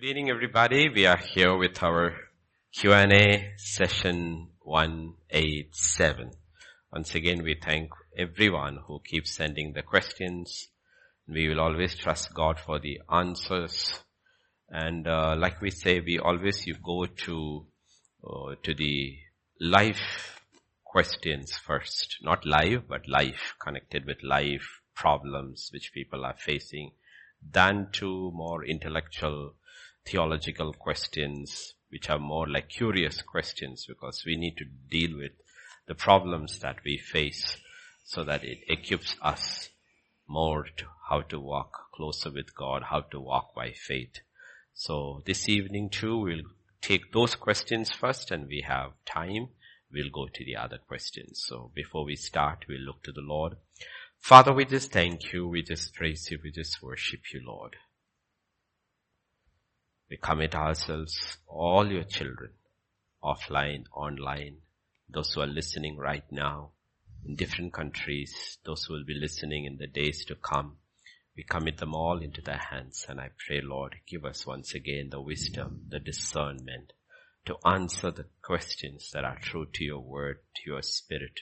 [0.00, 0.88] Good evening everybody.
[0.88, 2.16] We are here with our
[2.72, 6.30] Q&A session 187.
[6.90, 10.68] Once again we thank everyone who keeps sending the questions.
[11.28, 13.92] We will always trust God for the answers.
[14.70, 17.66] And uh, like we say, we always you go to
[18.24, 19.18] uh, to the
[19.60, 20.40] life
[20.82, 26.92] questions first, not live, but life connected with life problems which people are facing,
[27.52, 29.56] than to more intellectual
[30.04, 35.32] theological questions, which are more like curious questions because we need to deal with
[35.86, 37.56] the problems that we face
[38.04, 39.68] so that it equips us
[40.28, 44.20] more to how to walk closer with God, how to walk by faith.
[44.72, 49.48] So this evening too, we'll take those questions first and we have time.
[49.92, 51.42] We'll go to the other questions.
[51.46, 53.56] So before we start, we'll look to the Lord.
[54.18, 55.48] Father, we just thank you.
[55.48, 56.38] We just praise you.
[56.42, 57.74] We just worship you, Lord.
[60.10, 62.50] We commit ourselves, all your children,
[63.22, 64.58] offline, online,
[65.08, 66.72] those who are listening right now
[67.24, 70.78] in different countries, those who will be listening in the days to come.
[71.36, 75.10] We commit them all into thy hands and I pray, Lord, give us once again
[75.10, 76.92] the wisdom, the discernment
[77.46, 81.40] to answer the questions that are true to your word, to your spirit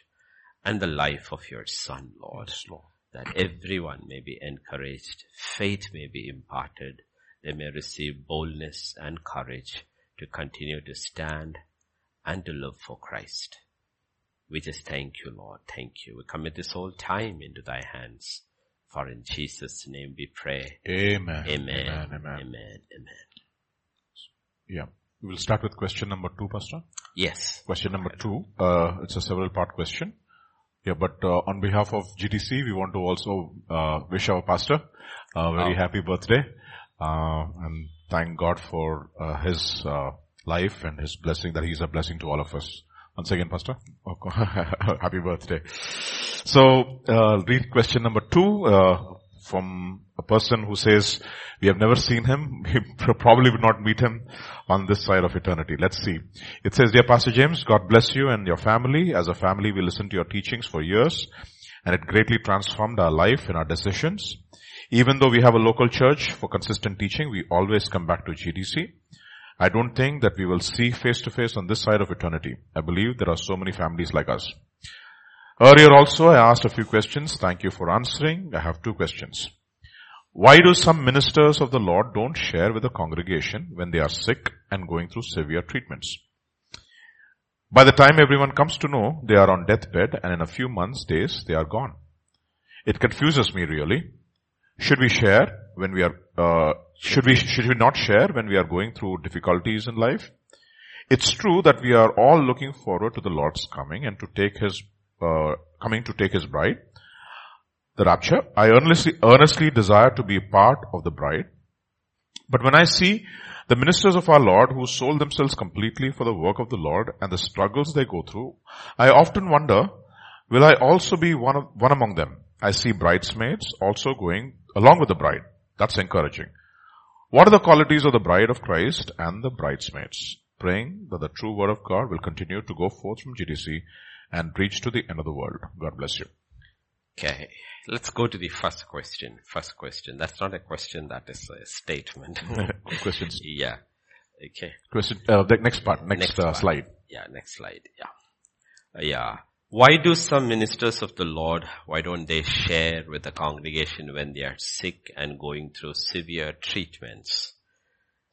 [0.65, 2.49] and the life of your son, Lord.
[2.49, 2.85] Yes, Lord.
[3.15, 7.01] That everyone may be encouraged, faith may be imparted,
[7.43, 9.87] they may receive boldness and courage
[10.19, 11.59] to continue to stand
[12.27, 13.57] and to live for Christ.
[14.51, 15.61] We just thank you, Lord.
[15.75, 16.17] Thank you.
[16.17, 18.43] We commit this whole time into thy hands.
[18.91, 20.79] For in Jesus' name we pray.
[20.89, 21.45] Amen.
[21.47, 21.87] Amen.
[21.87, 22.11] Amen.
[22.15, 22.81] Amen.
[24.69, 24.87] Yeah.
[25.23, 26.81] We will start with question number two, Pastor.
[27.15, 27.63] Yes.
[27.67, 28.45] Question number two.
[28.59, 30.15] Uh, it's a several part question.
[30.87, 34.81] Yeah, but uh, on behalf of GTC, we want to also uh, wish our pastor
[35.37, 35.77] a very oh.
[35.77, 36.43] happy birthday
[37.01, 40.11] and thank God for uh, his uh,
[40.47, 42.83] life and his blessing that he's a blessing to all of us.
[43.17, 43.75] Once again, Pastor,
[44.31, 45.61] happy birthday.
[46.45, 51.21] So, uh, read question number two uh, from a person who says,
[51.61, 52.65] we have never seen him.
[52.75, 54.27] We probably would not meet him
[54.69, 55.75] on this side of eternity.
[55.79, 56.19] Let's see.
[56.65, 59.15] It says, Dear Pastor James, God bless you and your family.
[59.15, 61.27] As a family, we listened to your teachings for years
[61.85, 64.37] and it greatly transformed our life and our decisions.
[64.91, 68.33] Even though we have a local church for consistent teaching, we always come back to
[68.33, 68.93] GTC.
[69.61, 72.57] I don't think that we will see face to face on this side of eternity.
[72.75, 74.51] I believe there are so many families like us.
[75.61, 77.37] Earlier also I asked a few questions.
[77.37, 78.53] Thank you for answering.
[78.55, 79.51] I have two questions.
[80.33, 84.09] Why do some ministers of the Lord don't share with the congregation when they are
[84.09, 86.17] sick and going through severe treatments?
[87.71, 90.69] By the time everyone comes to know, they are on deathbed and in a few
[90.69, 91.95] months, days, they are gone.
[92.87, 94.13] It confuses me really.
[94.79, 98.57] Should we share when we are, uh, should we, should we not share when we
[98.57, 100.31] are going through difficulties in life?
[101.11, 104.59] It's true that we are all looking forward to the Lord's coming and to take
[104.59, 104.83] His,
[105.21, 106.79] uh, coming to take His bride.
[107.97, 108.43] The rapture.
[108.57, 111.47] I earnestly, earnestly desire to be a part of the bride.
[112.49, 113.27] But when I see
[113.67, 117.11] the ministers of our Lord who sold themselves completely for the work of the Lord
[117.21, 118.55] and the struggles they go through,
[118.97, 119.89] I often wonder,
[120.49, 122.37] will I also be one of, one among them?
[122.63, 125.43] I see bridesmaids also going along with the bride.
[125.79, 126.47] That's encouraging.
[127.31, 130.39] What are the qualities of the bride of Christ and the bridesmaids?
[130.59, 133.83] Praying that the true word of God will continue to go forth from GTC
[134.33, 135.61] and reach to the end of the world.
[135.79, 136.27] God bless you.
[137.19, 137.49] Okay.
[137.87, 139.39] Let's go to the first question.
[139.45, 140.19] First question.
[140.19, 142.41] That's not a question, that is a statement.
[143.03, 143.41] Questions.
[143.43, 143.77] yeah.
[144.45, 144.73] Okay.
[144.93, 146.57] Question, uh, the next part, next, next uh, part.
[146.57, 146.87] slide.
[147.11, 147.81] Yeah, next slide.
[147.99, 148.07] Yeah.
[148.95, 149.37] Uh, yeah.
[149.71, 154.33] Why do some ministers of the Lord, why don't they share with the congregation when
[154.33, 157.53] they are sick and going through severe treatments?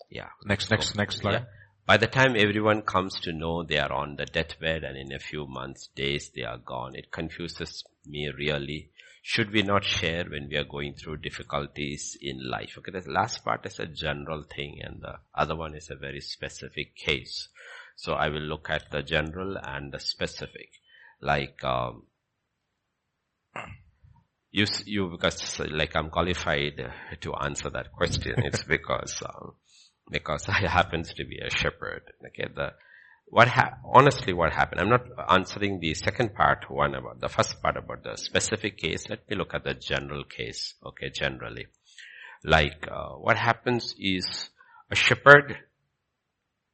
[0.09, 0.29] Yeah.
[0.46, 1.34] Next, so, next, next slide.
[1.34, 1.46] Yeah.
[1.85, 5.19] By the time everyone comes to know they are on the deathbed and in a
[5.19, 8.91] few months, days, they are gone, it confuses me really.
[9.22, 12.78] Should we not share when we are going through difficulties in life?
[12.78, 16.22] Okay, the last part is a general thing and the other one is a very
[16.22, 17.49] specific case.
[17.97, 20.70] So I will look at the general and the specific
[21.26, 22.04] like um,
[24.52, 26.78] you you because like I'm qualified
[27.22, 28.36] to answer that question.
[28.38, 29.54] It's because um,
[30.10, 32.04] because I happens to be a shepherd.
[32.28, 32.74] Okay, the
[33.26, 34.82] what ha- honestly what happened?
[34.82, 39.10] I'm not answering the second part one about the first part about the specific case.
[39.10, 40.76] Let me look at the general case.
[40.86, 41.66] Okay, generally,
[42.44, 44.50] like uh, what happens is
[44.92, 45.58] a shepherd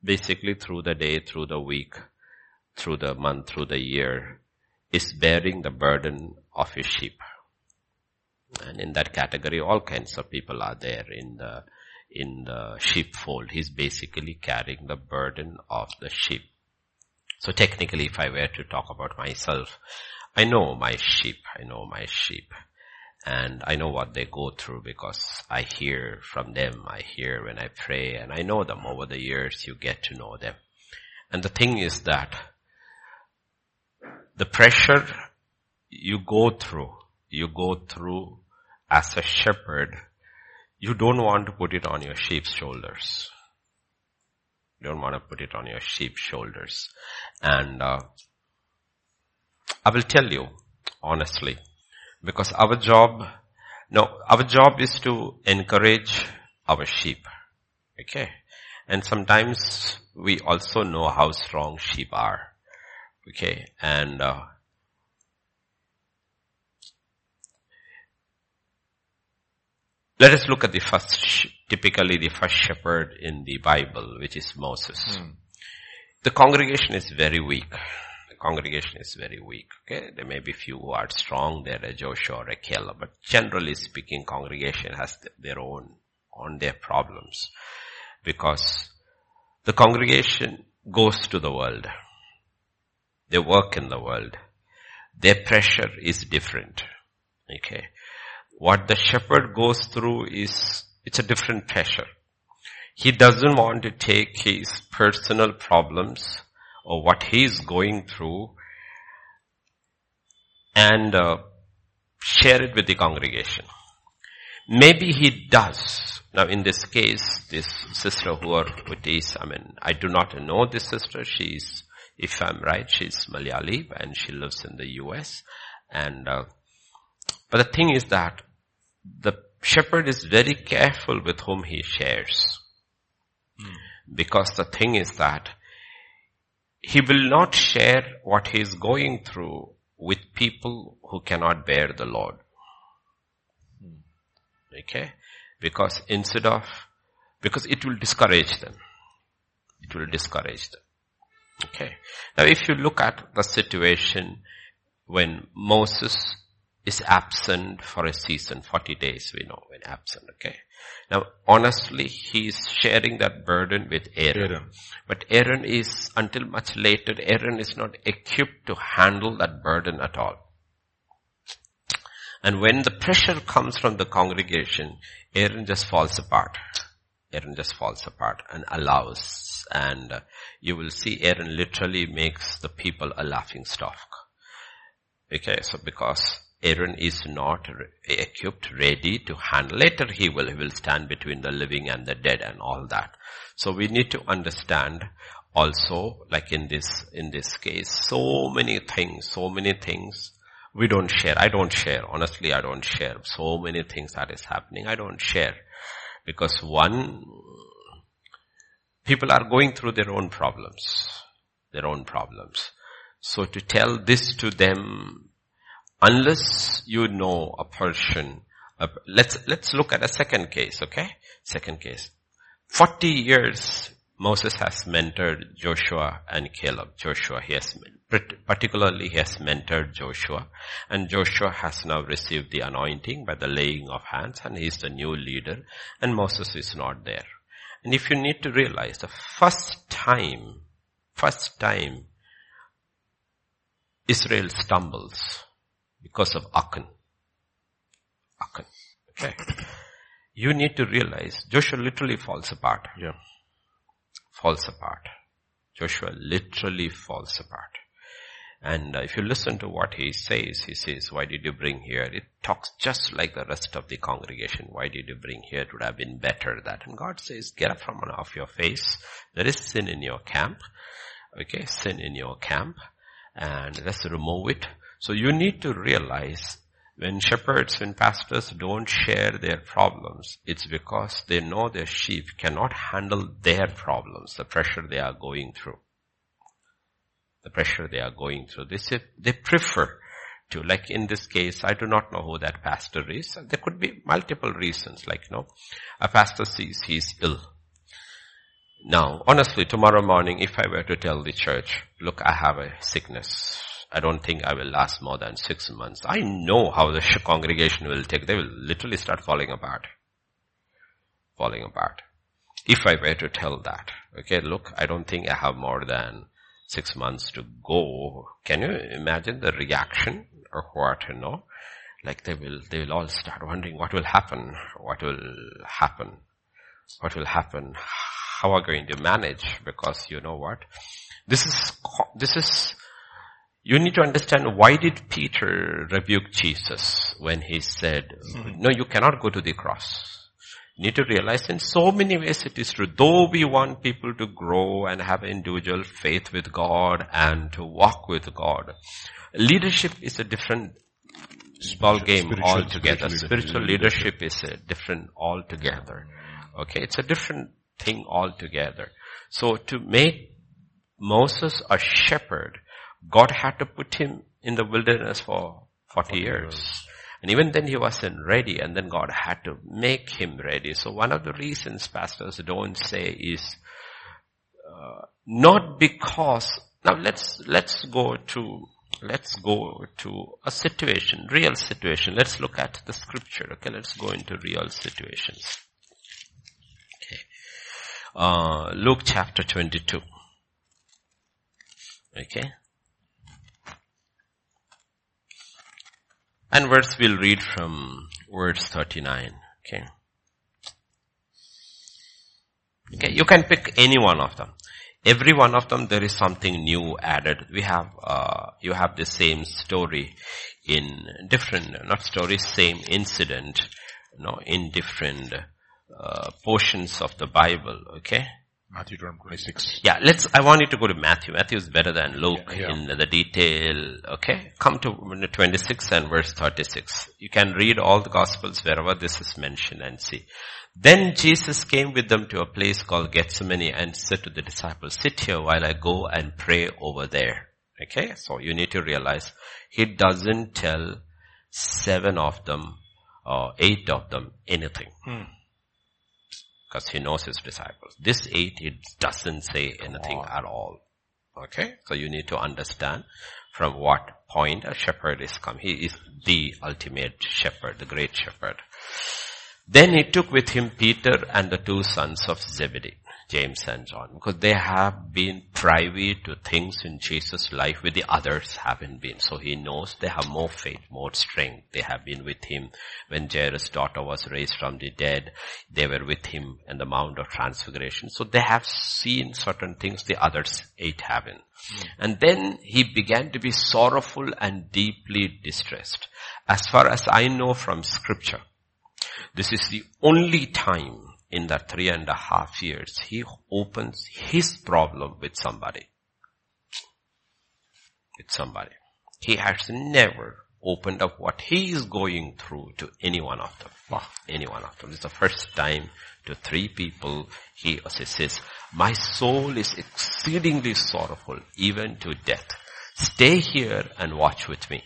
[0.04, 1.96] basically through the day, through the week,
[2.76, 4.41] through the month, through the year,
[4.92, 7.20] is bearing the burden of his sheep.
[8.66, 11.64] And in that category, all kinds of people are there in the,
[12.10, 13.52] in the sheepfold.
[13.52, 16.42] He's basically carrying the burden of the sheep.
[17.40, 19.80] So technically, if I were to talk about myself,
[20.36, 21.38] I know my sheep.
[21.58, 22.52] I know my sheep.
[23.26, 26.86] And I know what they go through because I hear from them.
[26.88, 29.66] I hear when I pray and I know them over the years.
[29.66, 30.56] You get to know them.
[31.32, 32.36] And the thing is that
[34.42, 35.06] the pressure
[35.92, 36.92] you go through,
[37.30, 38.40] you go through
[38.90, 39.96] as a shepherd,
[40.80, 43.30] you don't want to put it on your sheep's shoulders.
[44.80, 46.90] You don't want to put it on your sheep's shoulders.
[47.40, 48.00] And uh,
[49.86, 50.48] I will tell you
[51.04, 51.60] honestly,
[52.24, 53.24] because our job,
[53.92, 56.26] no, our job is to encourage
[56.68, 57.28] our sheep.
[58.02, 58.30] Okay.
[58.88, 62.51] And sometimes we also know how strong sheep are.
[63.28, 63.68] Okay.
[63.82, 64.42] And, uh,
[70.20, 74.54] let us look at the first, typically the first shepherd in the Bible, which is
[74.56, 75.00] Moses.
[75.18, 75.32] Hmm.
[76.24, 77.70] The congregation is very weak.
[78.30, 79.70] The congregation is very weak.
[79.86, 80.12] Okay.
[80.16, 81.64] There may be few who are strong.
[81.64, 85.96] There a Joshua or a Caleb, but generally speaking, congregation has their own,
[86.34, 87.50] on their problems
[88.24, 88.90] because
[89.66, 91.88] the congregation goes to the world.
[93.32, 94.36] They work in the world.
[95.18, 96.84] Their pressure is different.
[97.58, 97.86] Okay.
[98.58, 102.08] What the shepherd goes through is, it's a different pressure.
[102.94, 106.42] He doesn't want to take his personal problems
[106.86, 108.52] or what he is going through
[110.76, 111.38] and uh,
[112.22, 113.66] share it with the congregation.
[114.68, 116.22] Maybe he does.
[116.34, 120.36] Now in this case, this sister who are with is, I mean, I do not
[120.42, 121.24] know this sister.
[121.24, 121.84] She's,
[122.22, 125.42] if I'm right, she's Malayali and she lives in the US.
[125.92, 126.44] And, uh,
[127.50, 128.44] but the thing is that
[129.04, 129.34] the
[129.64, 132.60] shepherd is very careful with whom he shares.
[133.60, 133.74] Mm.
[134.14, 135.50] Because the thing is that
[136.80, 142.06] he will not share what he is going through with people who cannot bear the
[142.06, 142.36] Lord.
[144.84, 145.12] Okay?
[145.60, 146.64] Because instead of,
[147.42, 148.74] because it will discourage them.
[149.82, 150.82] It will discourage them.
[151.66, 151.92] Okay.
[152.38, 154.42] Now if you look at the situation
[155.06, 156.36] when Moses
[156.86, 160.58] is absent for a season, 40 days we know when absent, okay.
[161.10, 164.52] Now honestly, he is sharing that burden with Aaron.
[164.52, 164.70] Aaron.
[165.08, 170.18] But Aaron is, until much later, Aaron is not equipped to handle that burden at
[170.18, 170.38] all.
[172.44, 174.98] And when the pressure comes from the congregation,
[175.36, 176.58] Aaron just falls apart.
[177.34, 179.66] Aaron just falls apart and allows.
[179.72, 180.22] And
[180.60, 183.98] you will see Aaron literally makes the people a laughing stock.
[185.34, 189.78] Okay, so because Aaron is not re- equipped, ready to handle.
[189.78, 193.16] Later he will, he will stand between the living and the dead and all that.
[193.56, 195.06] So we need to understand
[195.56, 200.32] also, like in this, in this case, so many things, so many things
[200.74, 201.36] we don't share.
[201.38, 202.04] I don't share.
[202.10, 203.18] Honestly, I don't share.
[203.24, 204.88] So many things that is happening.
[204.88, 205.56] I don't share.
[206.26, 207.24] Because one,
[209.06, 211.08] people are going through their own problems.
[211.74, 212.72] Their own problems.
[213.20, 215.30] So to tell this to them,
[216.02, 218.42] unless you know a person,
[219.08, 221.10] let's, let's look at a second case, okay?
[221.44, 222.10] Second case.
[222.68, 223.92] 40 years
[224.22, 226.90] Moses has mentored Joshua and Caleb.
[226.96, 227.76] Joshua, he has
[228.12, 230.48] particularly he has mentored Joshua
[230.90, 234.78] and Joshua has now received the anointing by the laying of hands and he is
[234.78, 235.66] the new leader
[236.02, 237.26] and Moses is not there.
[237.84, 240.62] And if you need to realize the first time,
[241.16, 242.06] first time
[244.08, 245.44] Israel stumbles
[246.04, 246.86] because of Achan.
[248.42, 248.66] Achan.
[249.12, 249.36] Okay.
[250.34, 252.88] You need to realize Joshua literally falls apart.
[253.00, 253.14] Yeah.
[254.32, 255.08] Falls apart.
[255.78, 257.72] Joshua literally falls apart.
[258.64, 262.04] And if you listen to what he says, he says, why did you bring here?
[262.04, 264.68] It talks just like the rest of the congregation.
[264.70, 265.62] Why did you bring here?
[265.62, 266.86] It would have been better that.
[266.86, 268.98] And God says, get up from off your face.
[269.34, 270.60] There is sin in your camp.
[271.42, 272.78] Okay, sin in your camp.
[273.36, 274.68] And let's remove it.
[275.00, 276.58] So you need to realize
[276.98, 282.74] when shepherds, when pastors don't share their problems, it's because they know their sheep cannot
[282.74, 285.80] handle their problems, the pressure they are going through
[287.44, 288.66] the pressure they are going through.
[288.66, 289.98] They say they prefer
[290.52, 293.34] to, like in this case, I do not know who that pastor is.
[293.34, 295.48] There could be multiple reasons, like, you know,
[296.00, 297.40] a pastor sees he's ill.
[298.86, 302.74] Now, honestly, tomorrow morning, if I were to tell the church, look, I have a
[302.80, 303.64] sickness.
[303.92, 306.02] I don't think I will last more than six months.
[306.06, 308.26] I know how the congregation will take.
[308.26, 309.88] They will literally start falling apart.
[311.38, 312.02] falling apart.
[312.68, 316.26] If I were to tell that, okay, look, I don't think I have more than
[316.72, 318.30] six months to go.
[318.46, 321.44] Can you imagine the reaction or what, you know?
[322.04, 325.20] Like they will, they will all start wondering what will happen, what will
[325.68, 326.18] happen,
[327.02, 330.60] what will happen, how are going to manage because you know what?
[331.28, 331.74] This is,
[332.16, 332.76] this is,
[333.64, 338.62] you need to understand why did Peter rebuke Jesus when he said, hmm.
[338.62, 340.21] no, you cannot go to the cross.
[340.82, 342.88] Need to realize in so many ways it is true.
[342.88, 348.08] Though we want people to grow and have individual faith with God and to walk
[348.08, 348.74] with God,
[349.36, 350.72] leadership is a different
[351.80, 353.10] ball game spiritual, altogether.
[353.10, 356.08] Spiritual, spiritual leadership is a different altogether.
[356.62, 358.90] Okay, it's a different thing altogether.
[359.30, 360.32] So to make
[361.00, 362.58] Moses a shepherd,
[363.08, 366.54] God had to put him in the wilderness for 40, 40 years.
[366.56, 366.88] years.
[367.22, 370.74] And even then he wasn't ready and then God had to make him ready.
[370.74, 373.58] So one of the reasons pastors don't say is,
[374.68, 378.66] uh, not because, now let's, let's go to,
[379.04, 382.16] let's go to a situation, real situation.
[382.16, 383.50] Let's look at the scripture.
[383.54, 385.60] Okay, let's go into real situations.
[387.06, 387.22] Okay.
[388.16, 390.00] Uh, Luke chapter 22.
[392.18, 392.52] Okay.
[396.52, 399.32] And verse we'll read from verse 39.
[399.66, 399.86] Okay.
[402.94, 404.52] Okay, you can pick any one of them.
[405.06, 407.46] Every one of them there is something new added.
[407.52, 410.16] We have, uh, you have the same story
[410.68, 413.62] in different, not story, same incident,
[414.18, 415.34] you know, in different
[415.98, 418.28] uh, portions of the Bible, okay?
[418.74, 419.82] Matthew 26.
[419.84, 421.34] Yeah, let's, I want you to go to Matthew.
[421.34, 422.74] Matthew is better than Luke yeah, yeah.
[422.74, 423.98] in the detail.
[424.14, 424.54] Okay.
[424.60, 427.10] Come to 26 and verse 36.
[427.20, 430.26] You can read all the gospels wherever this is mentioned and see.
[430.74, 434.98] Then Jesus came with them to a place called Gethsemane and said to the disciples,
[435.02, 437.50] sit here while I go and pray over there.
[437.84, 438.14] Okay.
[438.16, 439.34] So you need to realize
[439.70, 440.96] he doesn't tell
[441.50, 442.78] seven of them
[443.26, 444.88] or eight of them anything.
[445.04, 445.24] Hmm
[446.72, 447.96] because he knows his disciples.
[448.00, 450.80] This eight, it doesn't say anything at all.
[451.38, 451.74] Okay?
[451.86, 453.04] So you need to understand
[453.54, 455.58] from what point a shepherd is come.
[455.58, 455.94] He is
[456.26, 458.56] the ultimate shepherd, the great shepherd.
[459.68, 462.98] Then he took with him Peter and the two sons of Zebedee.
[463.32, 468.04] James and John because they have been privy to things in Jesus' life where the
[468.10, 469.20] others haven't been.
[469.20, 471.68] So he knows they have more faith, more strength.
[471.72, 472.72] They have been with him
[473.08, 475.32] when Jairus' daughter was raised from the dead.
[475.72, 478.10] They were with him in the Mount of Transfiguration.
[478.10, 481.40] So they have seen certain things the others eight haven't.
[481.74, 481.86] Mm.
[482.00, 486.10] And then he began to be sorrowful and deeply distressed.
[486.50, 488.42] As far as I know from scripture,
[489.34, 494.58] this is the only time in that three and a half years, he opens his
[494.58, 495.88] problem with somebody.
[498.18, 498.72] With somebody.
[499.22, 503.70] He has never opened up what he is going through to any one of them.
[503.90, 504.04] Wow.
[504.28, 504.92] Any one of them.
[504.92, 505.90] It's the first time
[506.26, 508.40] to three people he says,
[508.74, 512.48] my soul is exceedingly sorrowful, even to death.
[512.96, 514.84] Stay here and watch with me.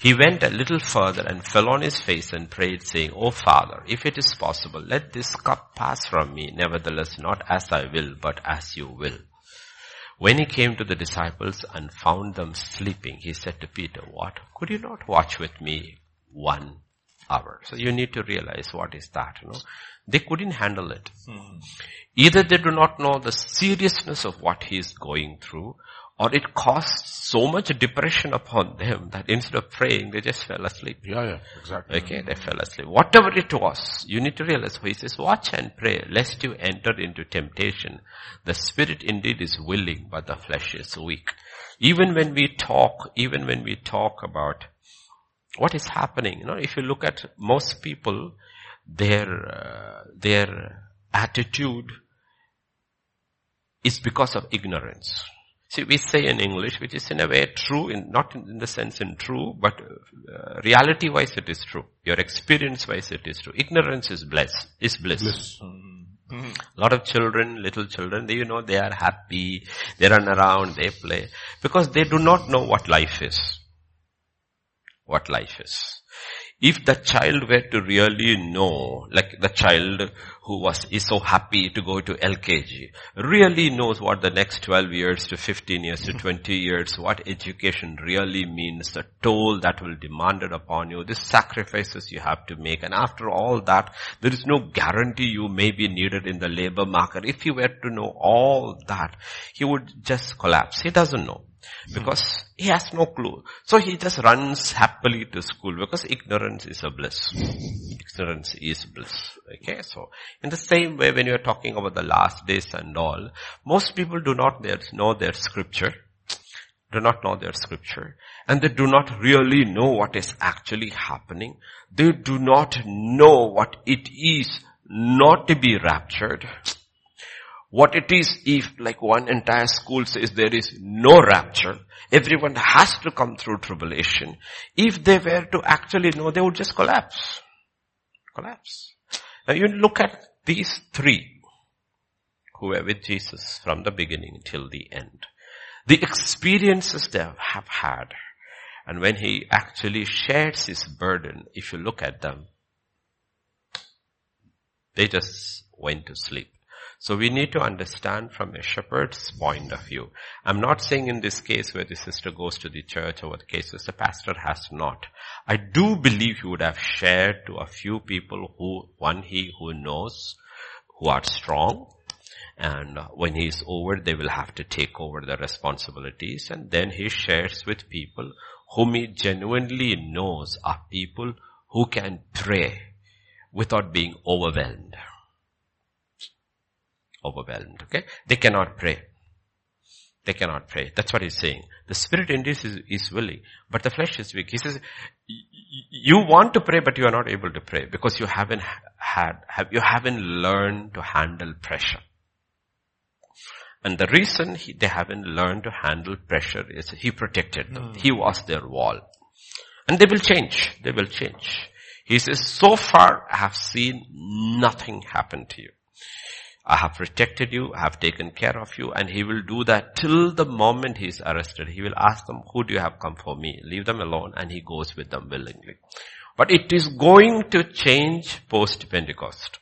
[0.00, 3.82] He went a little further and fell on his face and prayed saying, O Father,
[3.88, 6.52] if it is possible, let this cup pass from me.
[6.54, 9.18] Nevertheless, not as I will, but as you will.
[10.18, 14.34] When he came to the disciples and found them sleeping, he said to Peter, what?
[14.54, 15.98] Could you not watch with me
[16.32, 16.76] one
[17.28, 17.60] hour?
[17.64, 19.60] So you need to realize what is that, you know.
[20.06, 21.10] They couldn't handle it.
[21.28, 21.58] Hmm.
[22.14, 25.74] Either they do not know the seriousness of what he is going through
[26.18, 30.64] or it caused so much depression upon them that instead of praying, they just fell
[30.64, 30.98] asleep.
[31.04, 31.98] Yeah, yeah, exactly.
[31.98, 32.88] Okay, they fell asleep.
[32.88, 36.98] Whatever it was, you need to realize, he says, watch and pray, lest you enter
[36.98, 38.00] into temptation.
[38.44, 41.30] The spirit indeed is willing, but the flesh is weak.
[41.78, 44.64] Even when we talk, even when we talk about
[45.56, 48.32] what is happening, you know, if you look at most people,
[48.88, 50.82] their, uh, their
[51.14, 51.92] attitude
[53.84, 55.24] is because of ignorance.
[55.70, 58.58] See, we say in English, which is in a way true, in, not in, in
[58.58, 61.84] the sense in true, but uh, reality-wise it is true.
[62.04, 63.52] Your experience-wise it is true.
[63.54, 65.22] Ignorance is bliss, is bliss.
[65.22, 65.60] bliss.
[65.62, 66.52] Mm-hmm.
[66.76, 69.66] A lot of children, little children, they, you know, they are happy,
[69.98, 71.28] they run around, they play,
[71.62, 73.38] because they do not know what life is.
[75.04, 75.97] What life is.
[76.60, 80.10] If the child were to really know, like the child
[80.42, 84.90] who was, is so happy to go to LKG, really knows what the next 12
[84.90, 89.94] years to 15 years to 20 years, what education really means, the toll that will
[90.00, 92.82] demanded upon you, the sacrifices you have to make.
[92.82, 96.86] And after all that, there is no guarantee you may be needed in the labor
[96.86, 97.24] market.
[97.24, 99.16] If he were to know all that,
[99.54, 100.80] he would just collapse.
[100.80, 101.42] He doesn't know
[101.88, 101.94] Hmm.
[101.94, 103.42] because he has no clue.
[103.64, 107.32] So he just runs happily to school because ignorance is a bliss.
[107.34, 109.38] Ignorance is bliss.
[109.56, 110.10] Okay, so
[110.42, 113.30] in the same way when you are talking about the last days and all,
[113.64, 115.94] most people do not know their scripture,
[116.92, 121.56] do not know their scripture, and they do not really know what is actually happening.
[121.94, 126.48] They do not know what it is not to be raptured
[127.70, 131.78] what it is if like one entire school says there is no rapture,
[132.10, 134.36] everyone has to come through tribulation.
[134.76, 137.42] If they were to actually know, they would just collapse.
[138.34, 138.94] Collapse.
[139.46, 141.40] Now you look at these three
[142.58, 145.26] who were with Jesus from the beginning till the end.
[145.86, 148.14] The experiences they have had.
[148.86, 152.46] And when he actually shares his burden, if you look at them,
[154.94, 156.48] they just went to sleep.
[157.00, 160.10] So we need to understand from a shepherd's point of view.
[160.44, 163.44] I'm not saying in this case where the sister goes to the church or the
[163.44, 165.06] cases the pastor has not.
[165.46, 169.74] I do believe he would have shared to a few people who, one he who
[169.74, 170.34] knows,
[170.98, 171.86] who are strong,
[172.56, 176.90] and when he is over, they will have to take over the responsibilities and then
[176.90, 178.32] he shares with people
[178.74, 181.32] whom he genuinely knows are people
[181.68, 182.80] who can pray
[183.52, 184.96] without being overwhelmed
[187.24, 187.82] overwhelmed.
[187.84, 188.04] Okay?
[188.26, 188.98] They cannot pray.
[190.24, 190.92] They cannot pray.
[190.94, 191.62] That's what he's saying.
[191.86, 194.50] The spirit indeed is, is willing, but the flesh is weak.
[194.50, 194.78] He says,
[195.90, 198.62] you want to pray, but you are not able to pray because you haven't
[198.98, 202.00] had, have, you haven't learned to handle pressure.
[203.82, 207.94] And the reason he, they haven't learned to handle pressure is he protected them.
[207.94, 207.96] Mm.
[207.96, 209.00] He was their wall.
[209.88, 210.76] And they will change.
[210.82, 211.70] They will change.
[212.04, 215.70] He says, so far I have seen nothing happen to you.
[216.70, 219.96] I have protected you, I have taken care of you, and he will do that
[219.96, 221.68] till the moment he is arrested.
[221.68, 223.58] He will ask them, who do you have come for me?
[223.64, 225.76] Leave them alone, and he goes with them willingly.
[226.36, 229.60] But it is going to change post-Pentecost.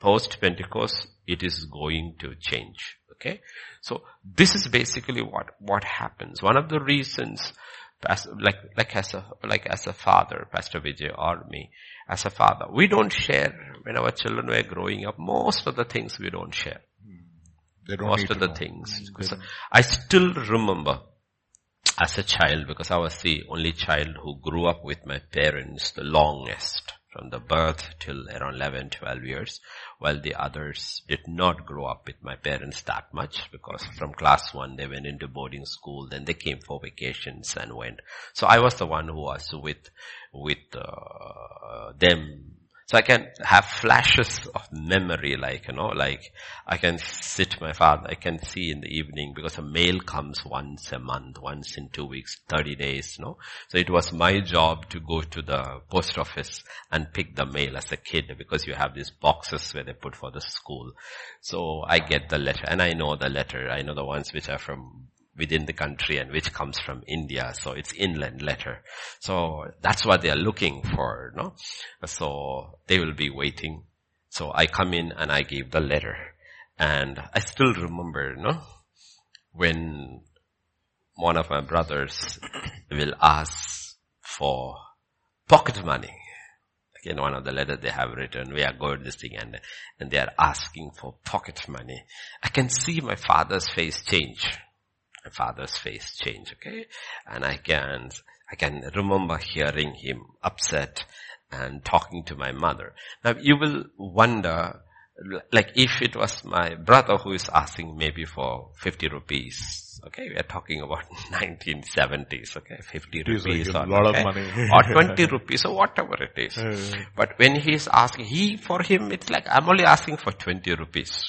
[0.00, 2.98] Post-Pentecost, it is going to change.
[3.12, 3.40] Okay?
[3.80, 6.42] So, this is basically what, what happens.
[6.42, 7.54] One of the reasons,
[8.38, 11.70] like, like as a, like as a father, Pastor Vijay or me,
[12.08, 12.66] as a father.
[12.72, 15.18] We don't share when our children were growing up.
[15.18, 16.80] Most of the things we don't share.
[17.04, 17.16] Hmm.
[17.88, 18.54] They don't most of the know.
[18.54, 19.10] things.
[19.16, 19.40] Hmm,
[19.70, 21.00] I still remember
[22.00, 25.92] as a child because I was the only child who grew up with my parents
[25.92, 29.60] the longest from the birth till around 11, 12 years,
[29.98, 34.52] while the others did not grow up with my parents that much because from class
[34.52, 38.00] one they went into boarding school, then they came for vacations and went.
[38.32, 39.90] So I was the one who was with,
[40.32, 46.32] with uh, them so I can have flashes of memory, like, you know, like
[46.66, 50.44] I can sit my father, I can see in the evening because a mail comes
[50.44, 53.38] once a month, once in two weeks, 30 days, you know.
[53.68, 57.76] So it was my job to go to the post office and pick the mail
[57.76, 60.92] as a kid because you have these boxes where they put for the school.
[61.40, 63.70] So I get the letter and I know the letter.
[63.70, 67.52] I know the ones which are from within the country and which comes from India.
[67.54, 68.82] So it's inland letter.
[69.20, 71.54] So that's what they are looking for, no?
[72.06, 73.84] So they will be waiting.
[74.28, 76.16] So I come in and I give the letter.
[76.78, 78.60] And I still remember, no?
[79.52, 80.22] When
[81.14, 82.38] one of my brothers
[82.90, 84.76] will ask for
[85.48, 86.10] pocket money.
[87.00, 89.60] Again, one of the letters they have written, we are going this thing and,
[90.00, 92.04] and they are asking for pocket money.
[92.42, 94.58] I can see my father's face change
[95.30, 96.86] father's face change, okay?
[97.26, 98.10] And I can,
[98.50, 101.04] I can remember hearing him upset
[101.50, 102.94] and talking to my mother.
[103.24, 104.80] Now you will wonder,
[105.52, 110.36] like if it was my brother who is asking maybe for 50 rupees, okay, we
[110.36, 114.70] are talking about 1970s, okay, 50 rupees like or, okay, money.
[114.72, 116.56] or 20 rupees or whatever it is.
[117.16, 120.74] but when he is asking, he, for him, it's like, I'm only asking for 20
[120.74, 121.24] rupees.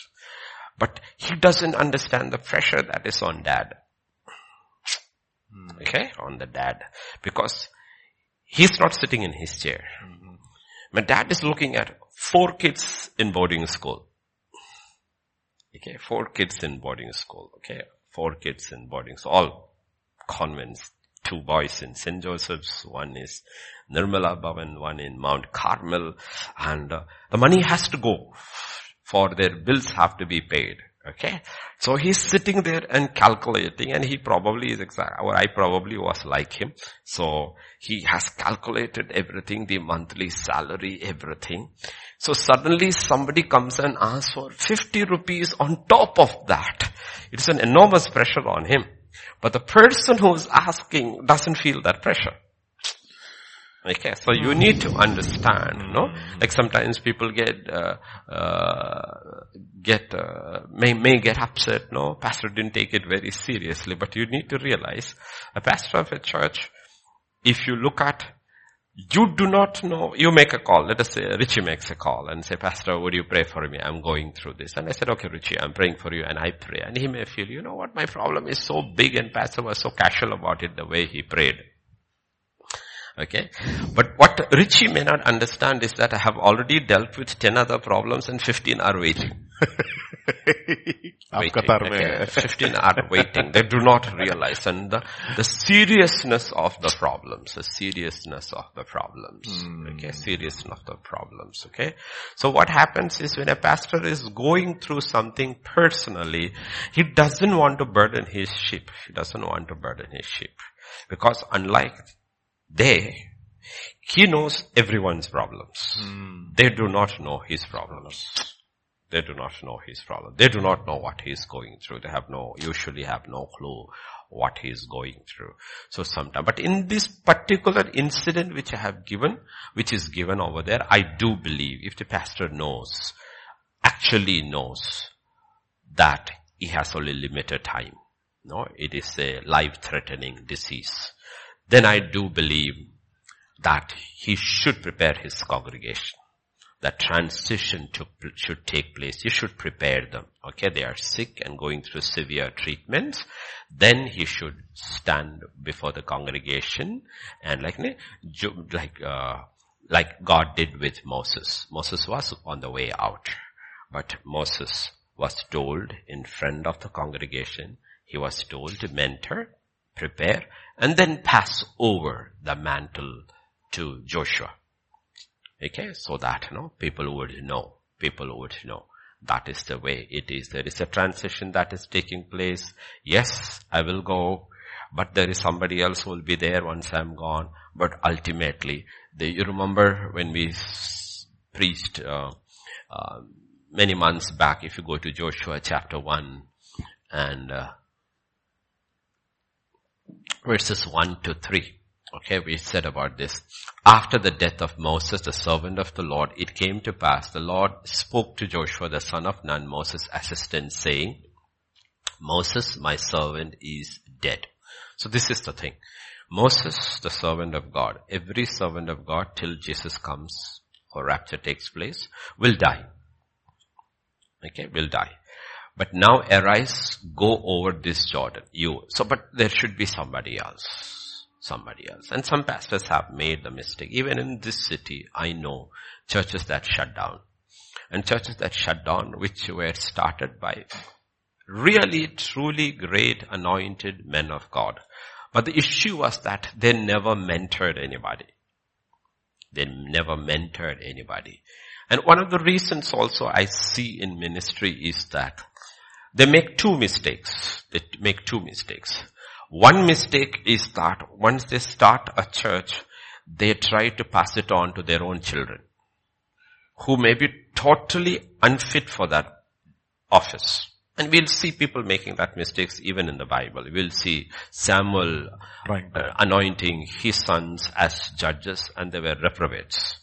[0.77, 3.75] But he doesn't understand the pressure that is on dad.
[5.81, 6.81] Okay, on the dad.
[7.21, 7.69] Because
[8.43, 9.83] he's not sitting in his chair.
[10.05, 10.35] Mm-hmm.
[10.93, 14.07] My dad is looking at four kids in boarding school.
[15.75, 17.51] Okay, four kids in boarding school.
[17.57, 19.31] Okay, four kids in boarding school.
[19.33, 19.75] All
[20.27, 20.91] convents,
[21.23, 22.23] two boys in St.
[22.23, 22.85] Joseph's.
[22.85, 23.41] One is
[23.93, 26.13] Nirmala Bhavan, one in Mount Carmel.
[26.57, 28.33] And uh, the money has to go
[29.05, 30.77] for their bills have to be paid.
[31.07, 31.41] Okay.
[31.79, 36.25] So he's sitting there and calculating and he probably is exact, or I probably was
[36.25, 36.73] like him.
[37.03, 41.69] So he has calculated everything, the monthly salary, everything.
[42.17, 46.91] So suddenly somebody comes and asks for 50 rupees on top of that.
[47.31, 48.85] It's an enormous pressure on him.
[49.41, 52.33] But the person who's asking doesn't feel that pressure.
[53.87, 56.07] Okay, so you need to understand, no?
[56.41, 59.41] Like sometimes people get, uh, uh,
[59.79, 62.15] get, uh, may, may get upset, no?
[62.15, 65.13] Pastor didn't take it very seriously, but you need to realize
[65.55, 66.71] a pastor of a church,
[67.43, 68.25] if you look at,
[68.95, 72.29] you do not know, you make a call, let us say Richie makes a call
[72.29, 73.77] and say, Pastor, would you pray for me?
[73.77, 74.77] I'm going through this.
[74.77, 76.81] And I said, okay, Richie, I'm praying for you and I pray.
[76.83, 79.77] And he may feel, you know what, my problem is so big and Pastor was
[79.77, 81.55] so casual about it the way he prayed.
[83.17, 83.49] Okay.
[83.93, 87.79] But what Richie may not understand is that I have already dealt with 10 other
[87.79, 89.47] problems and 15 are waiting.
[91.33, 92.25] waiting okay.
[92.27, 93.51] 15 are waiting.
[93.53, 95.01] They do not realize and the,
[95.37, 99.47] the seriousness of the problems, the seriousness of the problems.
[99.47, 99.93] Mm.
[99.93, 100.11] Okay.
[100.11, 101.65] Seriousness of the problems.
[101.67, 101.95] Okay.
[102.35, 106.53] So what happens is when a pastor is going through something personally,
[106.91, 108.91] he doesn't want to burden his sheep.
[109.07, 110.51] He doesn't want to burden his sheep.
[111.09, 111.95] Because unlike
[112.69, 113.31] they,
[114.01, 115.97] he knows everyone's problems.
[115.99, 116.55] Mm.
[116.55, 118.53] They do not know his problems.
[119.09, 120.33] They do not know his problem.
[120.37, 122.01] They do not know what he is going through.
[122.01, 123.85] They have no, usually have no clue
[124.29, 125.53] what he is going through.
[125.89, 129.37] So sometimes, but in this particular incident which I have given,
[129.73, 133.13] which is given over there, I do believe if the pastor knows,
[133.83, 135.09] actually knows
[135.95, 137.93] that he has only limited time.
[138.43, 141.11] No, it is a life-threatening disease
[141.67, 142.75] then I do believe
[143.63, 146.19] that he should prepare his congregation.
[146.81, 149.23] That transition to, should take place.
[149.23, 150.25] You should prepare them.
[150.49, 153.23] Okay, they are sick and going through severe treatments.
[153.71, 157.01] Then he should stand before the congregation
[157.43, 159.37] and like, like, uh,
[159.89, 161.65] like God did with Moses.
[161.71, 163.29] Moses was on the way out,
[163.91, 169.47] but Moses was told in front of the congregation, he was told to mentor,
[169.95, 170.45] prepare,
[170.77, 173.23] and then pass over the mantle
[173.71, 174.51] to Joshua.
[175.63, 178.85] Okay, so that, you know, people would know, people would know.
[179.21, 180.49] That is the way it is.
[180.49, 182.73] There is a transition that is taking place.
[183.03, 184.47] Yes, I will go,
[184.93, 187.49] but there is somebody else who will be there once I'm gone.
[187.75, 188.85] But ultimately,
[189.19, 190.53] you remember when we
[191.53, 192.31] preached uh,
[192.91, 193.21] uh,
[193.71, 196.43] many months back, if you go to Joshua chapter 1
[197.11, 197.69] and uh,
[200.45, 201.75] verses 1 to 3.
[202.17, 203.41] Okay, we said about this.
[203.85, 207.39] After the death of Moses, the servant of the Lord, it came to pass, the
[207.39, 211.23] Lord spoke to Joshua, the son of Nun, Moses' assistant, saying,
[212.21, 214.47] Moses, my servant, is dead.
[214.97, 215.73] So this is the thing.
[216.31, 220.61] Moses, the servant of God, every servant of God till Jesus comes
[220.93, 222.07] or rapture takes place,
[222.39, 222.85] will die.
[224.45, 225.11] Okay, will die.
[225.77, 228.43] But now arise, go over this Jordan.
[228.51, 231.27] You, so but there should be somebody else.
[231.41, 232.11] Somebody else.
[232.11, 233.89] And some pastors have made the mistake.
[233.91, 235.69] Even in this city, I know
[236.07, 237.19] churches that shut down.
[237.91, 240.65] And churches that shut down, which were started by
[241.47, 244.79] really, truly great anointed men of God.
[245.33, 248.25] But the issue was that they never mentored anybody.
[249.51, 251.41] They never mentored anybody.
[251.89, 255.43] And one of the reasons also I see in ministry is that
[256.15, 257.63] they make two mistakes.
[257.71, 259.03] They make two mistakes.
[259.49, 262.81] One mistake is that once they start a church,
[263.27, 265.59] they try to pass it on to their own children
[266.79, 269.43] who may be totally unfit for that
[270.11, 270.69] office.
[270.97, 273.65] And we'll see people making that mistakes even in the Bible.
[273.71, 275.29] We'll see Samuel
[275.69, 275.79] uh,
[276.17, 279.99] anointing his sons as judges and they were reprobates.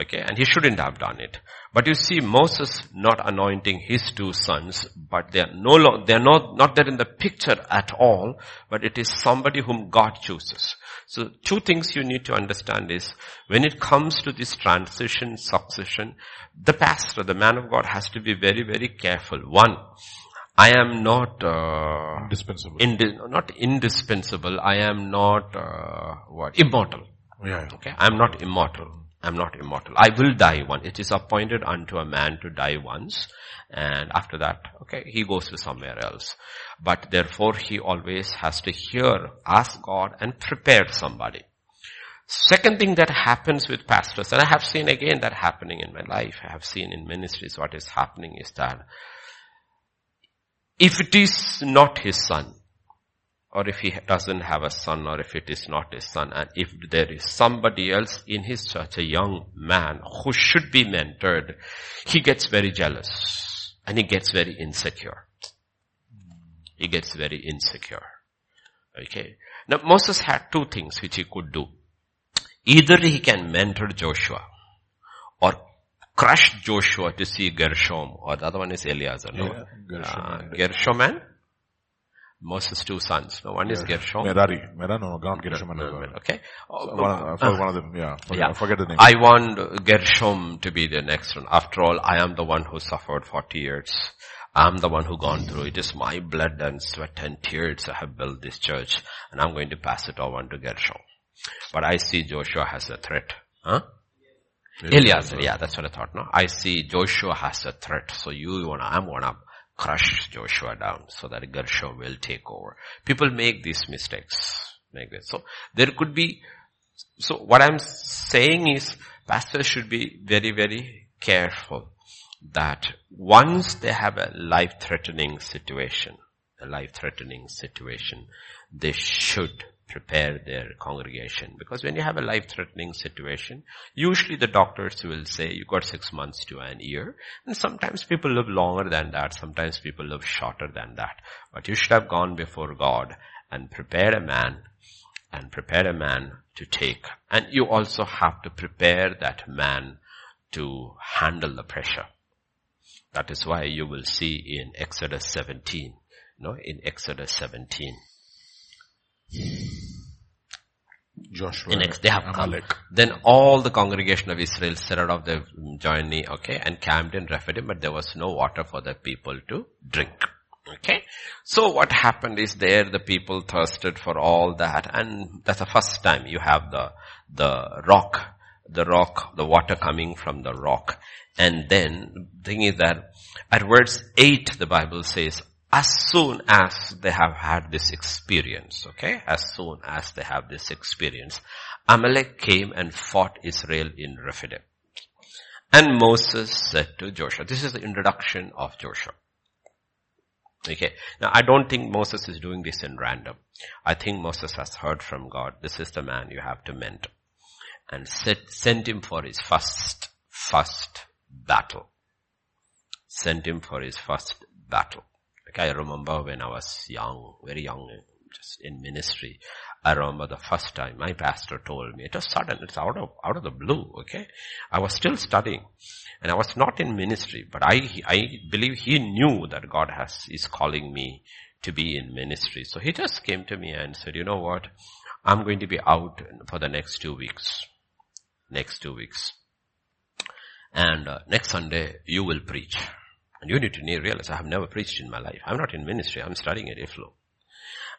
[0.00, 1.38] Okay, and he shouldn't have done it.
[1.72, 6.18] But you see Moses not anointing his two sons, but they are no they are
[6.18, 10.74] not, not there in the picture at all, but it is somebody whom God chooses.
[11.06, 13.14] So two things you need to understand is,
[13.46, 16.16] when it comes to this transition, succession,
[16.60, 19.38] the pastor, the man of God has to be very, very careful.
[19.38, 19.76] One,
[20.58, 22.76] I am not uh, indispensable.
[22.80, 24.58] Indi- not indispensable.
[24.60, 27.06] I am not uh, what immortal.
[27.44, 27.68] Yeah.
[27.74, 28.88] Okay, I am not immortal.
[29.22, 29.94] I'm not immortal.
[29.96, 30.84] I will die one.
[30.84, 33.28] It is appointed unto a man to die once.
[33.68, 36.36] And after that, okay, he goes to somewhere else.
[36.82, 41.42] But therefore he always has to hear, ask God and prepare somebody.
[42.26, 46.02] Second thing that happens with pastors, and I have seen again that happening in my
[46.08, 48.86] life, I have seen in ministries what is happening is that
[50.78, 52.54] if it is not his son,
[53.52, 56.48] or if he doesn't have a son, or if it is not his son, and
[56.54, 61.54] if there is somebody else in his church, a young man who should be mentored,
[62.06, 65.26] he gets very jealous and he gets very insecure.
[66.76, 68.06] He gets very insecure.
[68.98, 69.36] Okay.
[69.68, 71.66] Now Moses had two things which he could do.
[72.64, 74.42] Either he can mentor Joshua
[75.40, 75.54] or
[76.14, 79.32] crush Joshua to see Gershom or the other one is Eleazar.
[79.32, 79.46] No?
[79.46, 81.20] Yeah, Gershom, uh, Gershom and
[82.42, 83.42] Moses' two sons.
[83.44, 84.24] No, one is Gershom.
[84.24, 84.62] Merari.
[84.74, 85.76] Merari, no, not Gershom.
[85.76, 85.84] No,
[86.16, 86.40] okay.
[86.68, 88.16] So one, uh, one of them, yeah.
[88.16, 88.52] Forget, yeah.
[88.52, 88.96] forget the name.
[88.98, 91.46] I want Gershom to be the next one.
[91.50, 94.12] After all, I am the one who suffered 40 years.
[94.54, 95.64] I'm the one who gone through.
[95.64, 99.52] It is my blood and sweat and tears I have built this church and I'm
[99.52, 100.98] going to pass it on to Gershom.
[101.72, 103.32] But I see Joshua has a threat.
[103.62, 103.82] Huh?
[104.82, 106.24] Eleazar, yeah, that's what I thought, no?
[106.32, 109.36] I see Joshua has a threat, so you wanna, I'm gonna
[109.80, 112.76] crush Joshua down so that Gershom will take over.
[113.06, 114.66] People make these mistakes.
[114.92, 115.28] This.
[115.28, 116.42] So there could be,
[117.18, 121.92] so what I'm saying is pastors should be very, very careful
[122.52, 126.16] that once they have a life-threatening situation,
[126.60, 128.26] a life-threatening situation,
[128.72, 131.54] they should prepare their congregation.
[131.58, 136.12] Because when you have a life-threatening situation, usually the doctors will say you got six
[136.12, 137.16] months to an year.
[137.46, 139.34] And sometimes people live longer than that.
[139.34, 141.20] Sometimes people live shorter than that.
[141.52, 143.16] But you should have gone before God
[143.50, 144.62] and prepared a man
[145.32, 147.06] and prepare a man to take.
[147.30, 149.98] And you also have to prepare that man
[150.52, 152.06] to handle the pressure.
[153.12, 155.94] That is why you will see in Exodus 17,
[156.38, 157.96] no, in Exodus 17,
[161.32, 161.76] Joshua.
[161.76, 162.68] Next, they have Amalek.
[162.68, 162.78] come.
[162.92, 165.44] Then all the congregation of Israel set out of the
[165.78, 169.66] journey, okay, and camped in Rephidim, but there was no water for the people to
[169.88, 170.10] drink.
[170.74, 171.02] Okay.
[171.44, 176.02] So what happened is there the people thirsted for all that and that's the first
[176.02, 176.92] time you have the,
[177.32, 178.20] the rock,
[178.68, 181.00] the rock, the water coming from the rock.
[181.38, 183.12] And then the thing is that
[183.50, 189.22] at verse 8 the Bible says, as soon as they have had this experience, okay,
[189.26, 191.40] as soon as they have this experience,
[191.88, 194.62] Amalek came and fought Israel in Rephidim.
[195.72, 199.12] And Moses said to Joshua, this is the introduction of Joshua.
[200.68, 200.92] Okay.
[201.20, 203.36] Now I don't think Moses is doing this in random.
[203.84, 207.12] I think Moses has heard from God, this is the man you have to mentor.
[207.90, 211.88] And set, send him for his first, first battle.
[213.08, 215.04] Send him for his first battle.
[215.50, 217.90] Like I remember when I was young, very young,
[218.32, 219.40] just in ministry,
[219.84, 223.10] I remember the first time my pastor told me, it was sudden, it's out of,
[223.24, 224.28] out of the blue, okay?
[224.70, 225.64] I was still studying
[226.22, 230.24] and I was not in ministry, but I, I believe he knew that God has,
[230.30, 231.24] is calling me
[231.62, 232.62] to be in ministry.
[232.62, 234.68] So he just came to me and said, you know what?
[235.24, 237.66] I'm going to be out for the next two weeks.
[238.52, 239.32] Next two weeks.
[240.72, 242.76] And uh, next Sunday you will preach.
[243.40, 245.40] And you need to realize I have never preached in my life.
[245.46, 246.22] I'm not in ministry.
[246.22, 247.12] I'm studying at IFLO.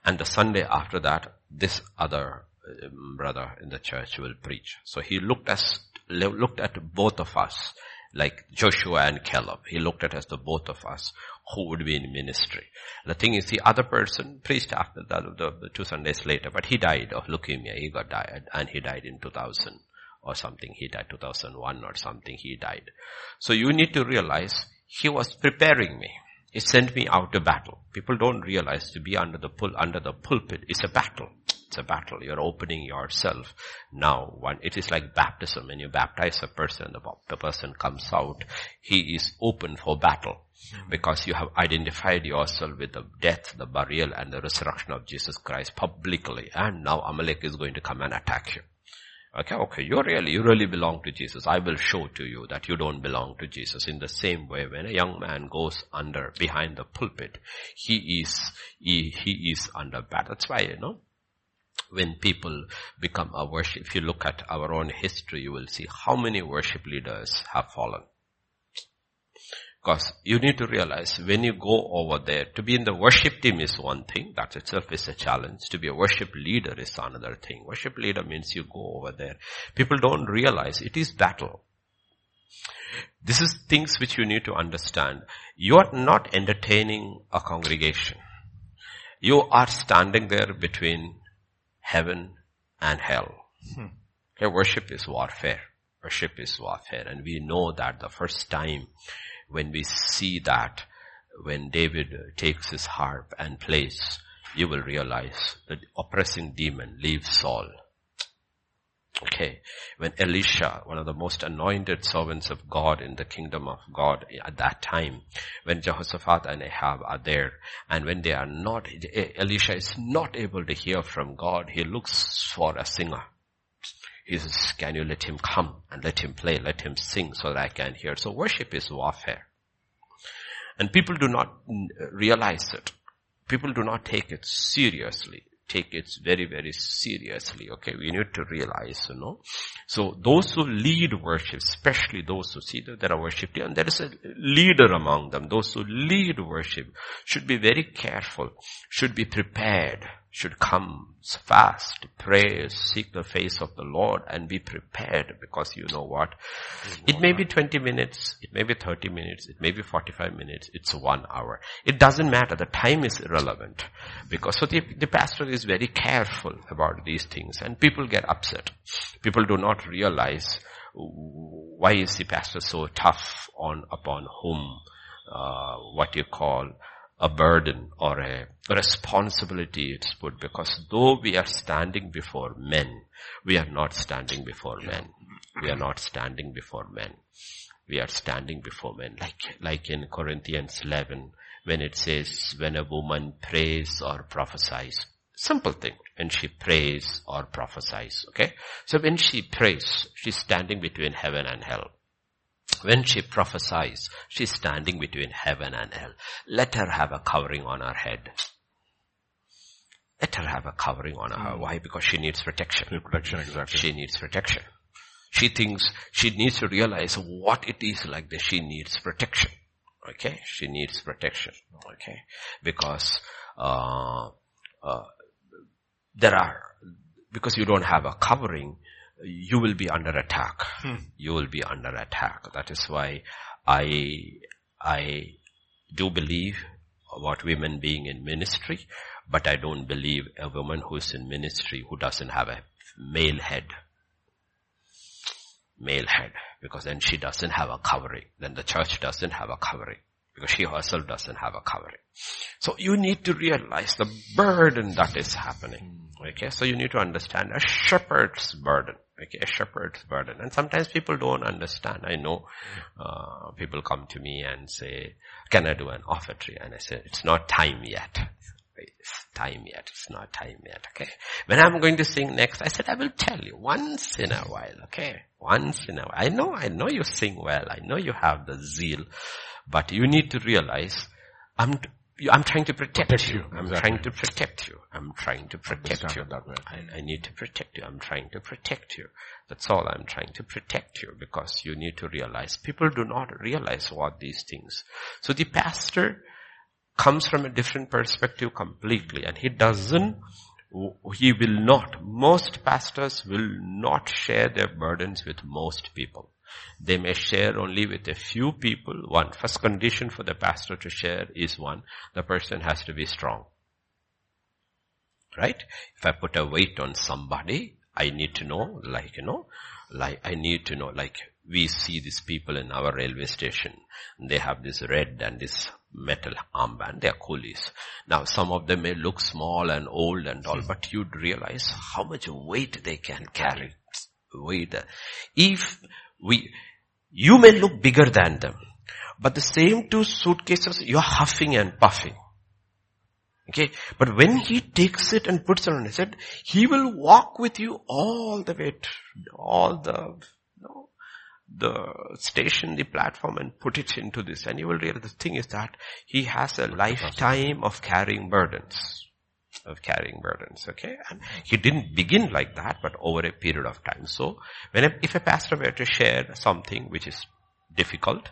[0.06, 2.46] And the Sunday after that, this other
[2.84, 4.78] um, brother in the church will preach.
[4.84, 7.74] So he looked us, looked at both of us,
[8.14, 9.62] like Joshua and Caleb.
[9.68, 11.14] He looked at us, the both of us,
[11.54, 12.66] who would be in ministry.
[13.06, 16.66] The thing is, the other person preached after the, the, the two Sundays later, but
[16.66, 17.76] he died of leukemia.
[17.76, 19.80] He got died, and he died in 2000
[20.24, 20.74] or something.
[20.76, 22.38] He died 2001 or something.
[22.38, 22.92] He died.
[23.40, 24.66] So you need to realize
[25.00, 26.10] he was preparing me.
[26.52, 27.80] He sent me out to battle.
[27.94, 31.30] People don't realize to be under the pull, under the pulpit is a battle.
[31.68, 32.22] It's a battle.
[32.22, 33.56] You're opening yourself.
[33.94, 35.68] Now, one, it is like baptism.
[35.68, 37.00] When you baptize a person, the,
[37.30, 38.44] the person comes out.
[38.82, 40.42] He is open for battle
[40.74, 40.90] hmm.
[40.90, 45.38] because you have identified yourself with the death, the burial, and the resurrection of Jesus
[45.38, 46.52] Christ publicly.
[46.54, 48.62] And now Amalek is going to come and attack you.
[49.34, 51.48] Okay, okay, you really, you really belong to Jesus.
[51.48, 53.88] I will show to you that you don't belong to Jesus.
[53.88, 57.38] In the same way, when a young man goes under, behind the pulpit,
[57.76, 60.26] he is, he, he is under bad.
[60.28, 60.98] That's why, you know,
[61.92, 62.66] when people
[63.00, 66.42] become a worship, if you look at our own history, you will see how many
[66.42, 68.02] worship leaders have fallen.
[69.84, 73.42] Because you need to realize when you go over there, to be in the worship
[73.42, 74.34] team is one thing.
[74.36, 75.70] That itself is a challenge.
[75.70, 77.64] To be a worship leader is another thing.
[77.66, 79.38] Worship leader means you go over there.
[79.74, 81.64] People don't realize it is battle.
[83.24, 85.22] This is things which you need to understand.
[85.56, 88.20] You are not entertaining a congregation.
[89.20, 91.16] You are standing there between
[91.80, 92.36] heaven
[92.80, 93.46] and hell.
[93.76, 93.88] Hmm.
[94.38, 95.62] Okay, worship is warfare.
[96.04, 97.08] Worship is warfare.
[97.08, 98.88] And we know that the first time
[99.52, 100.84] when we see that,
[101.44, 104.20] when David takes his harp and plays,
[104.56, 107.70] you will realize that oppressing demon leaves Saul.
[109.24, 109.62] Okay.
[109.98, 114.26] When Elisha, one of the most anointed servants of God in the kingdom of God
[114.44, 115.22] at that time,
[115.64, 117.54] when Jehoshaphat and Ahab are there,
[117.90, 118.88] and when they are not,
[119.36, 123.24] Elisha is not able to hear from God, he looks for a singer.
[124.40, 127.58] Says, can you let him come and let him play, let him sing so that
[127.58, 128.16] I can hear.
[128.16, 129.48] So worship is warfare.
[130.80, 131.54] And people do not
[132.12, 132.92] realize it.
[133.48, 137.70] People do not take it seriously take it very, very seriously.
[137.70, 139.40] Okay, we need to realize, you know.
[139.88, 143.88] So those who lead worship, especially those who see that there are worship and there
[143.88, 146.88] is a leader among them, those who lead worship
[147.26, 148.50] should be very careful,
[148.90, 151.14] should be prepared should come
[151.46, 156.30] fast, pray, seek the face of the Lord and be prepared because you know what?
[157.06, 160.70] It may be 20 minutes, it may be 30 minutes, it may be 45 minutes,
[160.74, 161.60] it's one hour.
[161.86, 163.84] It doesn't matter, the time is irrelevant
[164.30, 168.72] because so the, the pastor is very careful about these things and people get upset.
[169.22, 170.62] People do not realize
[170.94, 174.80] why is the pastor so tough on upon whom
[175.30, 176.70] uh, what you call
[177.20, 183.04] a burden or a responsibility it's put because though we are standing before men,
[183.46, 185.10] we are not standing before men.
[185.62, 187.14] We are not standing before men.
[187.88, 189.18] We are standing before men.
[189.20, 191.32] Like, like in Corinthians 11,
[191.66, 195.06] when it says, when a woman prays or prophesies,
[195.36, 198.54] simple thing, when she prays or prophesies, okay?
[198.86, 201.92] So when she prays, she's standing between heaven and hell.
[202.84, 206.14] When she prophesies, she's standing between heaven and hell.
[206.48, 208.32] Let her have a covering on her head.
[210.22, 211.58] Let her have a covering on her.
[211.58, 211.80] Why?
[211.80, 212.88] Because she needs protection.
[213.02, 213.80] Protection, exactly.
[213.80, 214.64] She needs protection.
[215.32, 219.52] She thinks she needs to realize what it is like that she needs protection.
[220.08, 220.40] Okay?
[220.46, 221.54] She needs protection.
[221.94, 222.18] Okay?
[222.64, 223.20] Because,
[223.58, 224.30] uh,
[224.84, 225.04] uh,
[226.16, 226.62] there are,
[227.32, 228.76] because you don't have a covering,
[229.24, 230.62] you will be under attack.
[230.82, 230.96] Hmm.
[231.18, 232.52] You will be under attack.
[232.54, 233.24] That is why
[233.66, 234.40] I,
[234.82, 235.36] I
[235.96, 236.58] do believe
[237.16, 238.88] about women being in ministry,
[239.32, 242.60] but I don't believe a woman who is in ministry who doesn't have a
[243.00, 243.64] male head.
[245.80, 246.34] Male head.
[246.62, 248.26] Because then she doesn't have a covering.
[248.40, 250.00] Then the church doesn't have a covering.
[250.36, 251.98] Because she herself doesn't have a covering.
[252.60, 256.10] So you need to realize the burden that is happening.
[256.30, 258.96] Okay, so you need to understand a shepherd's burden.
[259.22, 260.38] Okay, a shepherd's burden.
[260.40, 262.04] And sometimes people don't understand.
[262.04, 262.48] I know
[263.00, 265.16] uh, people come to me and say,
[265.50, 266.58] can I do an offertory?
[266.60, 268.20] And I say, it's not time yet.
[269.00, 269.90] It's time yet.
[269.92, 270.86] It's not time yet.
[270.96, 271.10] Okay.
[271.46, 274.42] When I'm going to sing next, I said, I will tell you once in a
[274.42, 274.76] while.
[274.86, 275.22] Okay.
[275.40, 276.14] Once in a while.
[276.16, 277.66] I know, I know you sing well.
[277.70, 279.04] I know you have the zeal,
[279.68, 281.08] but you need to realize
[281.58, 281.80] I'm,
[282.32, 283.40] I'm trying to protect, you.
[283.40, 283.46] you.
[283.52, 283.90] I'm exactly.
[283.90, 284.78] trying to protect you.
[284.94, 286.26] I'm trying to protect you.
[286.68, 287.84] I, I, need to protect you.
[287.84, 289.08] I'm trying to protect you.
[289.50, 293.40] That's all I'm trying to protect you because you need to realize people do not
[293.40, 294.84] realize what these things.
[295.22, 296.24] So the pastor
[297.02, 300.16] comes from a different perspective completely and he doesn't
[301.16, 306.30] he will not, most pastors will not share their burdens with most people.
[306.80, 309.04] They may share only with a few people.
[309.08, 311.84] One, first condition for the pastor to share is one,
[312.14, 313.46] the person has to be strong.
[315.38, 315.62] Right?
[315.98, 319.48] If I put a weight on somebody, I need to know, like, you know,
[319.92, 321.18] like, I need to know, like,
[321.50, 323.74] we see these people in our railway station.
[324.20, 327.02] They have this red and this metal armband.
[327.02, 327.72] They are coolies.
[328.08, 332.04] Now some of them may look small and old and all, but you'd realize how
[332.04, 333.74] much weight they can carry.
[334.34, 334.76] Weight.
[335.36, 335.82] If
[336.24, 336.54] we,
[337.12, 338.56] you may look bigger than them,
[339.20, 342.16] but the same two suitcases, you're huffing and puffing.
[343.50, 347.38] Okay, but when he takes it and puts it on his head, he will walk
[347.38, 348.90] with you all the way, to,
[349.36, 350.16] all the,
[351.58, 354.46] the station, the platform and put it into this.
[354.46, 359.02] And you will realize the thing is that he has a lifetime of carrying burdens
[359.66, 360.98] of carrying burdens, okay?
[361.10, 364.08] And he didn't begin like that, but over a period of time.
[364.08, 364.40] So,
[364.72, 367.26] when a, if a pastor were to share something which is
[367.76, 368.30] difficult,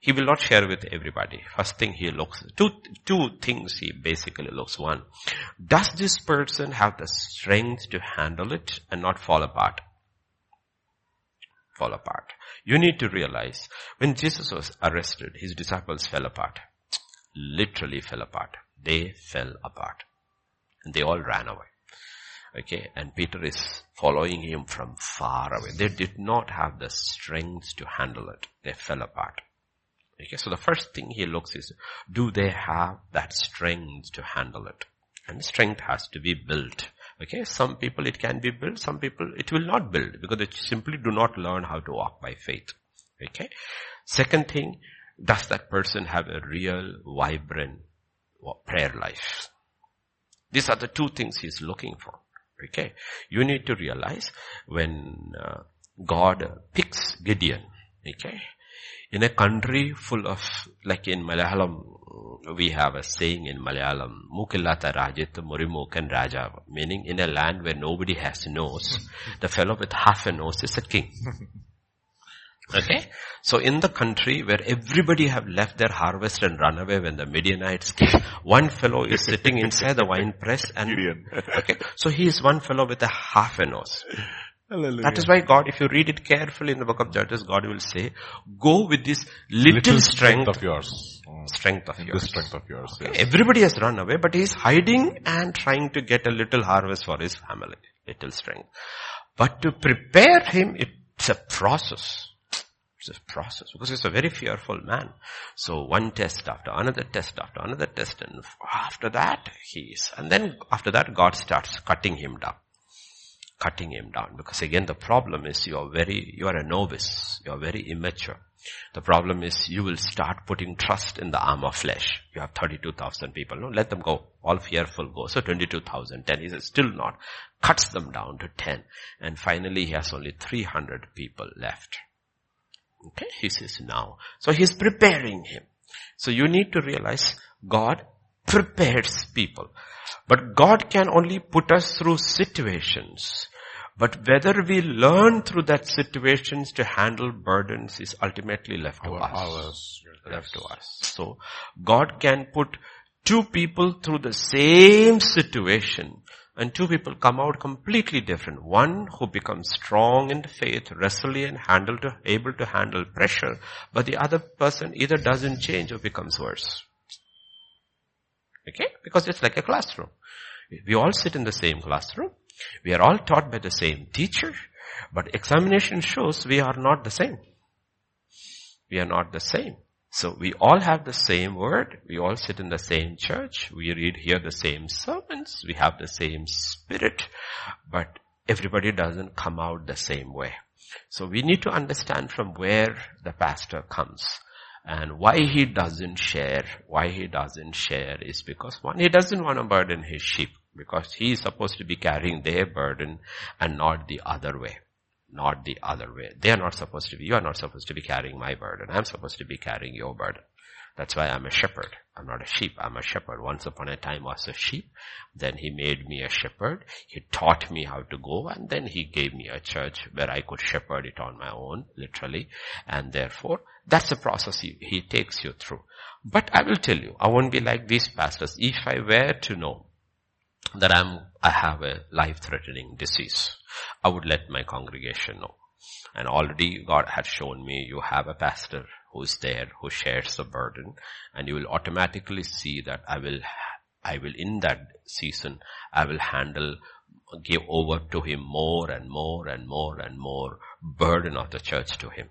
[0.00, 1.42] he will not share with everybody.
[1.56, 2.70] First thing he looks, two,
[3.04, 4.78] two things he basically looks.
[4.78, 5.02] One,
[5.64, 9.80] does this person have the strength to handle it and not fall apart?
[11.76, 12.32] Fall apart.
[12.66, 16.58] You need to realize when Jesus was arrested, his disciples fell apart.
[17.36, 18.56] Literally fell apart.
[18.82, 20.02] They fell apart.
[20.84, 21.66] And they all ran away.
[22.58, 25.70] Okay, and Peter is following him from far away.
[25.76, 28.48] They did not have the strength to handle it.
[28.64, 29.42] They fell apart.
[30.20, 31.72] Okay, so the first thing he looks is,
[32.10, 34.86] do they have that strength to handle it?
[35.28, 36.88] And strength has to be built.
[37.22, 40.48] Okay, some people it can be built, some people it will not build because they
[40.50, 42.74] simply do not learn how to walk by faith.
[43.22, 43.48] Okay.
[44.04, 44.80] Second thing,
[45.22, 47.80] does that person have a real, vibrant
[48.66, 49.48] prayer life?
[50.52, 52.20] These are the two things he's looking for.
[52.68, 52.92] Okay.
[53.30, 54.30] You need to realize
[54.66, 55.62] when uh,
[56.04, 57.62] God picks Gideon,
[58.06, 58.40] okay,
[59.12, 60.42] in a country full of,
[60.84, 61.82] like in Malayalam,
[62.56, 67.74] we have a saying in Malayalam, Mukillata Rajit Murimukan Raja, meaning in a land where
[67.74, 69.08] nobody has nose,
[69.40, 71.12] the fellow with half a nose is a king.
[72.74, 73.08] Okay?
[73.42, 77.24] So in the country where everybody have left their harvest and run away when the
[77.24, 80.90] Midianites came, one fellow is sitting inside the wine press and,
[81.58, 84.04] okay, so he is one fellow with a half a nose.
[84.68, 85.02] Hallelujah.
[85.02, 87.66] That is why God, if you read it carefully in the book of Judges, God
[87.66, 88.12] will say,
[88.58, 91.22] go with this little, little strength, strength, of yours.
[91.28, 91.48] Mm.
[91.48, 92.20] Strength of yours.
[92.20, 92.98] The strength of yours.
[93.00, 93.12] Okay.
[93.12, 93.26] Yes.
[93.28, 97.04] Everybody has run away, but he is hiding and trying to get a little harvest
[97.04, 97.76] for his family.
[98.08, 98.68] Little strength.
[99.36, 102.28] But to prepare him, it's a process.
[102.98, 105.10] It's a process because he's a very fearful man.
[105.54, 108.42] So one test after another test after another test and
[108.74, 112.54] after that he's, and then after that God starts cutting him down
[113.58, 114.36] cutting him down.
[114.36, 117.40] Because again, the problem is you are very, you are a novice.
[117.44, 118.38] You are very immature.
[118.94, 122.22] The problem is you will start putting trust in the arm of flesh.
[122.34, 123.58] You have 32,000 people.
[123.58, 124.24] No, let them go.
[124.42, 125.26] All fearful go.
[125.26, 126.40] So 22,000, 10.
[126.40, 127.18] He says still not.
[127.62, 128.82] Cuts them down to 10.
[129.20, 131.98] And finally he has only 300 people left.
[133.06, 133.26] Okay.
[133.40, 134.18] He says now.
[134.40, 135.62] So he's preparing him.
[136.16, 137.36] So you need to realize
[137.66, 138.02] God
[138.46, 139.68] prepares people.
[140.28, 143.48] But God can only put us through situations.
[143.98, 150.02] But whether we learn through that situations to handle burdens is ultimately left to us.
[150.30, 150.98] Left to us.
[151.02, 151.38] So
[151.82, 152.76] God can put
[153.24, 156.22] two people through the same situation
[156.56, 158.62] and two people come out completely different.
[158.62, 163.60] One who becomes strong in faith, resilient, handle to, able to handle pressure,
[163.92, 166.85] but the other person either doesn't change or becomes worse.
[168.68, 168.88] Okay?
[169.04, 170.10] Because it's like a classroom.
[170.86, 172.30] We all sit in the same classroom.
[172.84, 174.52] We are all taught by the same teacher.
[175.12, 177.38] But examination shows we are not the same.
[178.90, 179.76] We are not the same.
[180.10, 181.98] So we all have the same word.
[182.08, 183.70] We all sit in the same church.
[183.70, 185.62] We read here the same sermons.
[185.66, 187.28] We have the same spirit.
[187.90, 190.54] But everybody doesn't come out the same way.
[191.10, 194.26] So we need to understand from where the pastor comes.
[194.88, 199.58] And why he doesn't share, why he doesn't share is because one, he doesn't want
[199.58, 203.18] to burden his sheep because he is supposed to be carrying their burden
[203.58, 204.78] and not the other way.
[205.28, 206.34] Not the other way.
[206.38, 208.86] They are not supposed to be, you are not supposed to be carrying my burden.
[208.88, 210.42] I'm supposed to be carrying your burden.
[210.96, 211.96] That's why I'm a shepherd.
[212.16, 212.74] I'm not a sheep.
[212.78, 213.42] I'm a shepherd.
[213.42, 214.88] Once upon a time I was a sheep.
[215.34, 216.84] Then he made me a shepherd.
[217.08, 220.42] He taught me how to go and then he gave me a church where I
[220.42, 222.48] could shepherd it on my own, literally.
[222.86, 225.82] And therefore, that's the process he, he takes you through.
[226.24, 228.56] But I will tell you, I won't be like these pastors.
[228.58, 229.86] If I were to know
[230.74, 233.56] that I'm, I have a life-threatening disease,
[234.02, 235.54] I would let my congregation know.
[236.14, 240.44] And already God had shown me you have a pastor who's there, who shares the
[240.44, 240.94] burden,
[241.32, 243.38] and you will automatically see that I will,
[244.02, 245.60] I will in that season,
[245.92, 246.76] I will handle,
[247.44, 251.98] give over to him more and more and more and more burden of the church
[251.98, 252.30] to him.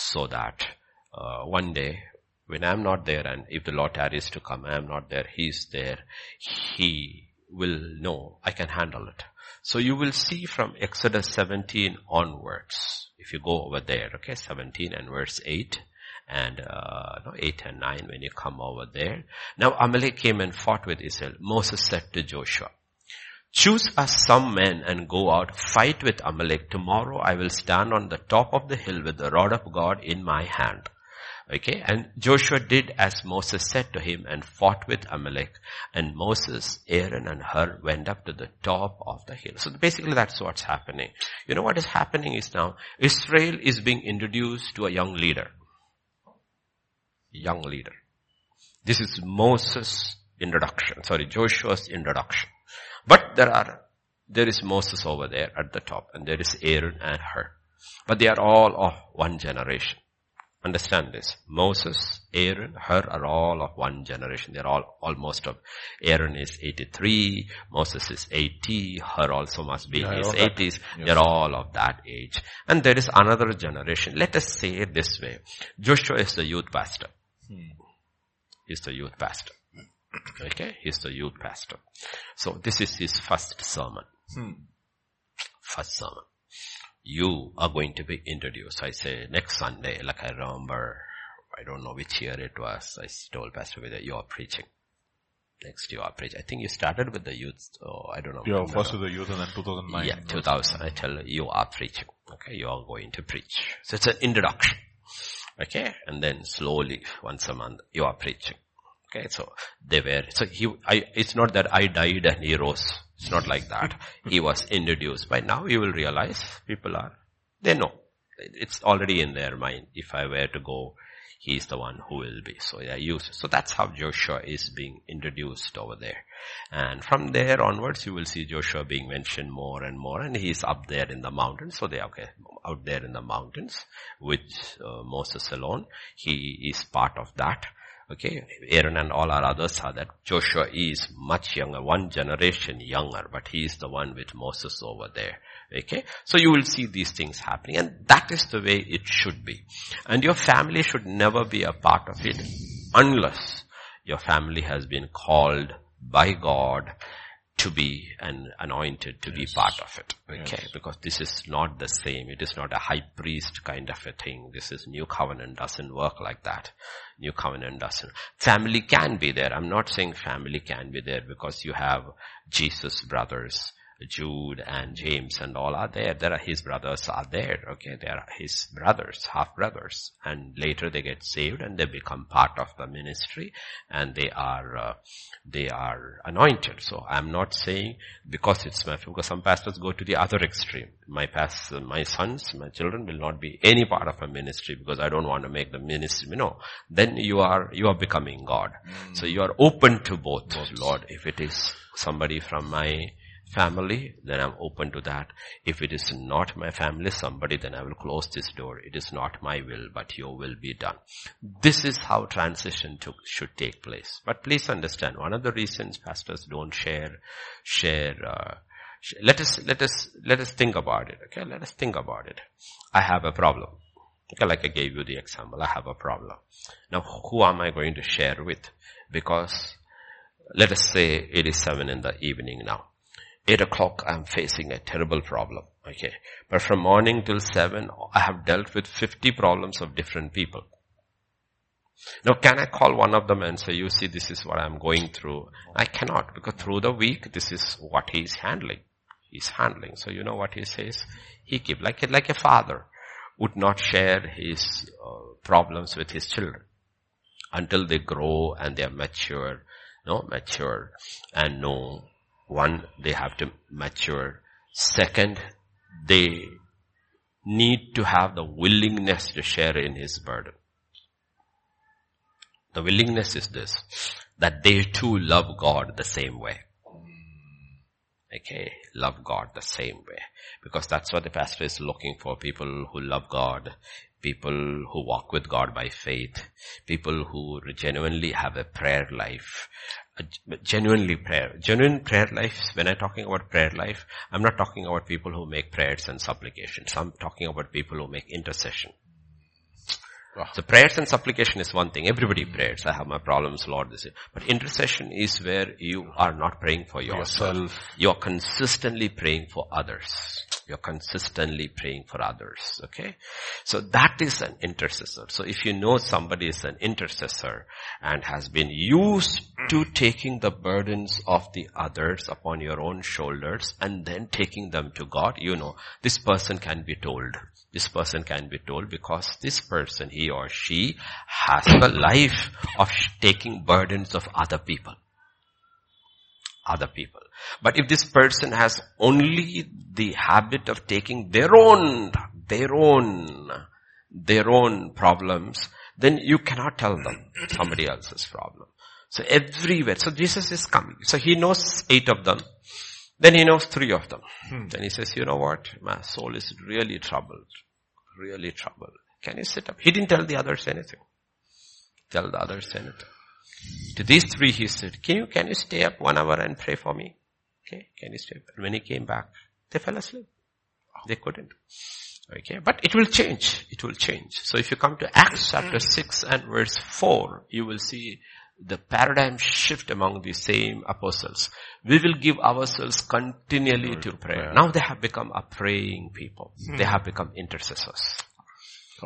[0.00, 0.66] So that,
[1.12, 2.00] uh, one day,
[2.46, 5.66] when I'm not there and if the Lord tarries to come, I'm not there, He's
[5.70, 5.98] there,
[6.38, 9.24] He will know I can handle it.
[9.62, 14.94] So you will see from Exodus 17 onwards, if you go over there, okay, 17
[14.94, 15.82] and verse 8,
[16.28, 19.24] and uh, no, 8 and 9 when you come over there.
[19.58, 21.34] Now Amalek came and fought with Israel.
[21.40, 22.70] Moses said to Joshua,
[23.52, 26.70] Choose us some men and go out, fight with Amalek.
[26.70, 30.04] Tomorrow I will stand on the top of the hill with the rod of God
[30.04, 30.88] in my hand.
[31.52, 35.50] Okay, and Joshua did as Moses said to him and fought with Amalek.
[35.92, 39.54] And Moses, Aaron and Hur went up to the top of the hill.
[39.56, 41.10] So basically that's what's happening.
[41.48, 45.50] You know what is happening is now, Israel is being introduced to a young leader.
[47.32, 47.92] young leader.
[48.84, 52.48] This is Moses' introduction, sorry, Joshua's introduction.
[53.06, 53.82] But there are,
[54.28, 57.50] there is Moses over there at the top and there is Aaron and Hur.
[58.06, 59.98] But they are all of one generation.
[60.62, 61.36] Understand this.
[61.48, 64.52] Moses, Aaron, Hur are all of one generation.
[64.52, 65.56] They're all almost of,
[66.02, 70.58] Aaron is 83, Moses is 80, Hur also must be yeah, in his 80s.
[70.58, 70.80] Yes.
[71.06, 72.42] They're all of that age.
[72.68, 74.16] And there is another generation.
[74.16, 75.38] Let us say it this way.
[75.78, 77.06] Joshua is the youth pastor.
[77.48, 77.70] Hmm.
[78.66, 79.54] He's the youth pastor.
[80.40, 80.76] Okay?
[80.82, 81.76] He's the youth pastor.
[82.36, 84.04] So this is his first sermon.
[84.34, 84.52] Hmm.
[85.60, 86.24] First sermon
[87.02, 88.82] you are going to be introduced.
[88.82, 91.02] I say next Sunday, like I remember,
[91.58, 94.66] I don't know which year it was, I told Pastor Vidya, you are preaching.
[95.64, 96.38] Next you are preaching.
[96.38, 98.42] I think you started with the youth, so I don't know.
[98.46, 100.06] Yeah, first with the youth and then 2009.
[100.06, 100.80] Yeah, 2000.
[100.80, 102.06] I tell you, you are preaching.
[102.32, 103.60] Okay, you are going to preach.
[103.82, 104.78] So it's an introduction.
[105.60, 108.56] Okay, and then slowly, once a month, you are preaching.
[109.14, 109.52] Okay, so
[109.84, 112.92] they were, so he, I, it's not that I died and he rose.
[113.18, 114.00] It's not like that.
[114.28, 115.28] he was introduced.
[115.28, 117.12] By now you will realize people are,
[117.60, 117.92] they know.
[118.38, 119.88] It's already in their mind.
[119.94, 120.94] If I were to go,
[121.40, 122.56] he's the one who will be.
[122.60, 123.28] So they use.
[123.32, 126.24] So that's how Joshua is being introduced over there.
[126.70, 130.20] And from there onwards, you will see Joshua being mentioned more and more.
[130.20, 131.78] And he's up there in the mountains.
[131.78, 132.28] So they are okay,
[132.64, 133.84] out there in the mountains
[134.20, 135.86] with uh, Moses alone.
[136.14, 137.66] He is part of that.
[138.12, 143.28] Okay, Aaron and all our others are that Joshua is much younger, one generation younger,
[143.32, 145.38] but he is the one with Moses over there.
[145.72, 149.44] Okay, so you will see these things happening and that is the way it should
[149.44, 149.62] be.
[150.06, 152.42] And your family should never be a part of it
[152.94, 153.62] unless
[154.04, 156.90] your family has been called by God
[157.60, 159.38] to be and anointed to yes.
[159.38, 160.14] be part of it.
[160.30, 160.62] Okay.
[160.62, 160.70] Yes.
[160.72, 162.30] Because this is not the same.
[162.30, 164.50] It is not a high priest kind of a thing.
[164.54, 166.70] This is new covenant doesn't work like that.
[167.18, 168.12] New covenant doesn't.
[168.38, 169.52] Family can be there.
[169.52, 172.04] I'm not saying family can be there because you have
[172.48, 173.72] Jesus brothers
[174.08, 176.14] Jude and James and all are there.
[176.14, 177.64] There are his brothers are there.
[177.72, 177.96] Okay.
[178.00, 180.12] They are his brothers, half brothers.
[180.24, 183.52] And later they get saved and they become part of the ministry
[183.90, 184.94] and they are, uh,
[185.44, 186.80] they are anointed.
[186.80, 187.96] So I'm not saying
[188.28, 190.88] because it's my, because some pastors go to the other extreme.
[191.06, 195.00] My past, my sons, my children will not be any part of a ministry because
[195.00, 196.58] I don't want to make the ministry, you know.
[196.88, 198.72] Then you are, you are becoming God.
[198.86, 199.16] Mm.
[199.16, 201.06] So you are open to both, both, Lord.
[201.08, 203.12] If it is somebody from my
[203.50, 205.28] family, then I'm open to that.
[205.64, 208.78] If it is not my family, somebody, then I will close this door.
[208.78, 210.96] It is not my will, but your will be done.
[211.62, 214.20] This is how transition should take place.
[214.24, 217.18] But please understand, one of the reasons pastors don't share,
[217.64, 218.54] share, uh,
[219.22, 221.18] let us, let us, let us think about it.
[221.26, 221.44] Okay.
[221.44, 222.40] Let us think about it.
[222.92, 223.70] I have a problem.
[224.32, 224.46] Okay.
[224.46, 225.62] Like I gave you the example.
[225.62, 226.36] I have a problem.
[226.92, 228.70] Now who am I going to share with?
[229.10, 229.74] Because
[230.54, 232.89] let us say it is seven in the evening now.
[233.50, 235.64] 8 o'clock, I'm facing a terrible problem.
[235.86, 236.12] Okay.
[236.48, 240.62] But from morning till 7, I have dealt with 50 problems of different people.
[242.24, 244.78] Now, can I call one of them and say, you see, this is what I'm
[244.78, 245.48] going through?
[245.74, 248.80] I cannot because through the week, this is what he's handling.
[249.30, 249.96] He's handling.
[249.96, 251.04] So you know what he says?
[251.44, 252.86] He keep, like, like a father
[253.38, 256.62] would not share his uh, problems with his children
[257.52, 259.64] until they grow and they are mature,
[260.06, 260.92] no, mature
[261.34, 262.09] and know
[262.50, 264.42] one, they have to mature.
[264.72, 265.40] Second,
[266.06, 266.44] they
[267.46, 270.52] need to have the willingness to share in his burden.
[272.74, 273.82] The willingness is this,
[274.38, 276.60] that they too love God the same way.
[278.34, 280.20] Okay, love God the same way.
[280.62, 283.74] Because that's what the pastor is looking for, people who love God,
[284.22, 286.48] people who walk with God by faith,
[286.86, 289.68] people who genuinely have a prayer life,
[290.62, 291.56] genuinely prayer.
[291.58, 295.46] Genuine prayer life, when I'm talking about prayer life, I'm not talking about people who
[295.46, 296.92] make prayers and supplications.
[296.96, 298.92] I'm talking about people who make intercession.
[300.52, 302.08] So prayers and supplication is one thing.
[302.08, 302.52] Everybody hmm.
[302.52, 302.86] prays.
[302.86, 303.90] I have my problems, Lord.
[303.90, 304.12] This is.
[304.32, 307.56] But intercession is where you are not praying for yourself.
[307.56, 307.80] yourself.
[307.96, 310.46] You are consistently praying for others.
[310.68, 312.80] You're consistently praying for others.
[312.84, 313.16] Okay.
[313.64, 315.26] So that is an intercessor.
[315.28, 317.66] So if you know somebody is an intercessor
[318.00, 319.92] and has been used to hmm.
[319.92, 325.06] taking the burdens of the others upon your own shoulders and then taking them to
[325.06, 327.36] God, you know, this person can be told.
[327.72, 330.96] This person can be told because this person, he or she,
[331.26, 332.90] has the life of
[333.20, 334.94] taking burdens of other people.
[336.66, 337.20] Other people.
[337.62, 342.12] But if this person has only the habit of taking their own,
[342.48, 343.50] their own,
[344.10, 348.68] their own problems, then you cannot tell them somebody else's problem.
[349.10, 349.96] So everywhere.
[349.96, 350.96] So Jesus is coming.
[351.02, 352.40] So he knows eight of them.
[353.20, 354.22] Then he knows three of them.
[354.48, 354.68] Hmm.
[354.68, 355.68] Then he says, you know what?
[355.82, 357.46] My soul is really troubled.
[358.18, 358.96] Really troubled.
[359.22, 359.78] Can you sit up?
[359.78, 361.00] He didn't tell the others anything.
[362.10, 362.94] Tell the others anything.
[363.96, 366.76] To these three he said, can you, can you stay up one hour and pray
[366.76, 367.16] for me?
[367.66, 368.42] Okay, can you stay up?
[368.56, 369.28] And when he came back,
[369.70, 370.26] they fell asleep.
[371.06, 371.52] They couldn't.
[372.38, 373.66] Okay, but it will change.
[373.70, 374.40] It will change.
[374.42, 378.20] So if you come to Acts chapter 6 and verse 4, you will see
[378.64, 381.50] the paradigm shift among the same apostles.
[381.84, 384.52] We will give ourselves continually to prayer.
[384.54, 386.52] Now they have become a praying people.
[386.66, 386.76] Hmm.
[386.76, 388.00] They have become intercessors.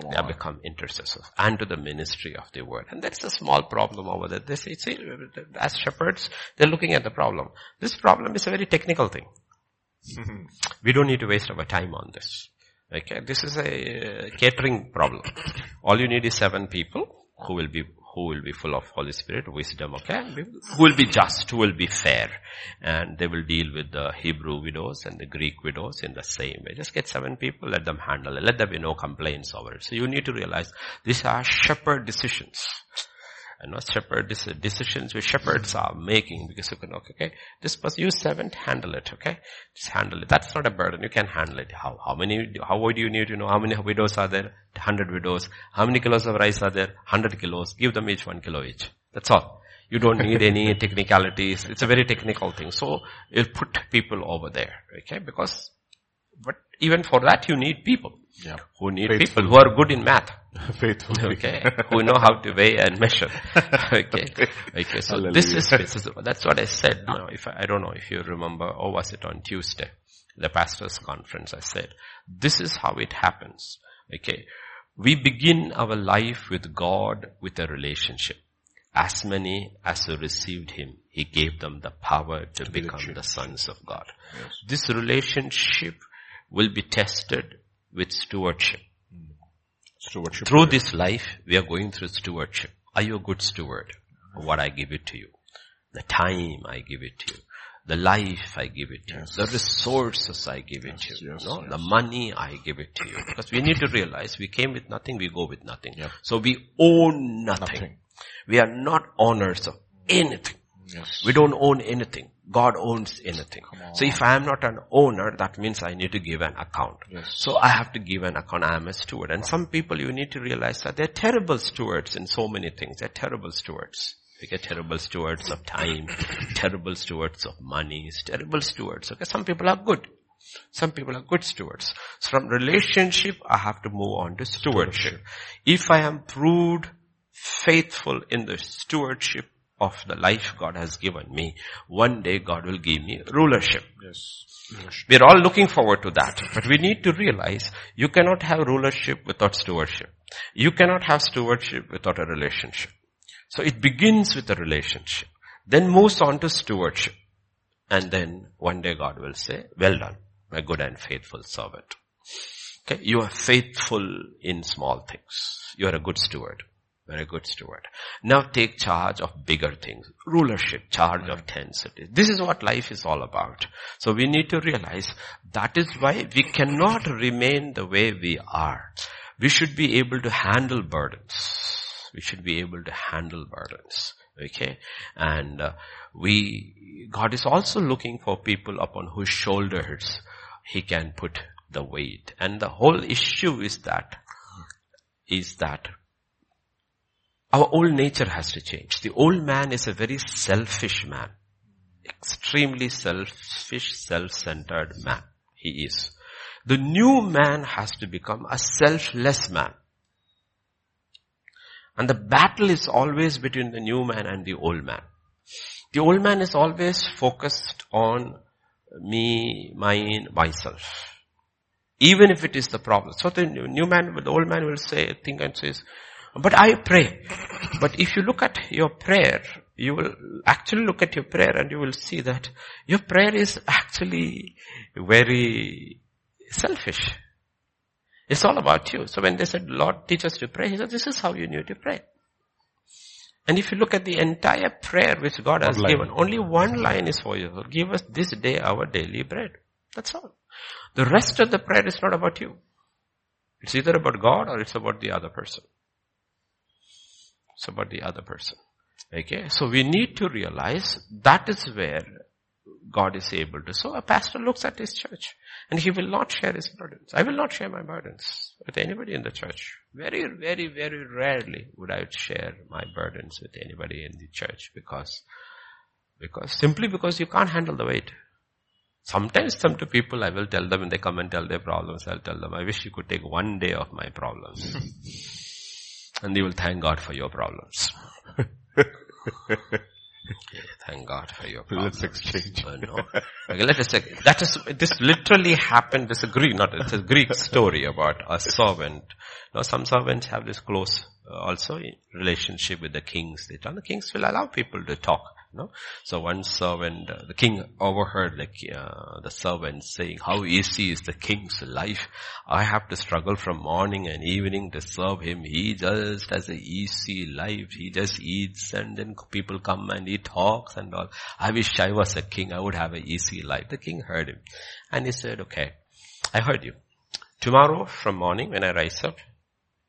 [0.03, 2.87] They have become intercessors and to the ministry of the word.
[2.91, 4.41] And that's a small problem over there.
[4.41, 4.99] They say, see,
[5.55, 7.51] as shepherds, they're looking at the problem.
[7.79, 9.27] This problem is a very technical thing.
[10.83, 12.49] we don't need to waste our time on this.
[12.93, 15.23] Okay, this is a catering problem.
[15.83, 17.85] All you need is seven people who will be
[18.15, 20.23] who will be full of Holy Spirit, wisdom, okay?
[20.77, 22.31] Who will be just, who will be fair.
[22.81, 26.63] And they will deal with the Hebrew widows and the Greek widows in the same
[26.65, 26.75] way.
[26.75, 28.45] Just get seven people, let them handle it.
[28.45, 29.85] Let there be no complaints over it.
[29.85, 30.73] So you need to realize
[31.05, 32.67] these are shepherd decisions
[33.61, 35.99] and not shepherd This decisions which shepherds mm-hmm.
[35.99, 37.33] are making because you can okay,
[37.63, 39.39] this person you servant handle it okay?
[39.75, 40.29] Just handle it.
[40.29, 41.03] That's not a burden.
[41.03, 41.73] You can handle it.
[41.73, 43.49] How how many how would you need to know?
[43.49, 44.53] How many widows are there?
[44.75, 45.49] 100 widows.
[45.73, 46.89] How many kilos of rice are there?
[47.11, 47.75] 100 kilos.
[47.75, 48.91] Give them each one kilo each.
[49.13, 49.63] That's all.
[49.91, 51.65] You don't need any technicalities.
[51.65, 52.71] It's a very technical thing.
[52.73, 53.01] So
[53.31, 55.19] you'll put people over there okay?
[55.19, 55.71] Because
[56.43, 58.57] but even for that you need people yeah.
[58.79, 59.43] who need Faithful.
[59.43, 60.31] people who are good in math.
[60.79, 61.17] Faithful.
[61.33, 61.63] Okay.
[61.91, 63.31] who know how to weigh and measure.
[63.93, 64.27] okay.
[64.77, 65.01] Okay.
[65.01, 65.33] So Hallelujah.
[65.33, 67.05] this is, this is, that's what I said.
[67.07, 69.91] Now, if I, I don't know if you remember, or was it on Tuesday,
[70.37, 71.89] the pastor's conference, I said,
[72.29, 73.79] this is how it happens.
[74.15, 74.47] Okay.
[74.97, 78.37] We begin our life with God with a relationship.
[78.95, 83.15] As many as who received Him, He gave them the power to, to become the,
[83.15, 84.05] the sons of God.
[84.39, 84.53] Yes.
[84.69, 85.95] This relationship
[86.55, 87.57] will be tested
[87.93, 88.81] with stewardship.
[89.99, 90.47] Stewardship.
[90.47, 92.71] Through this life, we are going through stewardship.
[92.95, 93.93] Are you a good steward
[94.37, 95.29] of what I give it to you?
[95.93, 97.41] The time I give it to you.
[97.87, 99.37] The life I give it to yes.
[99.37, 99.45] you.
[99.45, 101.33] The resources I give yes, it to you.
[101.33, 101.67] Yes, no?
[101.69, 103.17] The money I give it to you.
[103.27, 105.95] Because we need to realize we came with nothing, we go with nothing.
[105.97, 106.11] Yep.
[106.23, 107.75] So we own nothing.
[107.75, 107.97] nothing.
[108.47, 109.75] We are not owners of
[110.09, 110.57] anything.
[110.95, 111.23] Yes.
[111.27, 112.31] We don't own anything.
[112.51, 113.65] God owns anything.
[113.95, 116.99] So if I am not an owner, that means I need to give an account.
[117.11, 117.35] Yes.
[117.37, 118.65] So I have to give an account.
[118.65, 119.31] I am a steward.
[119.31, 122.99] And some people you need to realize that they're terrible stewards in so many things.
[122.99, 124.15] They're terrible stewards.
[124.41, 126.07] They get terrible stewards of time,
[126.55, 129.11] terrible stewards of money, terrible stewards.
[129.11, 130.07] Okay, some people are good.
[130.71, 131.95] Some people are good stewards.
[132.21, 135.23] So from relationship, I have to move on to stewardship.
[135.65, 136.89] If I am proved
[137.33, 139.47] faithful in the stewardship
[139.81, 141.57] of the life God has given me,
[141.89, 143.85] one day God will give me rulership.
[144.05, 144.45] Yes.
[145.09, 146.43] We're all looking forward to that.
[146.55, 150.11] But we need to realize you cannot have rulership without stewardship.
[150.55, 152.91] You cannot have stewardship without a relationship.
[153.49, 155.29] So it begins with a relationship,
[155.67, 157.15] then moves on to stewardship.
[157.91, 160.17] And then one day God will say, well done,
[160.51, 161.95] my good and faithful servant.
[162.87, 164.07] Okay, you are faithful
[164.41, 165.75] in small things.
[165.77, 166.63] You are a good steward.
[167.07, 167.87] Very good steward.
[168.23, 170.11] Now take charge of bigger things.
[170.27, 172.09] Rulership, charge of ten cities.
[172.11, 173.67] This is what life is all about.
[173.99, 175.13] So we need to realize
[175.53, 178.93] that is why we cannot remain the way we are.
[179.39, 182.11] We should be able to handle burdens.
[182.15, 184.15] We should be able to handle burdens.
[184.43, 184.79] Okay?
[185.15, 185.73] And uh,
[186.15, 190.21] we, God is also looking for people upon whose shoulders
[190.67, 191.41] He can put
[191.71, 192.33] the weight.
[192.41, 194.17] And the whole issue is that,
[195.29, 195.89] is that
[197.55, 199.01] our old nature has to change.
[199.01, 201.31] The old man is a very selfish man.
[202.05, 205.23] Extremely selfish, self-centered man.
[205.55, 206.11] He is.
[206.67, 209.73] The new man has to become a selfless man.
[211.97, 215.03] And the battle is always between the new man and the old man.
[215.93, 218.35] The old man is always focused on
[219.01, 220.83] me, mine, myself.
[222.01, 223.13] Even if it is the problem.
[223.17, 225.85] So the new man, the old man will say, think and says,
[226.37, 227.27] but I pray.
[227.81, 229.43] But if you look at your prayer,
[229.77, 230.15] you will
[230.47, 232.49] actually look at your prayer and you will see that
[232.87, 234.57] your prayer is actually
[234.97, 236.01] very
[236.51, 237.11] selfish.
[238.29, 239.07] It's all about you.
[239.07, 241.47] So when they said, Lord, teach us to pray, he said, this is how you
[241.47, 242.01] need to pray.
[243.47, 246.81] And if you look at the entire prayer which God has one given, only one
[246.81, 247.63] line is for you.
[247.69, 249.51] Give us this day our daily bread.
[249.95, 250.35] That's all.
[250.95, 252.57] The rest of the prayer is not about you.
[253.61, 255.65] It's either about God or it's about the other person.
[257.57, 258.59] It's about the other person.
[259.13, 259.49] Okay.
[259.49, 262.05] So we need to realize that is where
[262.91, 263.75] God is able to.
[263.75, 265.35] So a pastor looks at his church
[265.71, 267.11] and he will not share his burdens.
[267.13, 269.77] I will not share my burdens with anybody in the church.
[269.93, 275.23] Very, very, very rarely would I share my burdens with anybody in the church because,
[276.21, 278.11] because, simply because you can't handle the weight.
[279.03, 282.21] Sometimes some people I will tell them when they come and tell their problems, I'll
[282.21, 284.77] tell them, I wish you could take one day of my problems.
[286.23, 287.91] and they will thank God for your problems.
[290.87, 292.03] Thank God for your problems.
[292.03, 292.65] Let's exchange.
[292.65, 292.97] Uh, no.
[293.49, 296.93] Okay, let us say, that is, this literally happened, this is a Greek, not, it's
[296.93, 299.05] a Greek story about a servant.
[299.55, 301.79] Now some servants have this close, uh, also
[302.15, 303.49] relationship with the kings.
[303.49, 305.34] They tell the kings will allow people to talk.
[305.55, 305.71] No?
[306.03, 311.03] So one servant, uh, the king overheard like, uh, the servant saying, how easy is
[311.03, 312.09] the king's life.
[312.49, 315.45] I have to struggle from morning and evening to serve him.
[315.45, 317.73] He just has an easy life.
[317.79, 321.11] He just eats and then people come and he talks and all.
[321.39, 322.53] I wish I was a king.
[322.53, 323.69] I would have an easy life.
[323.69, 324.41] The king heard him
[324.91, 325.75] and he said, okay,
[326.33, 326.73] I heard you.
[327.41, 329.19] Tomorrow from morning when I rise up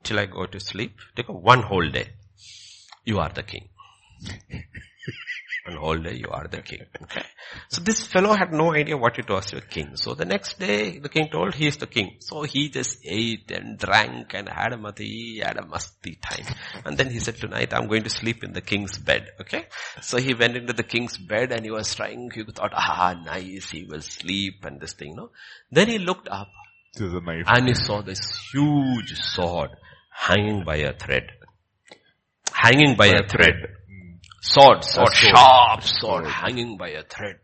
[0.04, 2.10] till I go to sleep, take one whole day.
[3.04, 3.70] You are the king.
[5.66, 6.86] and whole day you are the king.
[7.04, 7.24] Okay.
[7.70, 9.96] So this fellow had no idea what it was to a king.
[9.96, 12.18] So the next day the king told he is the king.
[12.20, 16.46] So he just ate and drank and had a mati, had a masti time.
[16.86, 19.32] And then he said tonight I'm going to sleep in the king's bed.
[19.42, 19.66] Okay.
[20.02, 23.70] So he went into the king's bed and he was trying, he thought, ah nice,
[23.70, 25.32] he will sleep and this thing, no.
[25.72, 26.50] Then he looked up.
[26.98, 28.22] And he saw this
[28.54, 29.72] huge sword
[30.12, 31.32] hanging by a thread.
[32.54, 33.30] Hanging by, by a thread.
[33.30, 33.76] thread
[34.46, 37.40] sword, sword, sharp sword hanging by a thread.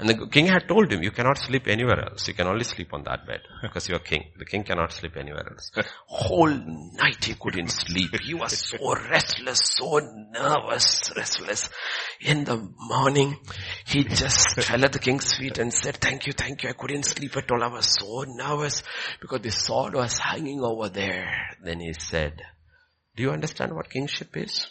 [0.00, 2.28] And the king had told him, you cannot sleep anywhere else.
[2.28, 4.26] You can only sleep on that bed because you're king.
[4.38, 5.72] The king cannot sleep anywhere else.
[6.06, 8.10] Whole night he couldn't sleep.
[8.22, 11.68] He was so restless, so nervous, restless.
[12.20, 13.38] In the morning,
[13.86, 16.68] he just fell at the king's feet and said, thank you, thank you.
[16.68, 17.64] I couldn't sleep at all.
[17.64, 18.84] I was so nervous
[19.20, 21.56] because the sword was hanging over there.
[21.64, 22.40] Then he said,
[23.16, 24.68] do you understand what kingship is?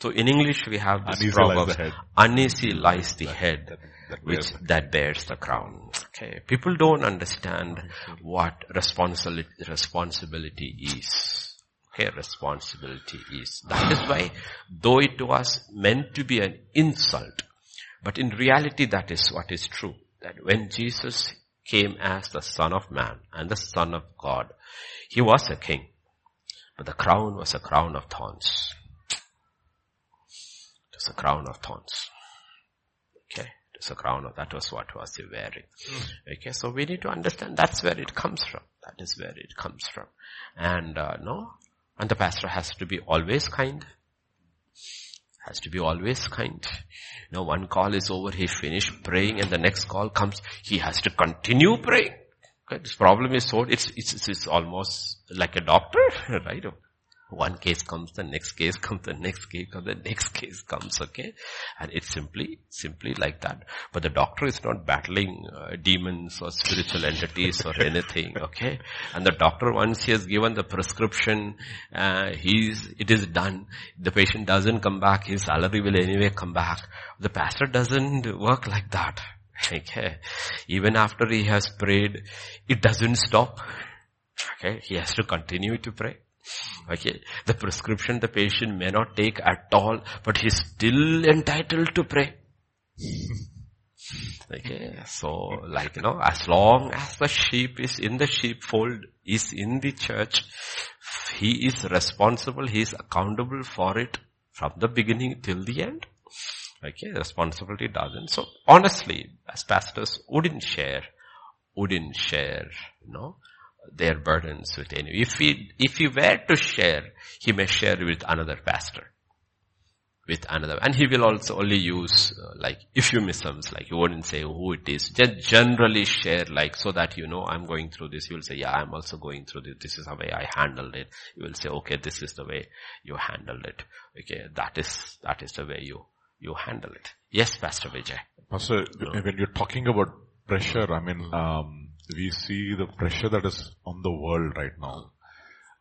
[0.00, 3.78] So in English we have this uneasy proverb, lies uneasy lies the head, that,
[4.08, 5.90] that which that bears the crown.
[6.08, 7.82] Okay, people don't understand
[8.22, 11.54] what responsibility responsibility is.
[11.92, 13.60] Okay, responsibility is.
[13.68, 14.32] That is why,
[14.70, 17.42] though it was meant to be an insult,
[18.02, 19.96] but in reality that is what is true.
[20.22, 21.34] That when Jesus
[21.66, 24.46] came as the Son of Man and the Son of God,
[25.10, 25.88] He was a king,
[26.78, 28.74] but the crown was a crown of thorns.
[31.10, 32.08] A crown of thorns.
[33.32, 33.48] Okay.
[33.74, 35.64] It's a crown of, that was what was he wearing.
[35.90, 36.36] Mm.
[36.36, 36.52] Okay.
[36.52, 38.62] So we need to understand that's where it comes from.
[38.84, 40.06] That is where it comes from.
[40.56, 41.50] And, uh, no.
[41.98, 43.84] And the pastor has to be always kind.
[45.46, 46.66] Has to be always kind.
[47.30, 50.78] You know, one call is over, he finished praying and the next call comes, he
[50.78, 52.14] has to continue praying.
[52.70, 56.00] Okay, this problem is so, it's, it's, it's almost like a doctor,
[56.46, 56.64] right?
[57.30, 61.00] One case comes, the next case comes, the next case comes, the next case comes,
[61.00, 61.34] okay?
[61.78, 63.64] And it's simply, simply like that.
[63.92, 68.80] But the doctor is not battling uh, demons or spiritual entities or anything, okay?
[69.14, 71.56] And the doctor, once he has given the prescription,
[71.94, 73.66] uh, he's, it is done.
[73.98, 76.88] The patient doesn't come back, his salary will anyway come back.
[77.20, 79.20] The pastor doesn't work like that.
[79.72, 80.16] Okay.
[80.68, 82.22] Even after he has prayed,
[82.66, 83.60] it doesn't stop.
[84.56, 84.80] Okay.
[84.82, 86.16] He has to continue to pray.
[86.90, 87.20] Okay.
[87.46, 92.34] The prescription the patient may not take at all, but he's still entitled to pray.
[94.52, 95.30] Okay, so
[95.68, 99.92] like, you know, as long as the sheep is in the sheepfold, is in the
[99.92, 100.44] church,
[101.36, 104.18] he is responsible, he is accountable for it
[104.50, 106.06] from the beginning till the end.
[106.84, 108.30] Okay, responsibility doesn't.
[108.30, 111.02] So honestly, as pastors, wouldn't share,
[111.76, 112.66] wouldn't share,
[113.06, 113.36] you know,
[113.92, 115.20] their burdens with any.
[115.20, 119.12] If he, if he were to share, he may share with another pastor.
[120.28, 124.42] With another, and he will also only use uh, like euphemisms, like you wouldn't say
[124.42, 125.08] who it is.
[125.08, 128.30] Just generally share like so that you know I'm going through this.
[128.30, 129.74] You will say, yeah, I'm also going through this.
[129.80, 131.08] This is the way I handled it.
[131.34, 132.68] You will say, okay, this is the way
[133.02, 133.82] you handled it.
[134.20, 136.04] Okay, that is that is the way you
[136.38, 137.12] you handle it.
[137.32, 138.18] Yes, Pastor Vijay.
[138.50, 139.20] Pastor, no.
[139.22, 140.08] when you're talking about
[140.46, 145.12] pressure, I mean, um, we see the pressure that is on the world right now.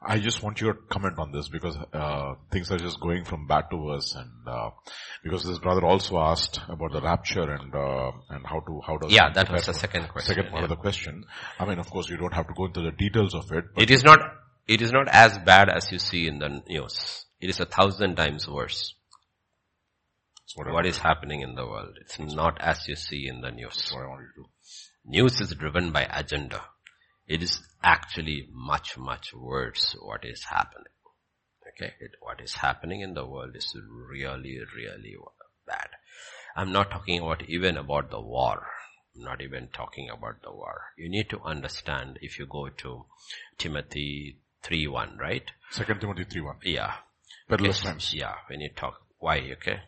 [0.02, 3.66] I just want your comment on this because uh, things are just going from bad
[3.72, 4.70] to worse, and uh,
[5.24, 9.12] because this brother also asked about the rapture and uh, and how to how does
[9.12, 10.64] yeah that was the second question second part yeah.
[10.64, 11.26] of the question.
[11.60, 13.66] I mean, of course, you don't have to go into the details of it.
[13.76, 14.20] it is not
[14.70, 17.26] it is not as bad as you see in the news.
[17.42, 18.94] It is a thousand times worse.
[20.56, 21.98] what, What is happening in the world?
[22.02, 23.76] It's not as you see in the news.
[23.76, 24.46] That's what I wanted to do.
[25.12, 26.66] News is driven by agenda.
[27.28, 30.94] It is actually much, much worse what is happening.
[31.68, 35.16] Okay, it, what is happening in the world is really, really
[35.66, 35.88] bad.
[36.56, 38.68] I'm not talking about even about the war.
[39.16, 40.80] I'm not even talking about the war.
[40.96, 43.06] You need to understand if you go to
[43.58, 45.50] Timothy 3.1, right?
[45.72, 46.56] Second Timothy 3 1.
[46.66, 46.94] Yeah.
[47.48, 48.14] Perilous Okay, times.
[48.14, 49.80] Yeah, when you talk, why, okay?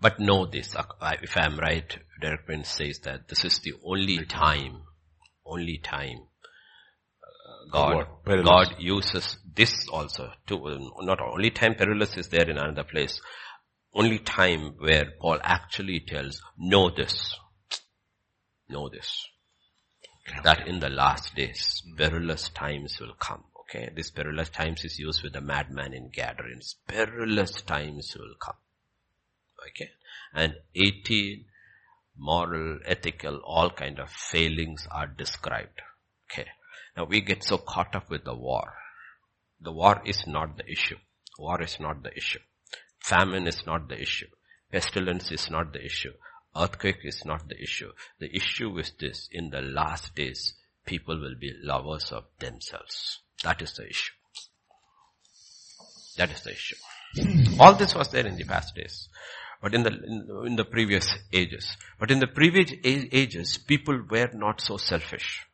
[0.00, 0.74] But know this,
[1.22, 4.82] if I'm right, Derek Prince says that this is the only time,
[5.46, 6.18] only time
[7.72, 12.58] uh, God, God uses this also to, uh, not only time perilous is there in
[12.58, 13.20] another place,
[13.94, 17.36] only time where Paul actually tells, know this,
[18.68, 19.28] know this,
[20.42, 23.44] that in the last days, perilous times will come.
[23.60, 26.76] Okay, this perilous times is used with the madman in Gadarenes.
[26.86, 28.56] Perilous times will come.
[29.68, 29.90] Okay,
[30.34, 31.44] and 18
[32.16, 35.80] moral, ethical, all kind of failings are described.
[36.30, 36.48] Okay,
[36.96, 38.74] now we get so caught up with the war.
[39.60, 40.98] The war is not the issue.
[41.38, 42.40] War is not the issue.
[43.00, 44.28] Famine is not the issue.
[44.70, 46.12] Pestilence is not the issue.
[46.56, 47.90] Earthquake is not the issue.
[48.18, 50.54] The issue is this, in the last days,
[50.86, 53.20] people will be lovers of themselves.
[53.42, 54.12] That is the issue.
[56.16, 56.76] That is the issue.
[57.58, 59.08] All this was there in the past days.
[59.64, 61.78] But in the, in, in the previous ages.
[61.98, 65.46] But in the previous ages, people were not so selfish.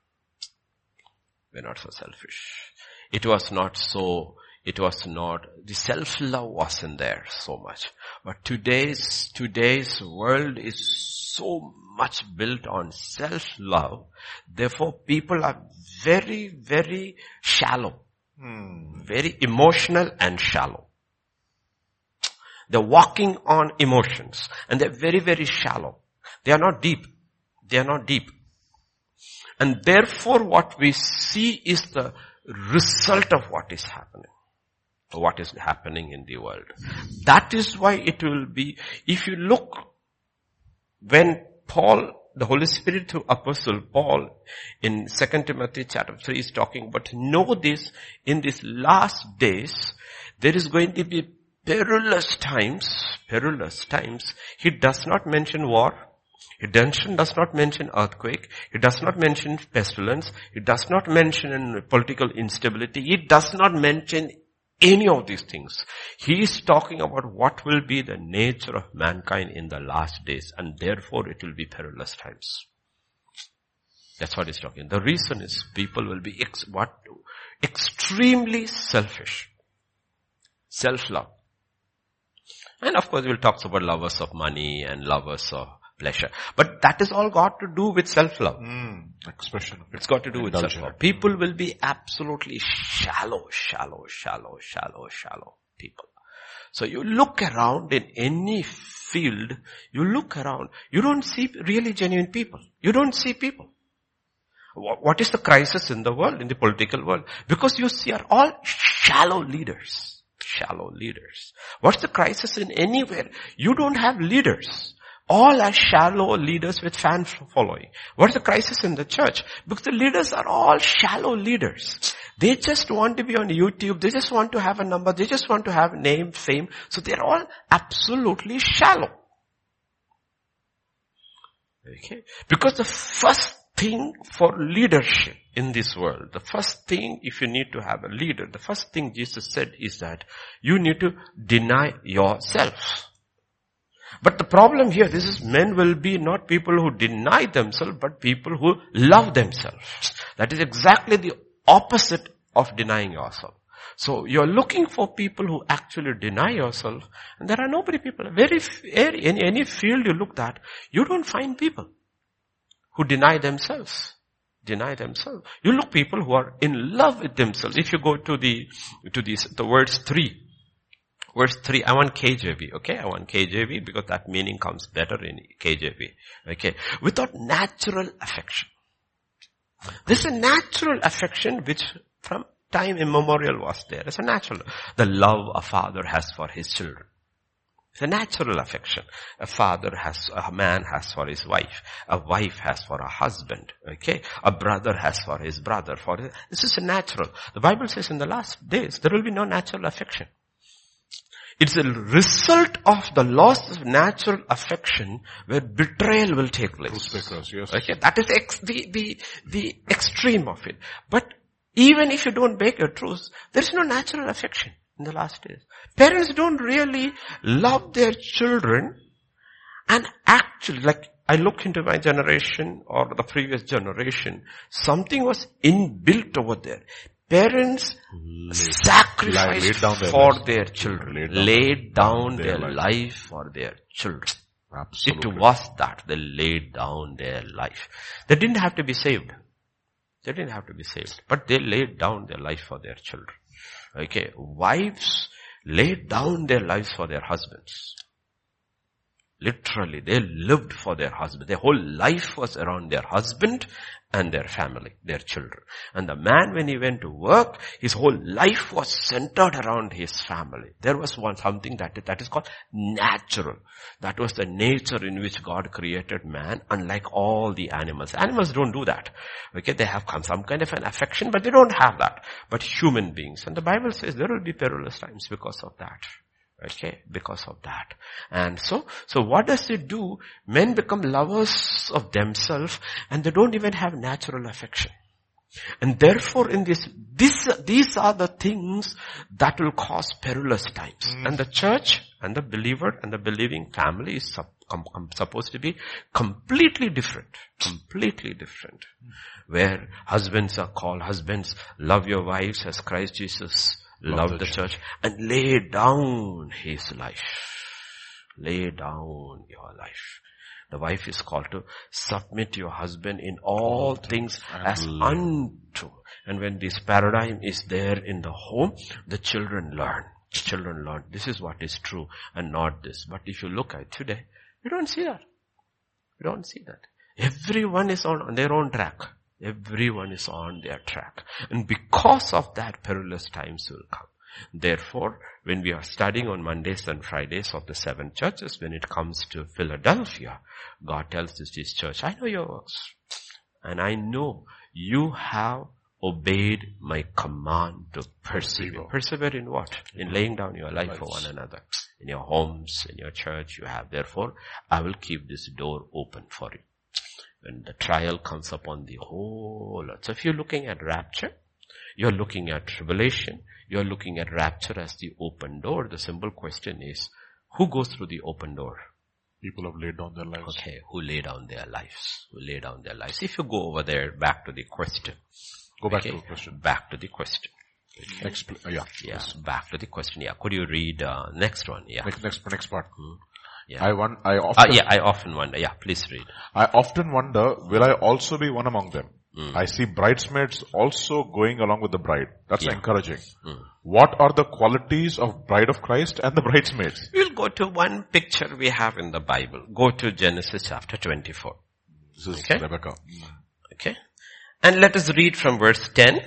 [1.55, 2.73] Were not so selfish.
[3.13, 4.35] It was not so,
[4.65, 7.93] it was not, the self-love wasn't there so much.
[8.25, 14.07] But today's, today's world is so much built on self-love.
[14.53, 15.63] Therefore people are
[16.03, 18.01] very, very shallow.
[18.41, 19.03] Hmm.
[19.05, 20.90] Very emotional and shallow.
[22.71, 25.99] They're walking on emotions and they're very, very shallow.
[26.45, 27.05] They are not deep.
[27.69, 28.31] They are not deep.
[29.59, 32.15] And therefore what we see is the
[32.47, 34.31] result of what is happening.
[35.13, 36.67] What is happening in the world.
[37.25, 39.77] That is why it will be, if you look
[41.07, 44.29] when Paul, the Holy Spirit through Apostle Paul
[44.81, 47.91] in 2 Timothy chapter 3 is talking, but know this,
[48.25, 49.95] in these last days,
[50.39, 51.29] there is going to be
[51.65, 54.35] perilous times, perilous times.
[54.59, 55.95] He does not mention war.
[56.59, 58.51] He does not mention earthquake.
[58.73, 60.33] He does not mention pestilence.
[60.53, 63.03] He does not mention political instability.
[63.03, 64.31] He does not mention
[64.81, 65.85] any of these things.
[66.19, 70.53] He is talking about what will be the nature of mankind in the last days
[70.57, 72.67] and therefore it will be perilous times.
[74.19, 74.89] That's what he's talking.
[74.89, 76.93] The reason is people will be ex- what,
[77.63, 79.51] extremely selfish.
[80.69, 81.29] Self-love.
[82.83, 85.69] And of course we'll talk about lovers of money and lovers of
[85.99, 86.31] pleasure.
[86.57, 88.59] But that is all got to do with self-love.
[88.59, 90.99] Mm, expression It's got to do with self-love.
[90.99, 96.07] People will be absolutely shallow, shallow, shallow, shallow, shallow people.
[96.73, 99.57] So you look around in any field,
[99.93, 102.61] you look around, you don't see really genuine people.
[102.81, 103.69] You don't see people.
[104.75, 107.25] What is the crisis in the world, in the political world?
[107.49, 110.20] Because you see are all shallow leaders.
[110.53, 111.53] Shallow leaders.
[111.81, 113.31] What's the crisis in anywhere?
[113.57, 114.95] You don't have leaders.
[115.29, 117.91] All are shallow leaders with fan following.
[118.17, 119.45] What's the crisis in the church?
[119.69, 122.17] Because the leaders are all shallow leaders.
[122.37, 124.01] They just want to be on YouTube.
[124.01, 125.13] They just want to have a number.
[125.13, 126.69] They just want to have name, fame.
[126.89, 129.11] So they're all absolutely shallow.
[131.87, 132.25] Okay?
[132.49, 137.73] Because the first thing for leadership in this world, the first thing if you need
[137.73, 140.25] to have a leader, the first thing Jesus said is that
[140.61, 141.13] you need to
[141.47, 143.07] deny yourself.
[144.23, 148.21] But the problem here, this is men will be not people who deny themselves, but
[148.21, 150.13] people who love themselves.
[150.37, 151.33] That is exactly the
[151.67, 153.55] opposite of denying yourself.
[153.97, 157.05] So you're looking for people who actually deny yourself,
[157.39, 158.27] and there are nobody people.
[158.35, 158.61] Very,
[158.93, 160.59] any any field you look at,
[160.91, 161.87] you don't find people
[163.01, 164.13] who deny themselves.
[164.63, 165.47] Deny themselves.
[165.63, 167.79] You look people who are in love with themselves.
[167.79, 168.67] If you go to the,
[169.15, 170.37] to these, the words three,
[171.35, 172.99] verse 3, I want KJV, okay?
[172.99, 176.11] I want KJV because that meaning comes better in KJV,
[176.53, 176.75] okay?
[177.01, 178.69] Without natural affection.
[180.07, 181.83] This is a natural affection which
[182.21, 184.03] from time immemorial was there.
[184.07, 184.61] It's a natural,
[184.97, 187.07] the love a father has for his children.
[187.93, 189.03] It's a natural affection.
[189.41, 191.83] A father has, a man has for his wife.
[192.09, 193.73] A wife has for a husband.
[193.95, 194.23] Okay?
[194.45, 195.97] A brother has for his brother.
[195.97, 197.29] For his, this is a natural.
[197.53, 200.29] The Bible says in the last days, there will be no natural affection.
[201.59, 207.13] It's a result of the loss of natural affection where betrayal will take place.
[207.53, 207.75] yes.
[207.75, 210.77] Okay, that is ex- the, the, the extreme of it.
[211.11, 211.35] But
[211.75, 215.43] even if you don't break your truth, there is no natural affection in the last
[215.43, 215.61] days.
[215.97, 218.95] Parents don't really love their children
[219.91, 226.39] and actually, like I look into my generation or the previous generation, something was inbuilt
[226.39, 226.83] over there.
[227.29, 227.97] Parents
[228.53, 230.47] sacrificed down their for lives.
[230.47, 234.31] their children, Laid down laid down their their life for their children.
[234.77, 235.31] Absolutely.
[235.33, 237.89] It was that they laid down their life.
[238.29, 239.33] They didn't have to be saved.
[240.25, 243.37] They didn't have to be saved, but they laid down their life for their children.
[243.97, 245.29] Okay, wives
[245.67, 247.97] laid down their lives for their husbands.
[249.41, 251.49] Literally, they lived for their husband.
[251.49, 253.67] Their whole life was around their husband
[254.13, 255.63] and their family, their children.
[255.95, 260.21] And the man, when he went to work, his whole life was centered around his
[260.21, 260.71] family.
[260.81, 263.57] There was one something that, that is called natural.
[264.01, 268.15] That was the nature in which God created man, unlike all the animals.
[268.15, 269.11] Animals don't do that.
[269.57, 272.25] Okay, they have some kind of an affection, but they don't have that.
[272.49, 273.45] But human beings.
[273.47, 276.01] And the Bible says there will be perilous times because of that.
[276.63, 277.95] Okay, because of that.
[278.31, 280.19] And so, so what does it do?
[280.47, 282.79] Men become lovers of themselves
[283.11, 284.91] and they don't even have natural affection.
[285.81, 288.95] And therefore in this, this, these are the things
[289.37, 291.07] that will cause perilous times.
[291.07, 291.27] Hmm.
[291.27, 295.53] And the church and the believer and the believing family is sup- com- com- supposed
[295.53, 295.77] to be
[296.15, 297.37] completely different.
[297.59, 298.85] Completely different.
[299.03, 299.11] Hmm.
[299.49, 305.29] Where husbands are called, husbands love your wives as Christ Jesus loved the church and
[305.29, 307.23] lay down his life.
[308.39, 310.21] Lay down your life.
[310.71, 315.91] The wife is called to submit your husband in all things as unto.
[316.27, 318.77] And when this paradigm is there in the home,
[319.07, 320.05] the children learn.
[320.31, 321.05] Children learn.
[321.11, 323.05] This is what is true and not this.
[323.05, 324.27] But if you look at today,
[324.63, 325.23] you don't see that.
[326.21, 326.81] You don't see that.
[327.19, 329.01] Everyone is on, on their own track.
[329.43, 331.25] Everyone is on their track.
[331.51, 334.07] And because of that, perilous times will come.
[334.53, 338.89] Therefore, when we are studying on Mondays and Fridays of the seven churches, when it
[338.89, 340.41] comes to Philadelphia,
[340.85, 342.95] God tells this, this church, I know your works.
[343.63, 345.67] And I know you have
[346.03, 348.85] obeyed my command to persevere.
[348.85, 349.77] Persevere in what?
[349.95, 351.61] In laying down your life for one another.
[352.01, 353.91] In your homes, in your church, you have.
[353.91, 354.35] Therefore,
[354.71, 356.61] I will keep this door open for you
[357.43, 360.05] when the trial comes upon the whole earth.
[360.05, 361.33] So if you're looking at rapture,
[361.97, 365.89] you're looking at tribulation, you're looking at rapture as the open door.
[365.89, 367.09] The simple question is,
[367.57, 368.77] who goes through the open door?
[369.43, 370.57] People have laid down their lives.
[370.59, 372.27] Okay, who lay down their lives?
[372.31, 373.23] Who lay down their lives?
[373.23, 375.15] If you go over there, back to the question.
[375.83, 376.61] Go back Okay, to the question.
[376.63, 377.51] Back to the question.
[378.21, 378.85] Expl- yeah.
[379.03, 380.23] Yeah, back to the question.
[380.23, 381.85] Yeah, could you read uh, next one?
[381.87, 382.05] Yeah.
[382.05, 382.87] Next, next, next part.
[383.71, 383.85] Yeah.
[383.89, 385.57] I want, I Uh, often, yeah, I often wonder.
[385.65, 386.27] Yeah, please read.
[386.55, 389.11] I often wonder, will I also be one among them?
[389.35, 389.57] Hmm.
[389.57, 392.31] I see bridesmaids also going along with the bride.
[392.49, 392.75] That's Yeah.
[392.75, 393.21] encouraging.
[393.45, 393.61] Hmm.
[393.97, 397.11] What are the qualities of bride of Christ and the bridesmaids?
[397.15, 399.63] We'll go to one picture we have in the Bible.
[399.83, 401.55] Go to Genesis chapter 24.
[402.17, 402.59] This is Okay.
[402.65, 402.95] Rebecca.
[403.75, 403.95] Okay.
[404.65, 406.19] And let us read from verse 10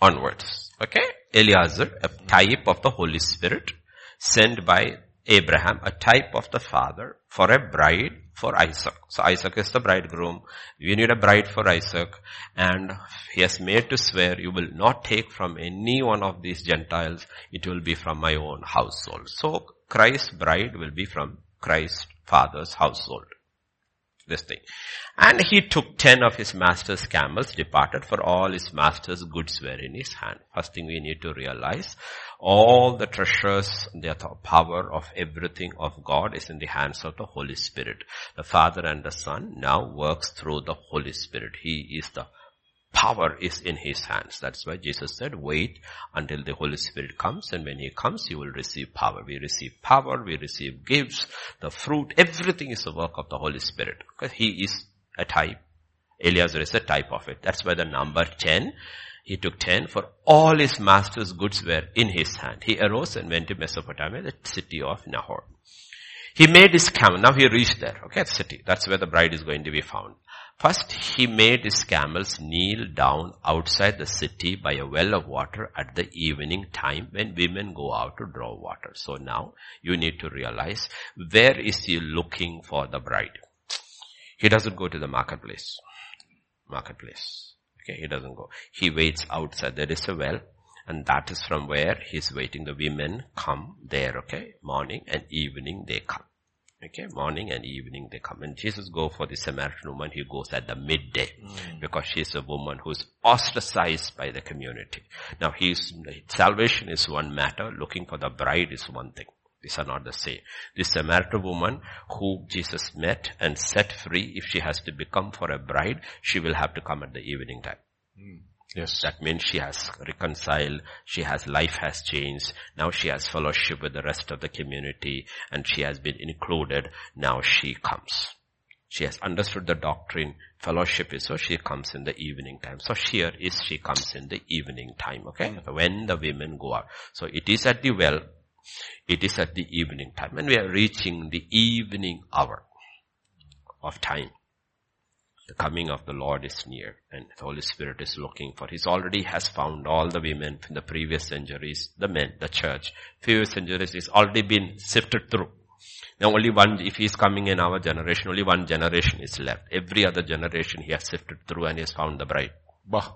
[0.00, 0.72] onwards.
[0.82, 1.04] Okay.
[1.34, 3.70] Eliezer, a type of the Holy Spirit,
[4.18, 4.96] sent by
[5.28, 8.94] Abraham, a type of the father, for a bride for Isaac.
[9.08, 10.42] So Isaac is the bridegroom.
[10.78, 12.14] You need a bride for Isaac.
[12.56, 12.92] And
[13.34, 17.26] he has made to swear, you will not take from any one of these Gentiles.
[17.52, 19.28] It will be from my own household.
[19.28, 23.26] So Christ's bride will be from Christ's father's household
[24.28, 24.58] this thing.
[25.16, 29.78] And he took ten of his master's camels, departed for all his master's goods were
[29.78, 30.38] in his hand.
[30.54, 31.96] First thing we need to realize,
[32.38, 37.26] all the treasures, the power of everything of God is in the hands of the
[37.26, 38.04] Holy Spirit.
[38.36, 41.54] The Father and the Son now works through the Holy Spirit.
[41.60, 42.26] He is the
[42.92, 44.40] power is in his hands.
[44.40, 45.78] That's why Jesus said, wait
[46.14, 49.22] until the Holy Spirit comes and when he comes, you will receive power.
[49.26, 51.26] We receive power, we receive gifts,
[51.60, 53.98] the fruit, everything is the work of the Holy Spirit.
[54.08, 54.84] Because he is
[55.18, 55.60] a type.
[56.24, 57.38] Eliezer is a type of it.
[57.42, 58.72] That's why the number 10,
[59.24, 62.64] he took 10 for all his master's goods were in his hand.
[62.64, 65.44] He arose and went to Mesopotamia, the city of Nahor.
[66.34, 67.20] He made his camel.
[67.20, 68.00] Now he reached there.
[68.06, 68.62] Okay, city.
[68.64, 70.14] That's where the bride is going to be found.
[70.58, 75.70] First, he made his camels kneel down outside the city by a well of water
[75.76, 78.90] at the evening time when women go out to draw water.
[78.94, 80.88] So now you need to realize
[81.30, 83.38] where is he looking for the bride?
[84.36, 85.78] He doesn't go to the marketplace.
[86.68, 87.54] Marketplace.
[87.82, 88.50] Okay, he doesn't go.
[88.72, 89.76] He waits outside.
[89.76, 90.40] There is a well
[90.88, 92.64] and that is from where he's waiting.
[92.64, 94.54] The women come there, okay?
[94.62, 96.24] Morning and evening they come.
[96.80, 98.42] Okay, morning and evening they come.
[98.42, 101.80] And Jesus go for the Samaritan woman, he goes at the midday mm.
[101.80, 105.02] because she's a woman who's ostracized by the community.
[105.40, 105.92] Now he's,
[106.28, 109.26] salvation is one matter, looking for the bride is one thing.
[109.60, 110.38] These are not the same.
[110.76, 111.80] This Samaritan woman
[112.16, 116.38] who Jesus met and set free, if she has to become for a bride, she
[116.38, 117.78] will have to come at the evening time.
[118.16, 118.42] Mm.
[118.74, 119.00] Yes.
[119.02, 123.94] That means she has reconciled, she has, life has changed, now she has fellowship with
[123.94, 128.34] the rest of the community and she has been included, now she comes.
[128.90, 132.80] She has understood the doctrine, fellowship is so she comes in the evening time.
[132.80, 135.50] So here is she comes in the evening time, okay?
[135.50, 135.74] Mm.
[135.74, 136.86] When the women go out.
[137.12, 138.20] So it is at the well,
[139.06, 142.64] it is at the evening time and we are reaching the evening hour
[143.82, 144.30] of time.
[145.48, 148.68] The coming of the Lord is near and the Holy Spirit is looking for.
[148.68, 152.92] He's already has found all the women from the previous centuries, the men, the church.
[153.22, 155.48] Few centuries is already been sifted through.
[156.20, 159.62] Now only one, if he's coming in our generation, only one generation is left.
[159.72, 162.52] Every other generation he has sifted through and he has found the bride.
[162.84, 163.14] Bah.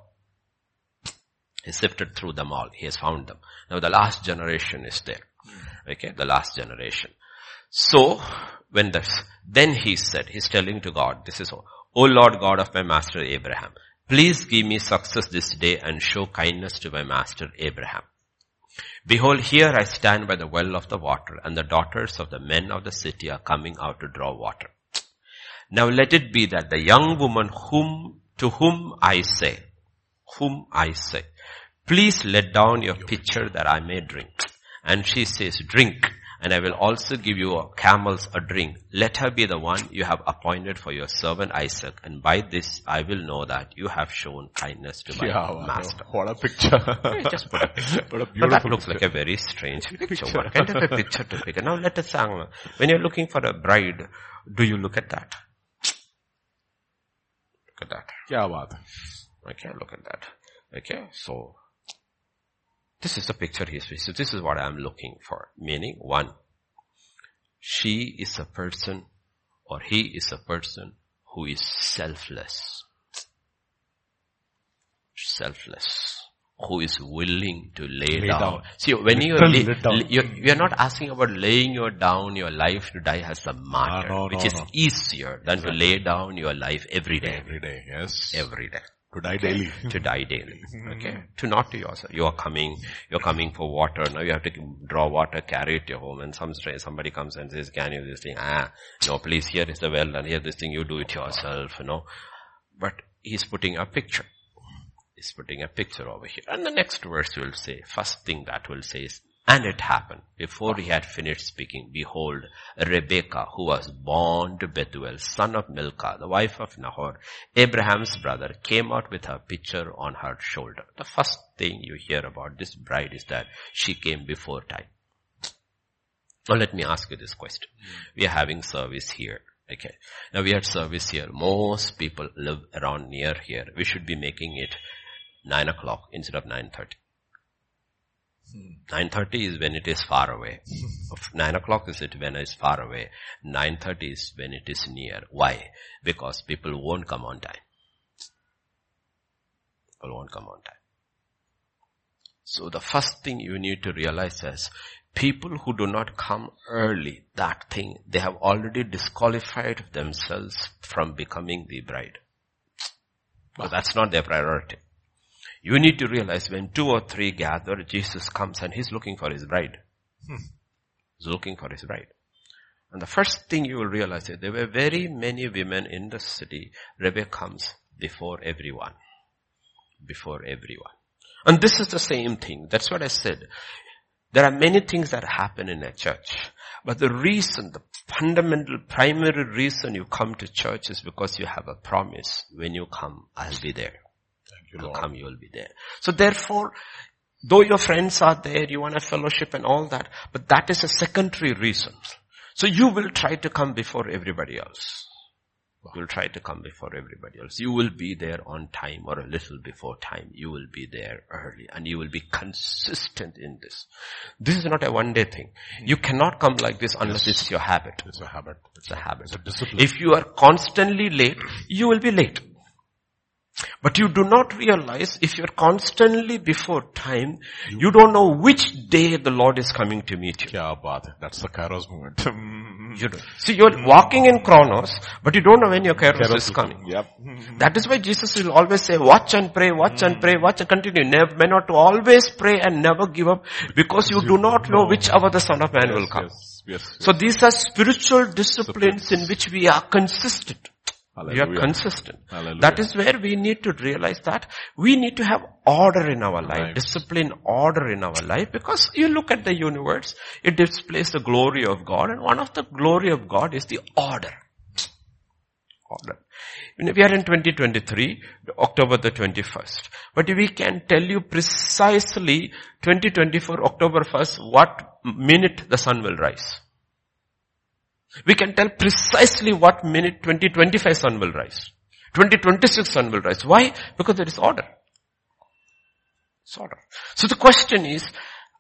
[1.64, 2.70] He sifted through them all.
[2.74, 3.38] He has found them.
[3.70, 5.20] Now the last generation is there.
[5.90, 7.10] Okay, the last generation.
[7.68, 8.20] So,
[8.70, 11.52] when this, then he said, he's telling to God, this is
[11.94, 13.72] O Lord God of my master Abraham,
[14.08, 18.02] please give me success this day and show kindness to my master Abraham.
[19.06, 22.40] Behold, here I stand by the well of the water and the daughters of the
[22.40, 24.70] men of the city are coming out to draw water.
[25.70, 29.58] Now let it be that the young woman whom, to whom I say,
[30.38, 31.24] whom I say,
[31.86, 34.30] please let down your pitcher that I may drink.
[34.82, 36.10] And she says, drink
[36.42, 38.78] and I will also give you camels a drink.
[38.92, 42.82] Let her be the one you have appointed for your servant Isaac, and by this
[42.86, 46.04] I will know that you have shown kindness to my yeah, master.
[46.10, 46.78] What a picture.
[47.30, 48.04] just put a picture.
[48.10, 49.06] what a beautiful but that looks picture.
[49.06, 50.26] like a very strange picture.
[50.26, 51.62] What kind of a picture to pick?
[51.62, 52.46] Now let us sang.
[52.78, 54.08] When you're looking for a bride,
[54.52, 55.34] do you look at that?
[57.68, 58.08] Look at that.
[58.28, 58.44] Yeah?
[58.46, 60.26] Okay, look at that.
[60.76, 61.54] Okay, so
[63.02, 63.86] this is the picture he is.
[64.04, 65.48] So this is what I am looking for.
[65.58, 66.30] Meaning, one,
[67.58, 69.04] she is a person
[69.66, 70.92] or he is a person
[71.34, 72.84] who is selfless.
[75.16, 76.18] Selfless.
[76.68, 78.40] Who is willing to lay, lay down.
[78.40, 78.62] down.
[78.78, 79.66] See, when you lay,
[80.08, 83.52] you're, you're not asking about laying your down your life to die as a ah,
[83.54, 85.78] martyr, no, no, which no, is easier than exactly.
[85.78, 87.42] to lay down your life every day.
[87.44, 88.32] Every day, yes.
[88.36, 88.78] Every day.
[89.14, 89.70] To die daily.
[89.90, 90.62] to die daily.
[90.92, 91.24] Okay.
[91.36, 92.14] to not to yourself.
[92.14, 92.76] You are coming,
[93.10, 94.04] you're coming for water.
[94.10, 94.50] Now you have to
[94.88, 98.04] draw water, carry it to your home and some somebody comes and says, can you
[98.04, 98.36] this thing?
[98.38, 98.72] Ah,
[99.06, 101.84] no, please here is the well and here this thing, you do it yourself, you
[101.84, 102.04] know.
[102.78, 104.24] But he's putting a picture.
[105.14, 106.44] He's putting a picture over here.
[106.48, 110.22] And the next verse will say, first thing that will say is, and it happened,
[110.38, 112.44] before he had finished speaking, behold,
[112.78, 117.18] Rebekah, who was born to Bethuel, son of Milcah, the wife of Nahor,
[117.56, 120.84] Abraham's brother, came out with her pitcher on her shoulder.
[120.96, 124.86] The first thing you hear about this bride is that she came before time.
[126.48, 127.68] Now let me ask you this question.
[128.16, 129.40] We are having service here.
[129.72, 129.94] Okay.
[130.34, 131.28] Now we had service here.
[131.30, 133.66] Most people live around near here.
[133.76, 134.76] We should be making it
[135.44, 136.94] 9 o'clock instead of 9.30.
[138.90, 140.60] 9.30 is when it is far away.
[141.34, 143.10] 9 o'clock is it when it's far away.
[143.46, 145.22] 9.30 is when it is near.
[145.30, 145.70] Why?
[146.02, 147.62] Because people won't come on time.
[149.92, 150.76] People won't come on time.
[152.44, 154.70] So the first thing you need to realize is
[155.14, 161.66] people who do not come early, that thing, they have already disqualified themselves from becoming
[161.68, 162.18] the bride.
[163.56, 164.76] But that's not their priority.
[165.62, 169.30] You need to realize when two or three gather, Jesus comes and he's looking for
[169.30, 169.78] his bride.
[170.26, 170.42] Hmm.
[171.18, 172.08] He's looking for his bride.
[172.90, 176.18] And the first thing you will realize is there were very many women in the
[176.18, 176.72] city.
[176.98, 178.94] Rebecca comes before everyone.
[180.04, 180.94] Before everyone.
[181.46, 182.66] And this is the same thing.
[182.68, 183.46] That's what I said.
[184.32, 186.36] There are many things that happen in a church.
[186.84, 191.68] But the reason, the fundamental, primary reason you come to church is because you have
[191.68, 192.44] a promise.
[192.52, 194.02] When you come, I'll be there
[194.72, 195.68] you will come, you will be there.
[196.00, 196.72] So therefore,
[197.42, 200.84] though your friends are there, you want a fellowship and all that, but that is
[200.84, 201.92] a secondary reason.
[202.54, 205.06] So you will try to come before everybody else.
[205.96, 207.58] You'll try to come before everybody else.
[207.58, 210.30] You will be there on time or a little before time.
[210.32, 213.86] You will be there early and you will be consistent in this.
[214.38, 215.50] This is not a one day thing.
[215.80, 215.86] Hmm.
[215.86, 218.00] You cannot come like this unless it's your habit.
[218.06, 218.58] It's a habit.
[218.76, 219.24] It's a habit.
[219.24, 219.82] It's a discipline.
[219.82, 221.38] If you are constantly late,
[221.68, 222.40] you will be late.
[223.82, 227.38] But you do not realize if you're constantly before time,
[227.70, 230.50] you don't know which day the Lord is coming to meet you.
[230.50, 231.14] Kya baat.
[231.20, 232.26] That's the Kairos movement.
[232.94, 233.22] You don't.
[233.38, 234.92] See, you're walking in chronos,
[235.22, 236.84] but you don't know when your kairos is coming.
[236.86, 237.06] Yep.
[237.58, 240.68] That is why Jesus will always say, watch and pray, watch and pray, watch and
[240.68, 241.02] continue.
[241.04, 244.84] Never, may not to always pray and never give up because you do not know
[244.86, 246.24] which hour the Son of Man will come.
[246.24, 246.96] Yes, yes.
[247.00, 250.68] So these are spiritual disciplines in which we are consistent.
[251.14, 252.20] We are consistent.
[252.30, 252.60] Hallelujah.
[252.62, 254.46] That is where we need to realize that
[254.78, 256.74] we need to have order in our life, Right.
[256.74, 261.66] discipline, order in our life because you look at the universe, it displays the glory
[261.66, 264.32] of God and one of the glory of God is the order.
[265.90, 266.18] Order.
[266.78, 268.22] You We are in 2023,
[268.58, 269.90] October the 21st.
[270.14, 276.62] But we can tell you precisely 2024, October 1st, what minute the sun will rise.
[278.26, 281.72] We can tell precisely what minute 2025 sun will rise.
[282.14, 283.44] 2026 sun will rise.
[283.44, 283.72] Why?
[283.96, 284.64] Because there is order.
[286.44, 286.78] It's order.
[287.14, 288.04] So the question is,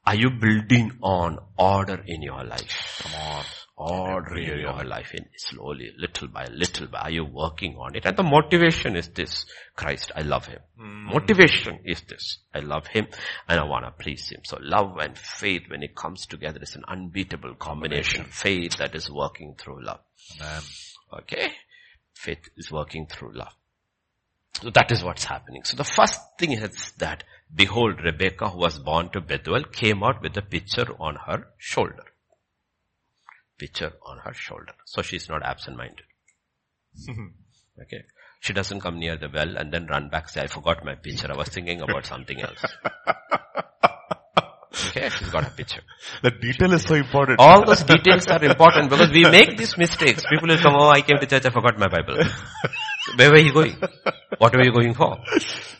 [0.06, 3.02] are you building on order in your life?
[3.02, 3.44] Come on.
[3.82, 8.04] Order in your life in slowly, little by little by, are you working on it?
[8.06, 10.60] And the motivation is this, Christ, I love Him.
[10.78, 11.06] Hmm.
[11.06, 13.06] Motivation is this, I love Him
[13.48, 14.42] and I want to please Him.
[14.44, 18.24] So love and faith when it comes together is an unbeatable combination.
[18.24, 20.00] Faith that is working through love.
[20.40, 20.62] Amen.
[21.20, 21.52] Okay?
[22.14, 23.54] Faith is working through love.
[24.60, 25.64] So that is what's happening.
[25.64, 30.22] So the first thing is that, behold, Rebecca who was born to Bethuel came out
[30.22, 32.04] with a pitcher on her shoulder.
[33.62, 34.74] Pitcher on her shoulder.
[34.86, 36.06] So she's not absent-minded.
[37.06, 37.28] Hmm.
[37.80, 38.02] okay?
[38.40, 41.28] She doesn't come near the well and then run back say, I forgot my pitcher.
[41.30, 42.64] I was thinking about something else.
[44.88, 45.08] Okay?
[45.10, 45.82] She's got a picture.
[46.22, 47.38] The detail is so important.
[47.38, 50.24] All those details are important because we make these mistakes.
[50.28, 52.18] People will come, oh, I came to church, I forgot my Bible.
[53.16, 53.76] Where were you going?
[54.38, 55.18] What were you going for?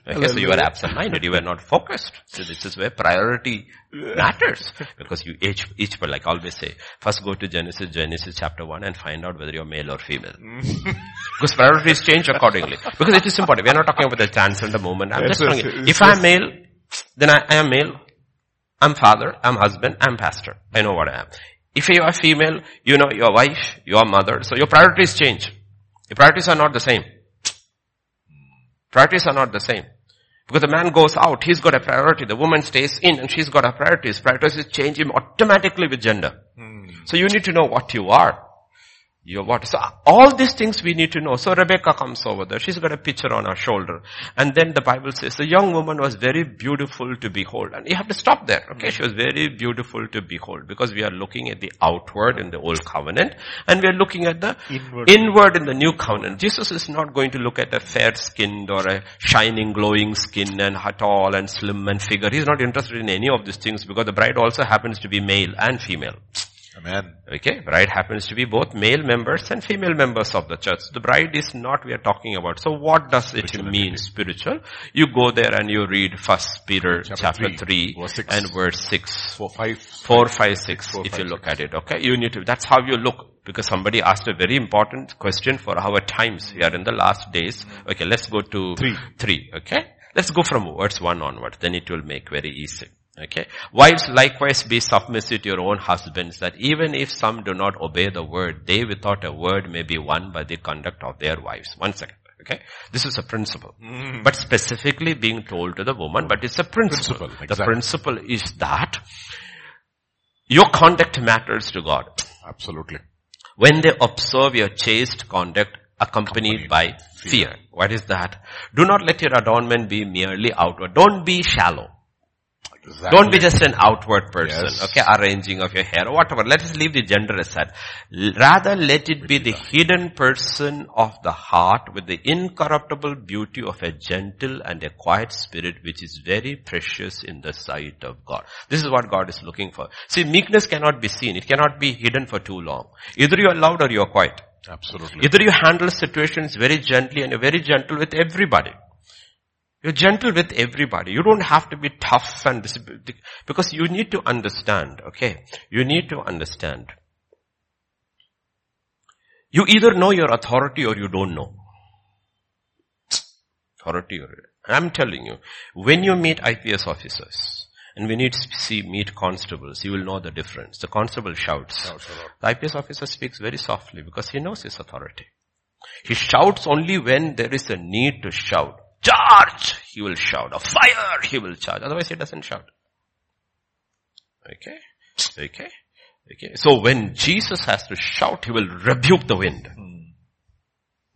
[0.06, 2.12] Okay, so you were absent-minded, you were not focused.
[2.26, 4.72] So this is where priority matters.
[4.98, 8.64] Because you each, each, but like I always say, first go to Genesis, Genesis chapter
[8.66, 10.32] 1 and find out whether you're male or female.
[10.32, 10.62] Mm.
[11.40, 12.76] because priorities change accordingly.
[12.98, 13.66] Because it is important.
[13.66, 15.12] We are not talking about the transcender moment.
[15.12, 16.50] I'm Yes, just yes, yes, if I'm male,
[17.16, 18.00] then I, I am male.
[18.80, 20.56] I'm father, I'm husband, I'm pastor.
[20.74, 21.26] I know what I am.
[21.74, 24.42] If you are female, you know your wife, your mother.
[24.42, 25.52] So your priorities change.
[26.12, 27.04] Your priorities are not the same.
[28.90, 29.84] Priorities are not the same.
[30.46, 32.26] Because the man goes out, he's got a priority.
[32.26, 34.20] The woman stays in and she's got a priorities.
[34.20, 36.38] Priorities change him automatically with gender.
[36.54, 36.90] Hmm.
[37.06, 38.46] So you need to know what you are.
[39.24, 39.64] You're what?
[39.68, 41.36] So all these things we need to know.
[41.36, 42.58] So Rebecca comes over there.
[42.58, 44.02] She's got a picture on her shoulder.
[44.36, 47.70] And then the Bible says the young woman was very beautiful to behold.
[47.72, 48.64] And you have to stop there.
[48.72, 48.90] Okay.
[48.90, 52.58] She was very beautiful to behold because we are looking at the outward in the
[52.58, 53.36] old covenant
[53.68, 55.08] and we are looking at the Inward.
[55.08, 56.40] inward in the new covenant.
[56.40, 60.60] Jesus is not going to look at a fair skinned or a shining glowing skin
[60.60, 62.28] and tall and slim and figure.
[62.32, 65.20] He's not interested in any of these things because the bride also happens to be
[65.20, 66.16] male and female.
[66.74, 67.16] Amen.
[67.30, 70.80] Okay, bride happens to be both male members and female members of the church.
[70.94, 72.60] The bride is not we are talking about.
[72.60, 74.60] So what does it mean spiritual?
[74.94, 78.34] You go there and you read first Peter Chapter chapter, three, 3, verse six.
[78.34, 79.34] and verse 6.
[79.36, 79.78] Four, five.
[79.78, 81.52] 4, 5, 6 Four, if five, you look six.
[81.52, 81.74] at it.
[81.74, 83.44] Okay, you need to, that's how you look.
[83.44, 86.54] Because somebody asked a very important question for our times.
[86.54, 87.66] We are in the last days.
[87.90, 88.96] Okay, let's go to Three.
[89.18, 89.50] 3.
[89.58, 89.84] Okay,
[90.16, 91.56] let's go from verse 1 onward.
[91.60, 92.86] Then it will make very easy.
[93.18, 93.46] Okay.
[93.72, 98.08] Wives likewise be submissive to your own husbands that even if some do not obey
[98.08, 101.74] the word, they without a word may be won by the conduct of their wives.
[101.76, 102.16] One second.
[102.40, 102.62] Okay.
[102.90, 103.74] This is a principle.
[103.82, 104.22] Mm-hmm.
[104.22, 107.28] But specifically being told to the woman, but it's a principle.
[107.28, 108.98] Principle, The principle is that
[110.48, 112.06] your conduct matters to God.
[112.48, 112.98] Absolutely.
[113.56, 117.54] When they observe your chaste conduct accompanied Accompanied by fear.
[117.70, 118.44] What is that?
[118.74, 120.94] Do not let your adornment be merely outward.
[120.94, 121.91] Don't be shallow.
[122.84, 123.16] Exactly.
[123.16, 124.82] Don't be just an outward person, Yes.
[124.82, 126.42] okay, arranging of your hair or whatever.
[126.44, 127.72] Let us leave the gender aside.
[128.36, 133.80] Rather, let it be the hidden person of the heart with the incorruptible beauty of
[133.82, 138.44] a gentle and a quiet spirit which is very precious in the sight of God.
[138.68, 139.88] This is what God is looking for.
[140.08, 141.36] See, meekness cannot be seen.
[141.36, 142.88] It cannot be hidden for too long.
[143.16, 144.42] Either you are loud or you are quiet.
[144.68, 145.20] Absolutely.
[145.24, 148.72] Either you handle situations very gently and you're very gentle with everybody.
[149.82, 151.12] You're gentle with everybody.
[151.12, 152.62] You don't have to be tough and
[153.46, 155.44] because you need to understand, okay?
[155.70, 156.86] You need to understand.
[159.50, 161.54] You either know your authority or you don't know.
[163.80, 164.28] Authority or,
[164.66, 165.36] I'm telling you,
[165.74, 170.30] when you meet IPS officers, and when you see, meet constables, you will know the
[170.30, 170.78] difference.
[170.78, 171.90] The constable shouts.
[172.40, 175.26] The IPS officer speaks very softly because he knows his authority.
[176.04, 178.80] He shouts only when there is a need to shout.
[179.02, 179.74] Charge!
[179.90, 180.52] He will shout.
[180.54, 181.20] A fire!
[181.24, 181.82] He will charge.
[181.82, 182.64] Otherwise he doesn't shout.
[184.46, 184.78] Okay?
[185.38, 185.68] Okay?
[186.32, 186.54] Okay?
[186.54, 189.68] So when Jesus has to shout, he will rebuke the wind.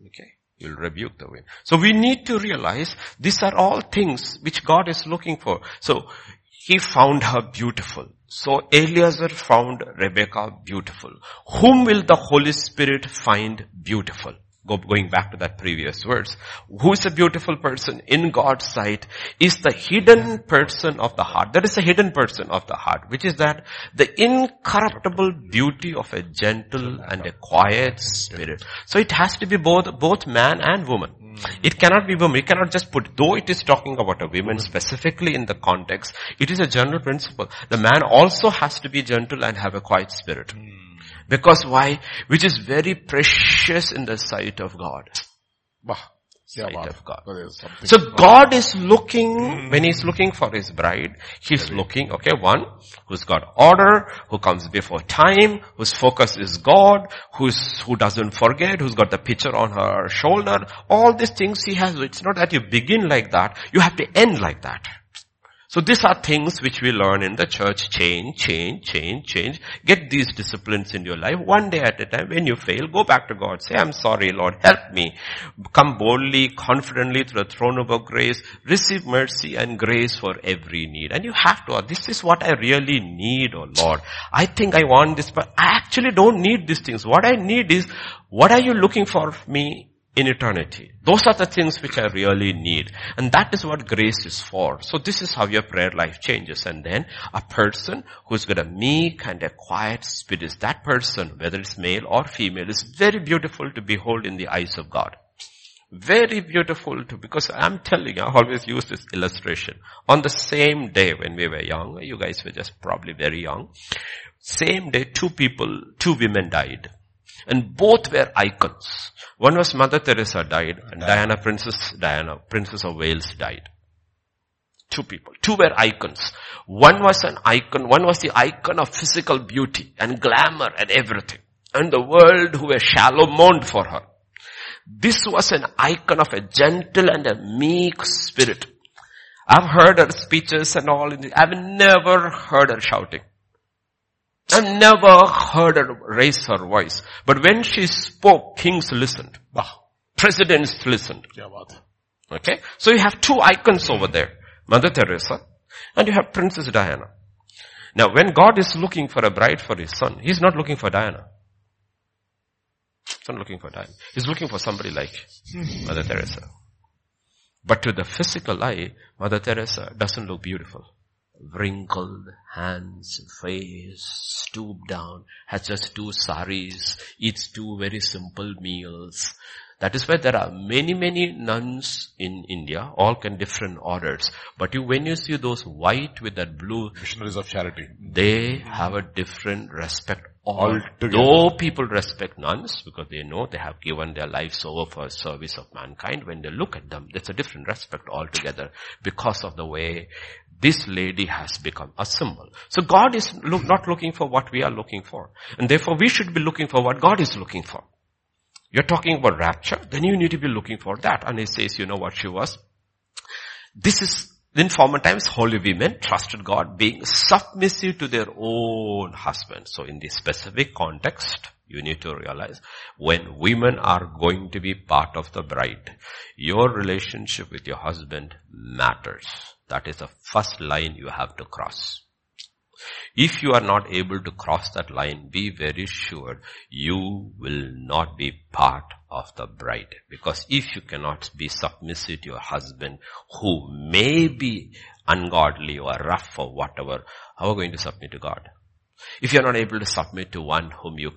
[0.07, 0.33] Okay?
[0.57, 1.45] He will rebuke the wind.
[1.65, 5.61] So we need to realize these are all things which God is looking for.
[5.81, 6.09] So
[6.51, 8.09] he found her beautiful.
[8.27, 11.13] So Eliezer found Rebecca beautiful.
[11.61, 14.35] Whom will the Holy Spirit find beautiful?
[14.67, 16.37] Go, going back to that previous verse.
[16.81, 19.07] Who is a beautiful person in God's sight
[19.39, 21.53] is the hidden person of the heart.
[21.53, 26.13] That is the hidden person of the heart, which is that the incorruptible beauty of
[26.13, 28.65] a gentle and a quiet spirit.
[28.87, 31.13] So it has to be both, both man and woman.
[31.63, 32.37] It cannot be woman.
[32.37, 36.15] You cannot just put, though it is talking about a woman specifically in the context,
[36.39, 37.51] it is a general principle.
[37.69, 40.55] The man also has to be gentle and have a quiet spirit.
[41.29, 42.01] Because why?
[42.29, 45.09] Which is very precious in the sight of God.
[46.49, 47.23] Sight of God.
[47.83, 52.65] So God is looking, when He's looking for His bride, He's looking, okay, one,
[53.09, 58.81] who's got order, who comes before time, whose focus is God, who's, who doesn't forget,
[58.81, 61.99] who's got the picture on her shoulder, all these things He has.
[61.99, 64.87] It's not that you begin like that, you have to end like that.
[65.77, 67.91] So these are things which we learn in the church.
[67.91, 69.61] Change, change, change, change.
[69.85, 72.31] Get these disciplines in your life one day at a time.
[72.31, 73.61] When you fail, go back to God.
[73.61, 74.55] Say, I'm sorry, Lord.
[74.63, 75.15] Help me.
[75.75, 78.43] Come boldly, confidently to the throne of grace.
[78.65, 81.13] Receive mercy and grace for every need.
[81.13, 84.01] And you have to, this is what I really need, oh Lord.
[84.33, 87.05] I think I want this, but I actually don't need these things.
[87.05, 87.87] What I need is,
[88.31, 90.93] what are you looking for me in eternity.
[91.05, 92.91] Those are the things which I really need.
[93.19, 94.81] And that is what grace is for.
[94.81, 96.65] So this is how your prayer life changes.
[96.65, 101.35] And then a person who's got a meek and a quiet spirit is that person,
[101.39, 105.17] whether it's male or female, is very beautiful to behold in the eyes of God.
[105.93, 109.79] Very beautiful to, because I'm telling you, I always use this illustration.
[110.09, 113.69] On the same day when we were young, you guys were just probably very young,
[114.41, 116.91] same day two people, two women died.
[117.47, 119.13] And both were icons.
[119.39, 123.69] One was Mother Teresa died and Diana, Princess Diana, Princess of Wales died.
[124.91, 125.33] Two people.
[125.43, 126.33] Two were icons.
[126.67, 131.41] One was an icon, one was the icon of physical beauty and glamour and everything.
[131.75, 134.03] And the world who were shallow mourned for her.
[134.87, 138.67] This was an icon of a gentle and a meek spirit.
[139.47, 141.13] I've heard her speeches and all.
[141.13, 143.21] I've never heard her shouting.
[144.53, 147.03] I've never heard her raise her voice.
[147.25, 149.39] But when she spoke, kings listened.
[149.53, 149.85] Wow.
[150.17, 151.27] Presidents listened.
[152.31, 152.61] Okay?
[152.79, 154.33] So you have two icons over there.
[154.69, 155.41] Mother Teresa
[155.97, 157.09] and you have Princess Diana.
[157.95, 160.91] Now when God is looking for a bride for his son, he's not looking for
[160.91, 161.27] Diana.
[163.09, 163.91] He's not looking for Diana.
[164.15, 165.27] He's looking for somebody like
[165.87, 166.49] Mother Teresa.
[167.65, 170.85] But to the physical eye, Mother Teresa doesn't look beautiful
[171.41, 179.35] wrinkled hands, face, stooped down, has just two saris, eats two very simple meals.
[179.79, 184.31] That is why there are many, many nuns in India, all kind different orders.
[184.57, 188.95] But you, when you see those white with that blue, missionaries of charity, they have
[188.95, 191.11] a different respect Altogether.
[191.11, 195.59] Though people respect nuns because they know they have given their lives over for service
[195.59, 198.71] of mankind, when they look at them, there's a different respect altogether
[199.03, 200.09] because of the way
[200.61, 202.49] this lady has become a symbol.
[202.69, 205.31] So God is not looking for what we are looking for.
[205.59, 207.85] And therefore we should be looking for what God is looking for.
[208.71, 211.25] You're talking about rapture, then you need to be looking for that.
[211.27, 212.59] And he says, you know what she was?
[213.75, 219.67] This is, in former times, holy women trusted God being submissive to their own husband.
[219.69, 222.61] So in this specific context, you need to realize
[222.97, 225.97] when women are going to be part of the bride,
[226.37, 229.27] your relationship with your husband matters.
[229.69, 232.03] That is the first line you have to cross.
[233.17, 238.19] If you are not able to cross that line, be very sure you will not
[238.19, 239.95] be part of the bride.
[240.11, 242.99] Because if you cannot be submissive to your husband
[243.41, 244.77] who may be
[245.09, 247.05] ungodly or rough or whatever,
[247.39, 248.51] how are you going to submit to God?
[249.23, 251.13] If you're not able to submit to one whom you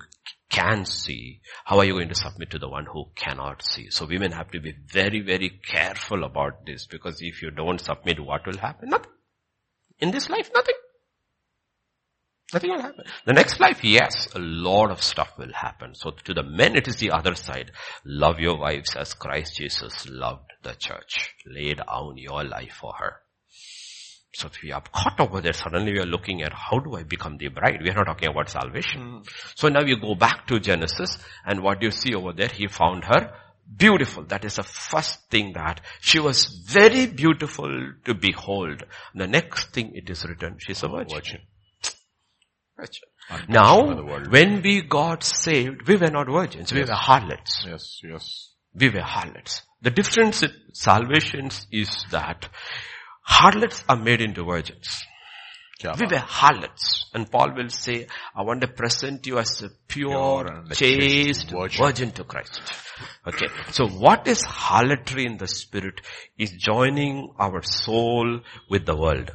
[0.50, 3.88] can see, how are you going to submit to the one who cannot see?
[3.90, 8.20] So women have to be very, very careful about this because if you don't submit,
[8.20, 8.90] what will happen?
[8.90, 9.12] Nothing.
[10.00, 10.74] In this life, nothing.
[12.52, 13.04] Nothing will happen.
[13.26, 15.94] The next life, yes, a lot of stuff will happen.
[15.94, 17.70] So to the men, it is the other side.
[18.04, 21.34] Love your wives as Christ Jesus loved the church.
[21.46, 23.20] Lay down your life for her.
[24.32, 27.02] So if we are caught over there, suddenly we are looking at how do I
[27.02, 27.80] become the bride?
[27.82, 29.00] We are not talking about salvation.
[29.00, 29.28] Mm.
[29.56, 33.04] So now you go back to Genesis and what you see over there, he found
[33.04, 33.32] her
[33.76, 34.24] beautiful.
[34.24, 38.84] That is the first thing that she was very beautiful to behold.
[39.14, 41.40] The next thing it is written, she's a virgin.
[42.76, 43.02] virgin.
[43.48, 43.94] Now,
[44.28, 47.64] when we got saved, we were not virgins, we were harlots.
[47.66, 48.48] Yes, yes.
[48.74, 49.62] We were harlots.
[49.82, 52.48] The difference in salvations is that
[53.30, 55.04] harlots are made into virgins.
[55.98, 57.10] We were harlots.
[57.14, 61.84] And Paul will say, I want to present you as a pure, pure chaste virgin.
[61.84, 62.60] virgin to Christ.
[63.26, 63.46] Okay.
[63.70, 66.02] So what is harlotry in the spirit
[66.36, 69.30] is joining our soul with the world.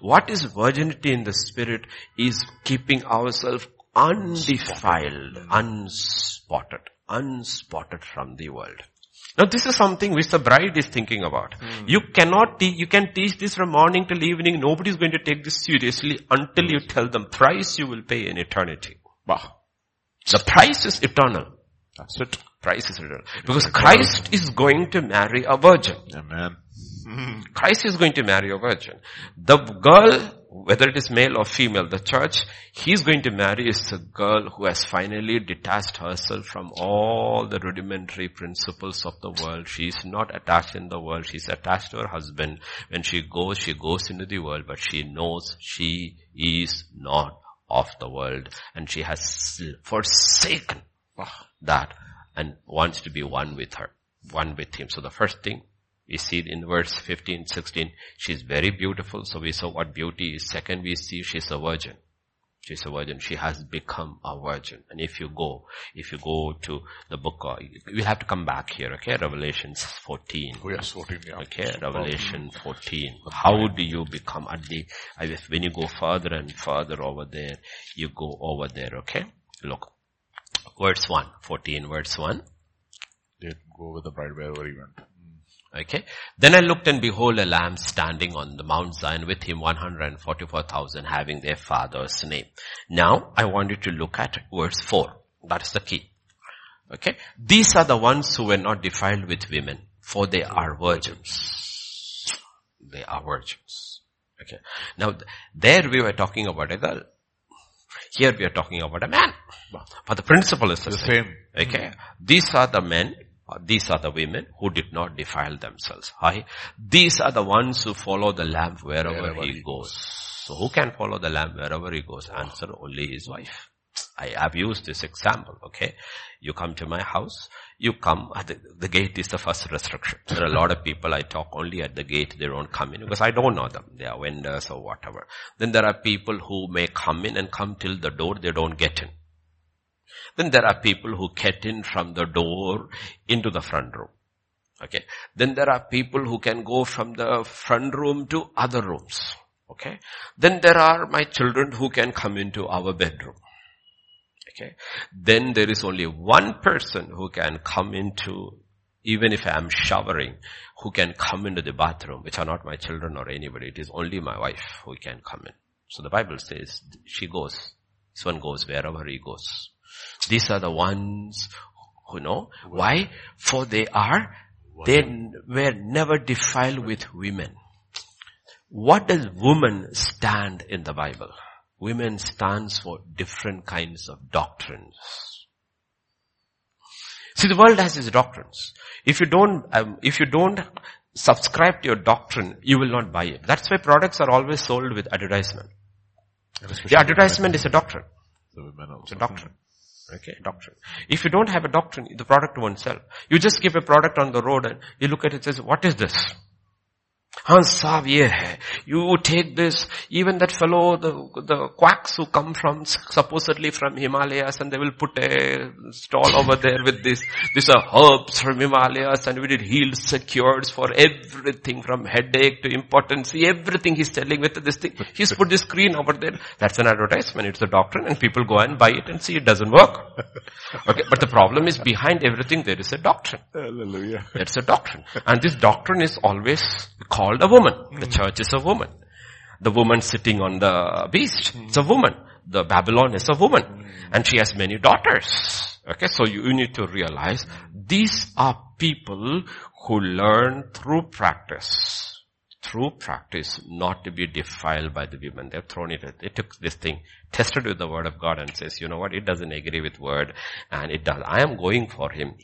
[0.00, 1.86] What is virginity in the spirit
[2.16, 8.80] is keeping ourselves undefiled, unspotted, unspotted from the world.
[9.38, 11.54] Now this is something which the bride is thinking about.
[11.60, 11.88] Mm.
[11.88, 14.60] You cannot teach, you can teach this from morning till evening.
[14.60, 18.28] Nobody is going to take this seriously until you tell them price you will pay
[18.28, 18.96] in eternity.
[19.26, 19.52] Bah.
[20.30, 21.46] The price is eternal.
[21.96, 22.38] That's it.
[22.62, 23.22] Price is eternal.
[23.44, 25.96] Because Christ is going to marry a virgin.
[26.14, 26.56] Amen.
[27.54, 28.98] Christ is going to marry a virgin.
[29.36, 33.92] The girl, whether it is male or female, the church, he's going to marry is
[33.92, 39.68] a girl who has finally detached herself from all the rudimentary principles of the world.
[39.68, 41.26] She is not attached in the world.
[41.26, 42.60] She's attached to her husband.
[42.88, 47.88] When she goes, she goes into the world, but she knows she is not of
[47.98, 50.82] the world and she has forsaken
[51.18, 51.94] ah, that
[52.36, 53.90] and wants to be one with her,
[54.30, 54.88] one with him.
[54.88, 55.62] So the first thing,
[56.08, 59.24] we see in verse 15, 16, she's very beautiful.
[59.24, 60.48] So we saw what beauty is.
[60.48, 61.96] Second, we see she's a virgin.
[62.60, 63.20] She's a virgin.
[63.20, 64.82] She has become a virgin.
[64.90, 67.44] And if you go, if you go to the book,
[67.86, 69.16] we'll have to come back here, okay?
[69.20, 70.56] Revelations 14.
[70.64, 71.36] Oh yes, 14, yeah.
[71.42, 73.18] Okay, Revelation 14.
[73.30, 74.84] How do you become, at the,
[75.48, 77.56] when you go further and further over there,
[77.94, 79.26] you go over there, okay?
[79.62, 79.92] Look.
[80.80, 82.42] Verse 1, 14 verse 1.
[83.40, 85.05] They go with the bride wherever he went.
[85.80, 86.04] Okay.
[86.38, 91.04] Then I looked and behold a lamb standing on the Mount Zion with him 144,000
[91.04, 92.46] having their father's name.
[92.88, 95.12] Now I want you to look at verse 4.
[95.48, 96.10] That is the key.
[96.92, 97.16] Okay.
[97.38, 102.32] These are the ones who were not defiled with women for they are virgins.
[102.80, 104.00] They are virgins.
[104.40, 104.58] Okay.
[104.96, 105.16] Now
[105.54, 107.00] there we were talking about a girl.
[108.16, 109.32] Here we are talking about a man.
[110.06, 111.24] But the principle is the, the same.
[111.24, 111.68] same.
[111.68, 111.90] Okay.
[112.20, 113.16] These are the men
[113.48, 116.12] Uh, these are the women who did not defile themselves.
[116.18, 116.44] Hi.
[116.78, 119.94] These are the ones who follow the lamb wherever, wherever he, he goes.
[120.46, 122.28] So who can follow the lamb wherever he goes?
[122.28, 123.68] Answer only his wife.
[124.18, 125.94] I have used this example, okay?
[126.40, 127.48] You come to my house,
[127.78, 130.18] you come, uh, the, the, gate is the first restriction.
[130.26, 132.94] There are a lot of people I talk only at the gate, they don't come
[132.94, 133.84] in because I don't know them.
[133.96, 135.26] They are vendors or whatever.
[135.58, 138.76] Then there are people who may come in and come till the door, they don't
[138.78, 139.08] get in.
[140.36, 142.88] Then there are people who get in from the door
[143.26, 144.08] into the front room.
[144.82, 145.04] Okay.
[145.34, 149.34] Then there are people who can go from the front room to other rooms.
[149.70, 149.98] Okay.
[150.36, 153.36] Then there are my children who can come into our bedroom.
[154.50, 154.76] Okay.
[155.12, 158.58] Then there is only one person who can come into,
[159.04, 160.36] even if I am showering,
[160.82, 163.68] who can come into the bathroom, which are not my children or anybody.
[163.68, 165.52] It is only my wife who can come in.
[165.88, 167.72] So the Bible says she goes.
[168.14, 169.70] This one goes wherever he goes.
[170.28, 171.48] These are the ones
[172.08, 172.50] who know.
[172.68, 173.10] Why?
[173.36, 174.34] For they are,
[174.84, 175.02] they
[175.48, 177.54] were never defiled with women.
[178.68, 181.30] What does woman stand in the Bible?
[181.78, 184.96] Women stands for different kinds of doctrines.
[187.36, 188.72] See, the world has its doctrines.
[189.04, 190.60] If you don't, um, if you don't
[191.14, 193.42] subscribe to your doctrine, you will not buy it.
[193.46, 195.68] That's why products are always sold with advertisement.
[196.60, 198.04] The advertisement is a doctrine.
[199.02, 199.52] It's a doctrine.
[200.12, 200.76] Okay, doctrine.
[201.08, 202.98] If you don't have a doctrine, the product won't sell.
[203.28, 205.60] You just keep a product on the road and you look at it and says,
[205.60, 206.14] what is this?
[208.86, 214.60] You take this, even that fellow, the, the quacks who come from, supposedly from Himalayas
[214.60, 217.22] and they will put a stall over there with this,
[217.54, 222.72] these are herbs from Himalayas and we did heal secures for everything from headache to
[222.72, 224.94] impotency, everything he's telling with this thing.
[225.14, 226.38] He's put this screen over there.
[226.58, 227.48] That's an advertisement.
[227.48, 230.24] It's a doctrine and people go and buy it and see it doesn't work.
[230.88, 233.42] Okay, but the problem is behind everything there is a doctrine.
[233.52, 234.26] Hallelujah.
[234.34, 235.04] It's a doctrine.
[235.26, 237.74] And this doctrine is always called called a woman.
[238.00, 238.12] The hmm.
[238.12, 238.88] church is a woman.
[239.60, 241.52] The woman sitting on the beast.
[241.54, 242.14] It's a woman.
[242.46, 243.62] The Babylon is a woman.
[243.62, 243.82] Hmm.
[244.12, 245.78] And she has many daughters.
[245.88, 249.42] Okay, so you, you need to realize these are people
[249.86, 252.15] who learn through practice
[252.66, 255.50] through practice not to be defiled by the women.
[255.50, 257.00] They've thrown it, they took this thing,
[257.32, 260.00] tested with the word of God and says, you know what, it doesn't agree with
[260.00, 260.32] word
[260.70, 261.22] and it does.
[261.24, 262.34] I am going for him.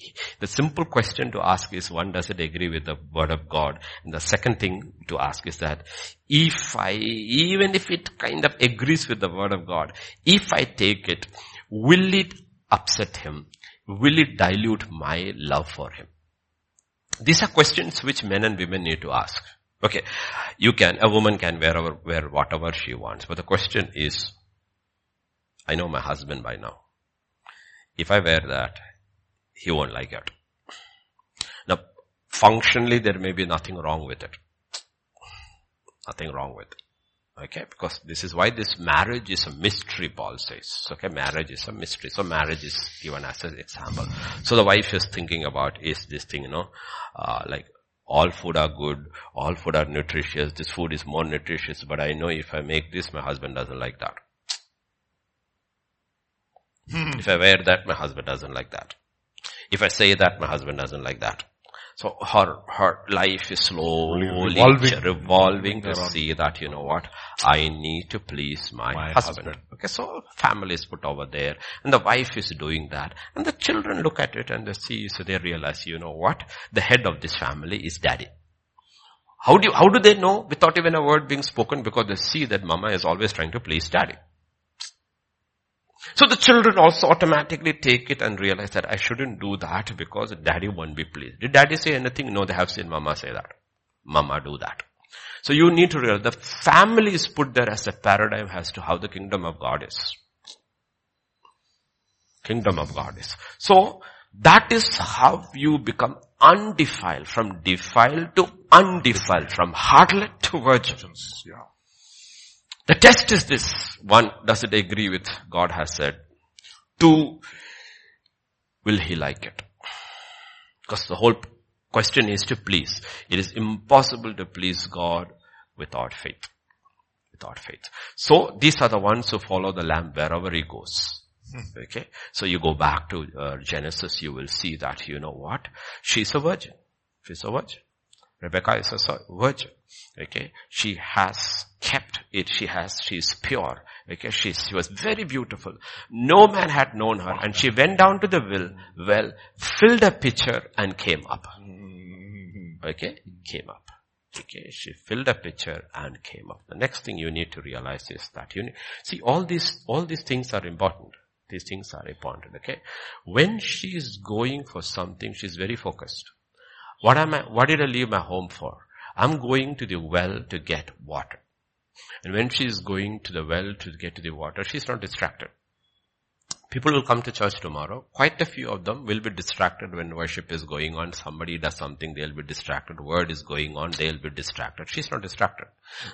[0.40, 3.80] The simple question to ask is one, does it agree with the word of God?
[4.04, 5.86] And the second thing to ask is that
[6.28, 9.92] if I, even if it kind of agrees with the word of God,
[10.24, 11.26] if I take it,
[11.68, 12.34] will it
[12.70, 13.46] upset him?
[13.88, 16.06] Will it dilute my love for him?
[17.20, 19.42] These are questions which men and women need to ask.
[19.82, 20.02] Okay.
[20.58, 23.24] You can, a woman can wear, wear whatever she wants.
[23.24, 24.32] But the question is,
[25.66, 26.80] I know my husband by now.
[27.96, 28.78] If I wear that,
[29.54, 30.30] he won't like it.
[31.68, 31.78] Now,
[32.28, 34.36] functionally there may be nothing wrong with it.
[36.06, 36.82] Nothing wrong with it.
[37.44, 40.86] Okay, because this is why this marriage is a mystery, Paul says.
[40.92, 42.10] Okay, marriage is a mystery.
[42.10, 44.06] So marriage is given as an example.
[44.44, 46.68] So the wife is thinking about, is this thing, you know,
[47.16, 47.66] uh, like
[48.12, 52.12] all food are good, all food are nutritious, this food is more nutritious, but I
[52.12, 54.16] know if I make this, my husband doesn't like that.
[56.90, 57.18] Hmm.
[57.18, 58.96] If I wear that, my husband doesn't like that.
[59.70, 61.44] If I say that, my husband doesn't like that.
[61.96, 67.06] So her, her life is slowly revolving, revolving to see that, you know what,
[67.44, 69.46] I need to please my, my husband.
[69.46, 69.56] husband.
[69.74, 73.52] Okay, so family is put over there and the wife is doing that and the
[73.52, 77.06] children look at it and they see, so they realize, you know what, the head
[77.06, 78.28] of this family is daddy.
[79.40, 81.82] How do you, how do they know without even a word being spoken?
[81.82, 84.14] Because they see that mama is always trying to please daddy.
[86.14, 90.34] So the children also automatically take it and realize that I shouldn't do that because
[90.42, 91.40] daddy won't be pleased.
[91.40, 92.32] Did daddy say anything?
[92.32, 93.46] No, they have seen mama say that.
[94.04, 94.82] Mama do that.
[95.42, 98.80] So you need to realize the family is put there as a paradigm as to
[98.80, 100.16] how the kingdom of God is.
[102.44, 103.36] Kingdom of God is.
[103.58, 104.02] So
[104.40, 111.44] that is how you become undefiled, from defiled to undefiled, from harlot to virgins.
[111.46, 111.62] Yeah.
[112.86, 113.72] The test is this.
[114.02, 116.16] One, does it agree with God has said?
[116.98, 117.40] Two,
[118.84, 119.62] will he like it?
[120.82, 121.36] Because the whole
[121.92, 123.00] question is to please.
[123.30, 125.28] It is impossible to please God
[125.76, 126.48] without faith.
[127.30, 127.82] Without faith.
[128.16, 131.22] So these are the ones who follow the lamb wherever he goes.
[131.76, 132.08] Okay.
[132.32, 135.68] So you go back to uh, Genesis, you will see that, you know what?
[136.00, 136.72] She's a virgin.
[137.22, 137.80] She's a virgin.
[138.42, 139.70] Rebecca is a virgin.
[140.20, 140.52] Okay.
[140.68, 142.48] She has kept it.
[142.48, 143.82] She has, she is pure.
[144.10, 144.30] Okay.
[144.30, 145.74] She, she was very beautiful.
[146.10, 148.70] No man had known her and she went down to the well,
[149.06, 151.46] well, filled a pitcher and came up.
[152.84, 153.18] Okay.
[153.44, 153.88] Came up.
[154.34, 156.62] Okay, she filled a pitcher and came up.
[156.66, 158.74] The next thing you need to realize is that you need,
[159.04, 161.10] see all these, all these things are important.
[161.50, 162.80] These things are important, okay?
[163.26, 166.30] When she is going for something, she's very focused.
[167.02, 168.78] What am I, what did I leave my home for?
[169.16, 171.40] I'm going to the well to get water.
[172.24, 175.48] And when she's going to the well to get to the water, she's not distracted.
[176.70, 178.04] People will come to church tomorrow.
[178.12, 181.12] Quite a few of them will be distracted when worship is going on.
[181.12, 183.00] Somebody does something, they'll be distracted.
[183.00, 184.88] Word is going on, they'll be distracted.
[184.88, 185.66] She's not distracted.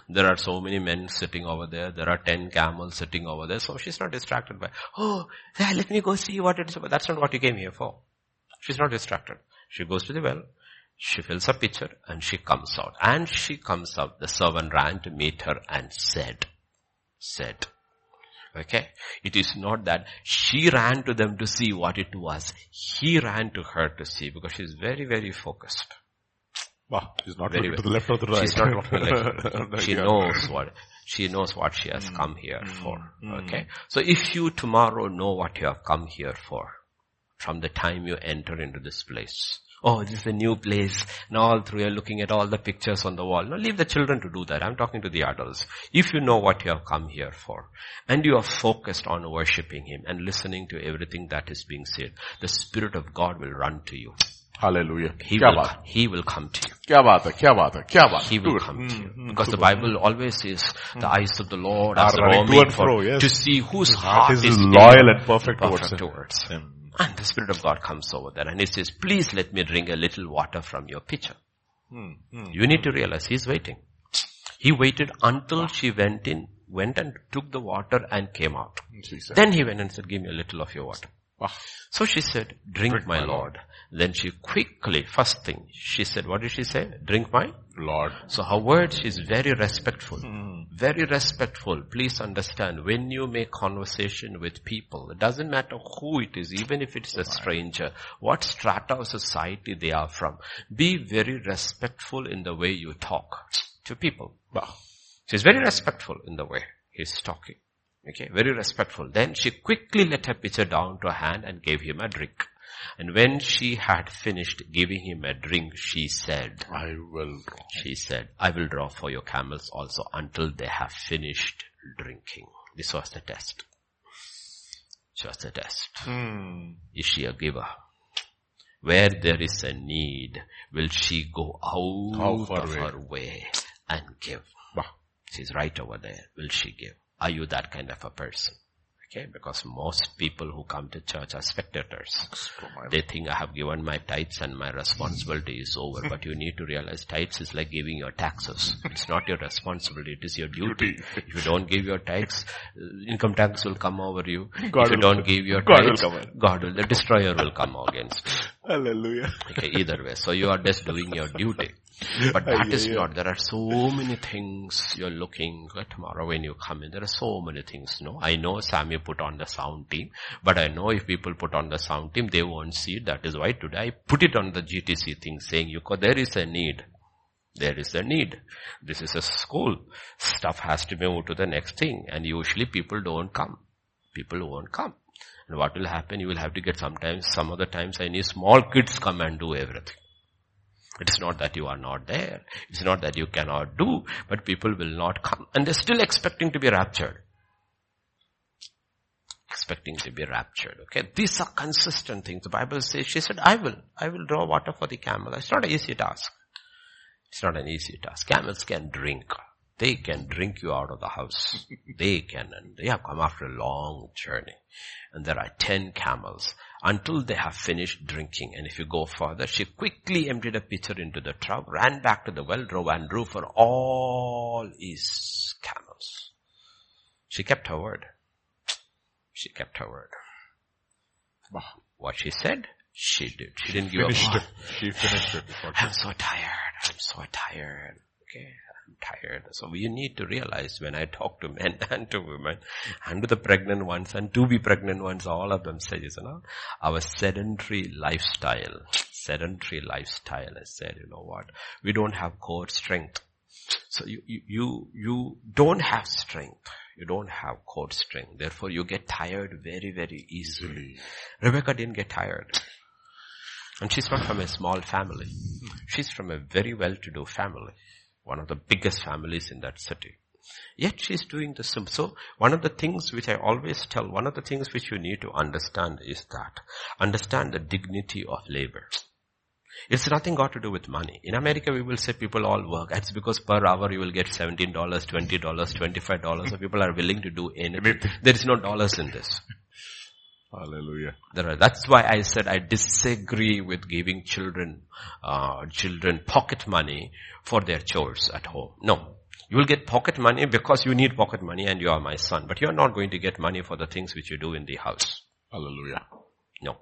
[0.08, 1.92] There are so many men sitting over there.
[1.92, 3.60] There are ten camels sitting over there.
[3.60, 5.26] So she's not distracted by, oh,
[5.60, 6.74] yeah, let me go see what it is.
[6.76, 7.98] But that's not what you came here for.
[8.60, 9.36] She's not distracted.
[9.68, 10.42] She goes to the well.
[11.00, 12.94] She fills a pitcher and she comes out.
[13.00, 14.18] And she comes out.
[14.18, 16.46] The servant ran to meet her and said,
[17.18, 17.68] said,
[18.56, 18.88] okay.
[19.22, 22.52] It is not that she ran to them to see what it was.
[22.70, 25.86] He ran to her to see because she's very, very focused.
[26.90, 28.40] Wow, she's not very, to the left or the right.
[28.40, 29.82] She's not looking left.
[29.82, 30.72] she knows what,
[31.04, 32.16] she knows what she has mm.
[32.16, 32.68] come here mm.
[32.68, 32.98] for.
[33.22, 33.44] Mm.
[33.44, 33.66] Okay.
[33.88, 36.72] So if you tomorrow know what you have come here for,
[37.36, 41.04] from the time you enter into this place, Oh, this is a new place.
[41.28, 43.44] And all through you're looking at all the pictures on the wall.
[43.44, 44.62] Now leave the children to do that.
[44.62, 45.66] I'm talking to the adults.
[45.92, 47.68] If you know what you have come here for,
[48.08, 52.12] and you are focused on worshiping Him and listening to everything that is being said,
[52.40, 54.14] the Spirit of God will run to you.
[54.58, 55.14] Hallelujah.
[55.22, 56.74] He will, he will come to you.
[56.88, 59.08] Kya baat hai, kya baat hai, kya baat He will come to you.
[59.10, 59.28] Mm-hmm.
[59.28, 60.64] Because the Bible always says,
[60.94, 61.14] the hmm.
[61.20, 63.20] eyes of the Lord are roaming for, yes.
[63.20, 64.00] to see whose hmm.
[64.00, 66.77] heart, heart is loyal and perfect, perfect towards, towards him.
[66.98, 69.88] And the Spirit of God comes over there and he says, please let me drink
[69.88, 71.34] a little water from your pitcher.
[71.90, 73.76] Hmm, hmm, you need to realize he's waiting.
[74.58, 78.80] He waited until she went in, went and took the water and came out.
[79.02, 79.36] Jesus.
[79.36, 81.08] Then he went and said, give me a little of your water.
[81.40, 81.56] Ah.
[81.90, 83.58] So she said, drink, Drink, my my Lord.
[83.92, 86.90] Then she quickly, first thing, she said, what did she say?
[87.04, 87.52] Drink my?
[87.78, 88.12] Lord.
[88.26, 90.18] So her words is very respectful.
[90.72, 91.82] Very respectful.
[91.90, 96.82] Please understand, when you make conversation with people, it doesn't matter who it is, even
[96.82, 100.38] if it's a stranger, what strata of society they are from.
[100.74, 103.50] Be very respectful in the way you talk
[103.84, 104.34] to people.
[104.54, 104.76] Ah.
[105.26, 107.56] She's very respectful in the way he's talking.
[108.08, 109.10] Okay, very respectful.
[109.12, 112.46] Then she quickly let her pitcher down to her hand and gave him a drink.
[112.98, 117.58] And when she had finished giving him a drink, she said, I will draw.
[117.82, 121.64] she said, I will draw for your camels also until they have finished
[121.98, 122.46] drinking.
[122.76, 123.64] This was the test.
[125.16, 125.88] This was the test.
[125.96, 126.72] Hmm.
[126.94, 127.66] Is she a giver?
[128.80, 130.40] Where there is a need,
[130.72, 132.78] will she go out far of away?
[132.90, 133.46] her way
[133.88, 134.42] and give?
[135.30, 136.24] She's right over there.
[136.36, 136.94] Will she give?
[137.20, 138.54] Are you that kind of a person?
[139.10, 142.14] Okay, because most people who come to church are spectators.
[142.90, 146.06] They think I have given my tithes and my responsibility is over.
[146.10, 148.76] but you need to realize tithes is like giving your taxes.
[148.84, 150.98] It's not your responsibility, it is your duty.
[151.16, 152.44] If you don't give your tithes,
[152.76, 154.50] uh, income tax will come over you.
[154.70, 156.20] God if you will- don't give your God tithes, come.
[156.38, 158.32] God will, the destroyer will come against you.
[158.68, 159.32] Hallelujah.
[159.52, 160.16] Okay, either way.
[160.16, 161.70] So you are just doing your duty.
[162.32, 163.14] But that is not.
[163.14, 166.90] There are so many things you're looking at tomorrow when you come in.
[166.90, 167.98] There are so many things.
[168.00, 170.10] No, I know Sammy put on the sound team,
[170.42, 173.06] but I know if people put on the sound team, they won't see it.
[173.06, 176.34] That is why today I put it on the GTC thing saying, you there is
[176.36, 176.84] a need.
[177.54, 178.40] There is a need.
[178.82, 179.76] This is a school.
[180.18, 182.06] Stuff has to move to the next thing.
[182.08, 183.58] And usually people don't come.
[184.14, 184.94] People won't come.
[185.48, 186.20] And what will happen?
[186.20, 189.38] You will have to get sometimes, some other times I need small kids come and
[189.38, 189.96] do everything.
[191.00, 192.42] It's not that you are not there.
[192.70, 195.46] It's not that you cannot do, but people will not come.
[195.54, 197.18] And they're still expecting to be raptured.
[199.50, 200.78] Expecting to be raptured.
[200.82, 201.08] Okay.
[201.14, 202.42] These are consistent things.
[202.42, 205.34] The Bible says, she said, I will, I will draw water for the camel.
[205.34, 206.32] It's not an easy task.
[207.30, 208.26] It's not an easy task.
[208.28, 209.24] Camels can drink.
[209.78, 211.66] They can drink you out of the house.
[211.98, 214.54] they can, and they have come after a long journey.
[215.12, 218.52] And there are ten camels until they have finished drinking.
[218.56, 222.24] And if you go further, she quickly emptied a pitcher into the trough, ran back
[222.26, 226.32] to the well, drove and drew for all his camels.
[227.28, 228.04] She kept her word.
[229.32, 230.10] She kept her word.
[231.96, 233.52] What she said, she did.
[233.56, 234.42] She didn't give up.
[234.78, 235.46] She finished it.
[235.46, 236.74] before- I'm so tired.
[236.84, 238.00] I'm so tired.
[238.22, 238.48] Okay.
[238.88, 239.44] I'm tired.
[239.52, 242.58] So you need to realize when I talk to men and to women
[243.06, 246.08] and to the pregnant ones and to be pregnant ones, all of them say, you
[246.22, 246.42] know,
[246.82, 251.50] our sedentary lifestyle, sedentary lifestyle has said, you know what,
[251.82, 253.20] we don't have core strength.
[253.90, 256.70] So you, you, you, you don't have strength.
[256.96, 258.38] You don't have core strength.
[258.38, 260.96] Therefore you get tired very, very easily.
[261.42, 262.58] Rebecca didn't get tired.
[263.80, 265.26] And she's not from a small family.
[265.86, 267.72] She's from a very well-to-do family.
[268.28, 270.18] One of the biggest families in that city.
[270.76, 271.86] Yet she's doing the sim.
[271.86, 274.98] So one of the things which I always tell, one of the things which you
[274.98, 276.60] need to understand is that
[277.00, 278.84] understand the dignity of labor.
[279.88, 281.20] It's nothing got to do with money.
[281.24, 282.90] In America, we will say people all work.
[282.92, 286.50] It's because per hour you will get $17, $20, $25.
[286.50, 288.00] So people are willing to do anything.
[288.22, 289.40] There is no dollars in this.
[290.50, 291.14] Hallelujah.
[291.34, 294.82] That's why I said I disagree with giving children,
[295.22, 297.12] uh, children pocket money
[297.44, 298.72] for their chores at home.
[298.82, 299.16] No.
[299.50, 302.46] You will get pocket money because you need pocket money and you are my son.
[302.48, 304.64] But you are not going to get money for the things which you do in
[304.64, 305.22] the house.
[305.52, 306.06] Hallelujah.
[306.62, 306.76] No.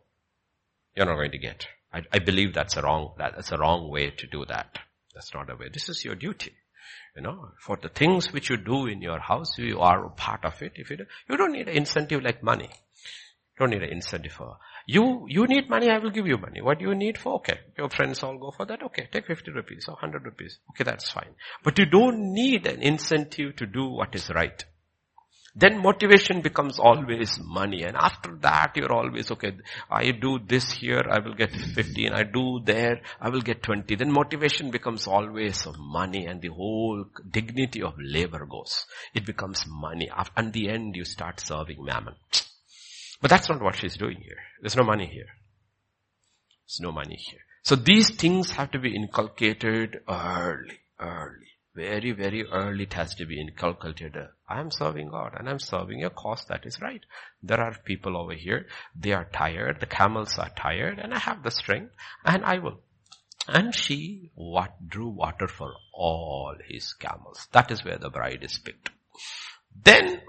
[0.97, 1.67] You're not going to get.
[1.93, 4.79] I, I believe that's a wrong, that's a wrong way to do that.
[5.15, 5.69] That's not a way.
[5.73, 6.53] This is your duty.
[7.17, 10.45] You know, for the things which you do in your house, you are a part
[10.45, 10.73] of it.
[10.77, 12.71] If you, do, you don't need an incentive like money.
[13.59, 16.61] Don't need an incentive for, you, you need money, I will give you money.
[16.61, 17.35] What do you need for?
[17.37, 17.59] Okay.
[17.78, 18.83] Your friends all go for that.
[18.83, 19.09] Okay.
[19.11, 20.59] Take 50 rupees or 100 rupees.
[20.70, 21.35] Okay, that's fine.
[21.65, 24.62] But you don't need an incentive to do what is right.
[25.59, 27.83] Then motivation becomes always money.
[27.83, 29.57] And after that, you're always, okay,
[29.91, 32.12] I do this here, I will get 15.
[32.12, 33.97] I do there, I will get 20.
[33.97, 38.85] Then motivation becomes always of money and the whole dignity of labor goes.
[39.15, 40.11] It becomes money.
[40.37, 42.16] And the end, you start serving mammon.
[43.21, 44.39] But that's not what she's doing here.
[44.61, 45.29] There's no money here.
[46.67, 47.41] There's no money here.
[47.63, 51.47] So these things have to be inculcated early, early.
[51.75, 54.17] Very, very early it has to be inculcated.
[54.49, 57.05] I am serving God and I'm serving a cause that is right.
[57.43, 58.67] There are people over here,
[58.99, 61.93] they are tired, the camels are tired and I have the strength
[62.25, 62.81] and I will.
[63.47, 67.47] And she what drew water for all his camels.
[67.53, 68.91] That is where the bride is picked.
[69.85, 70.23] Then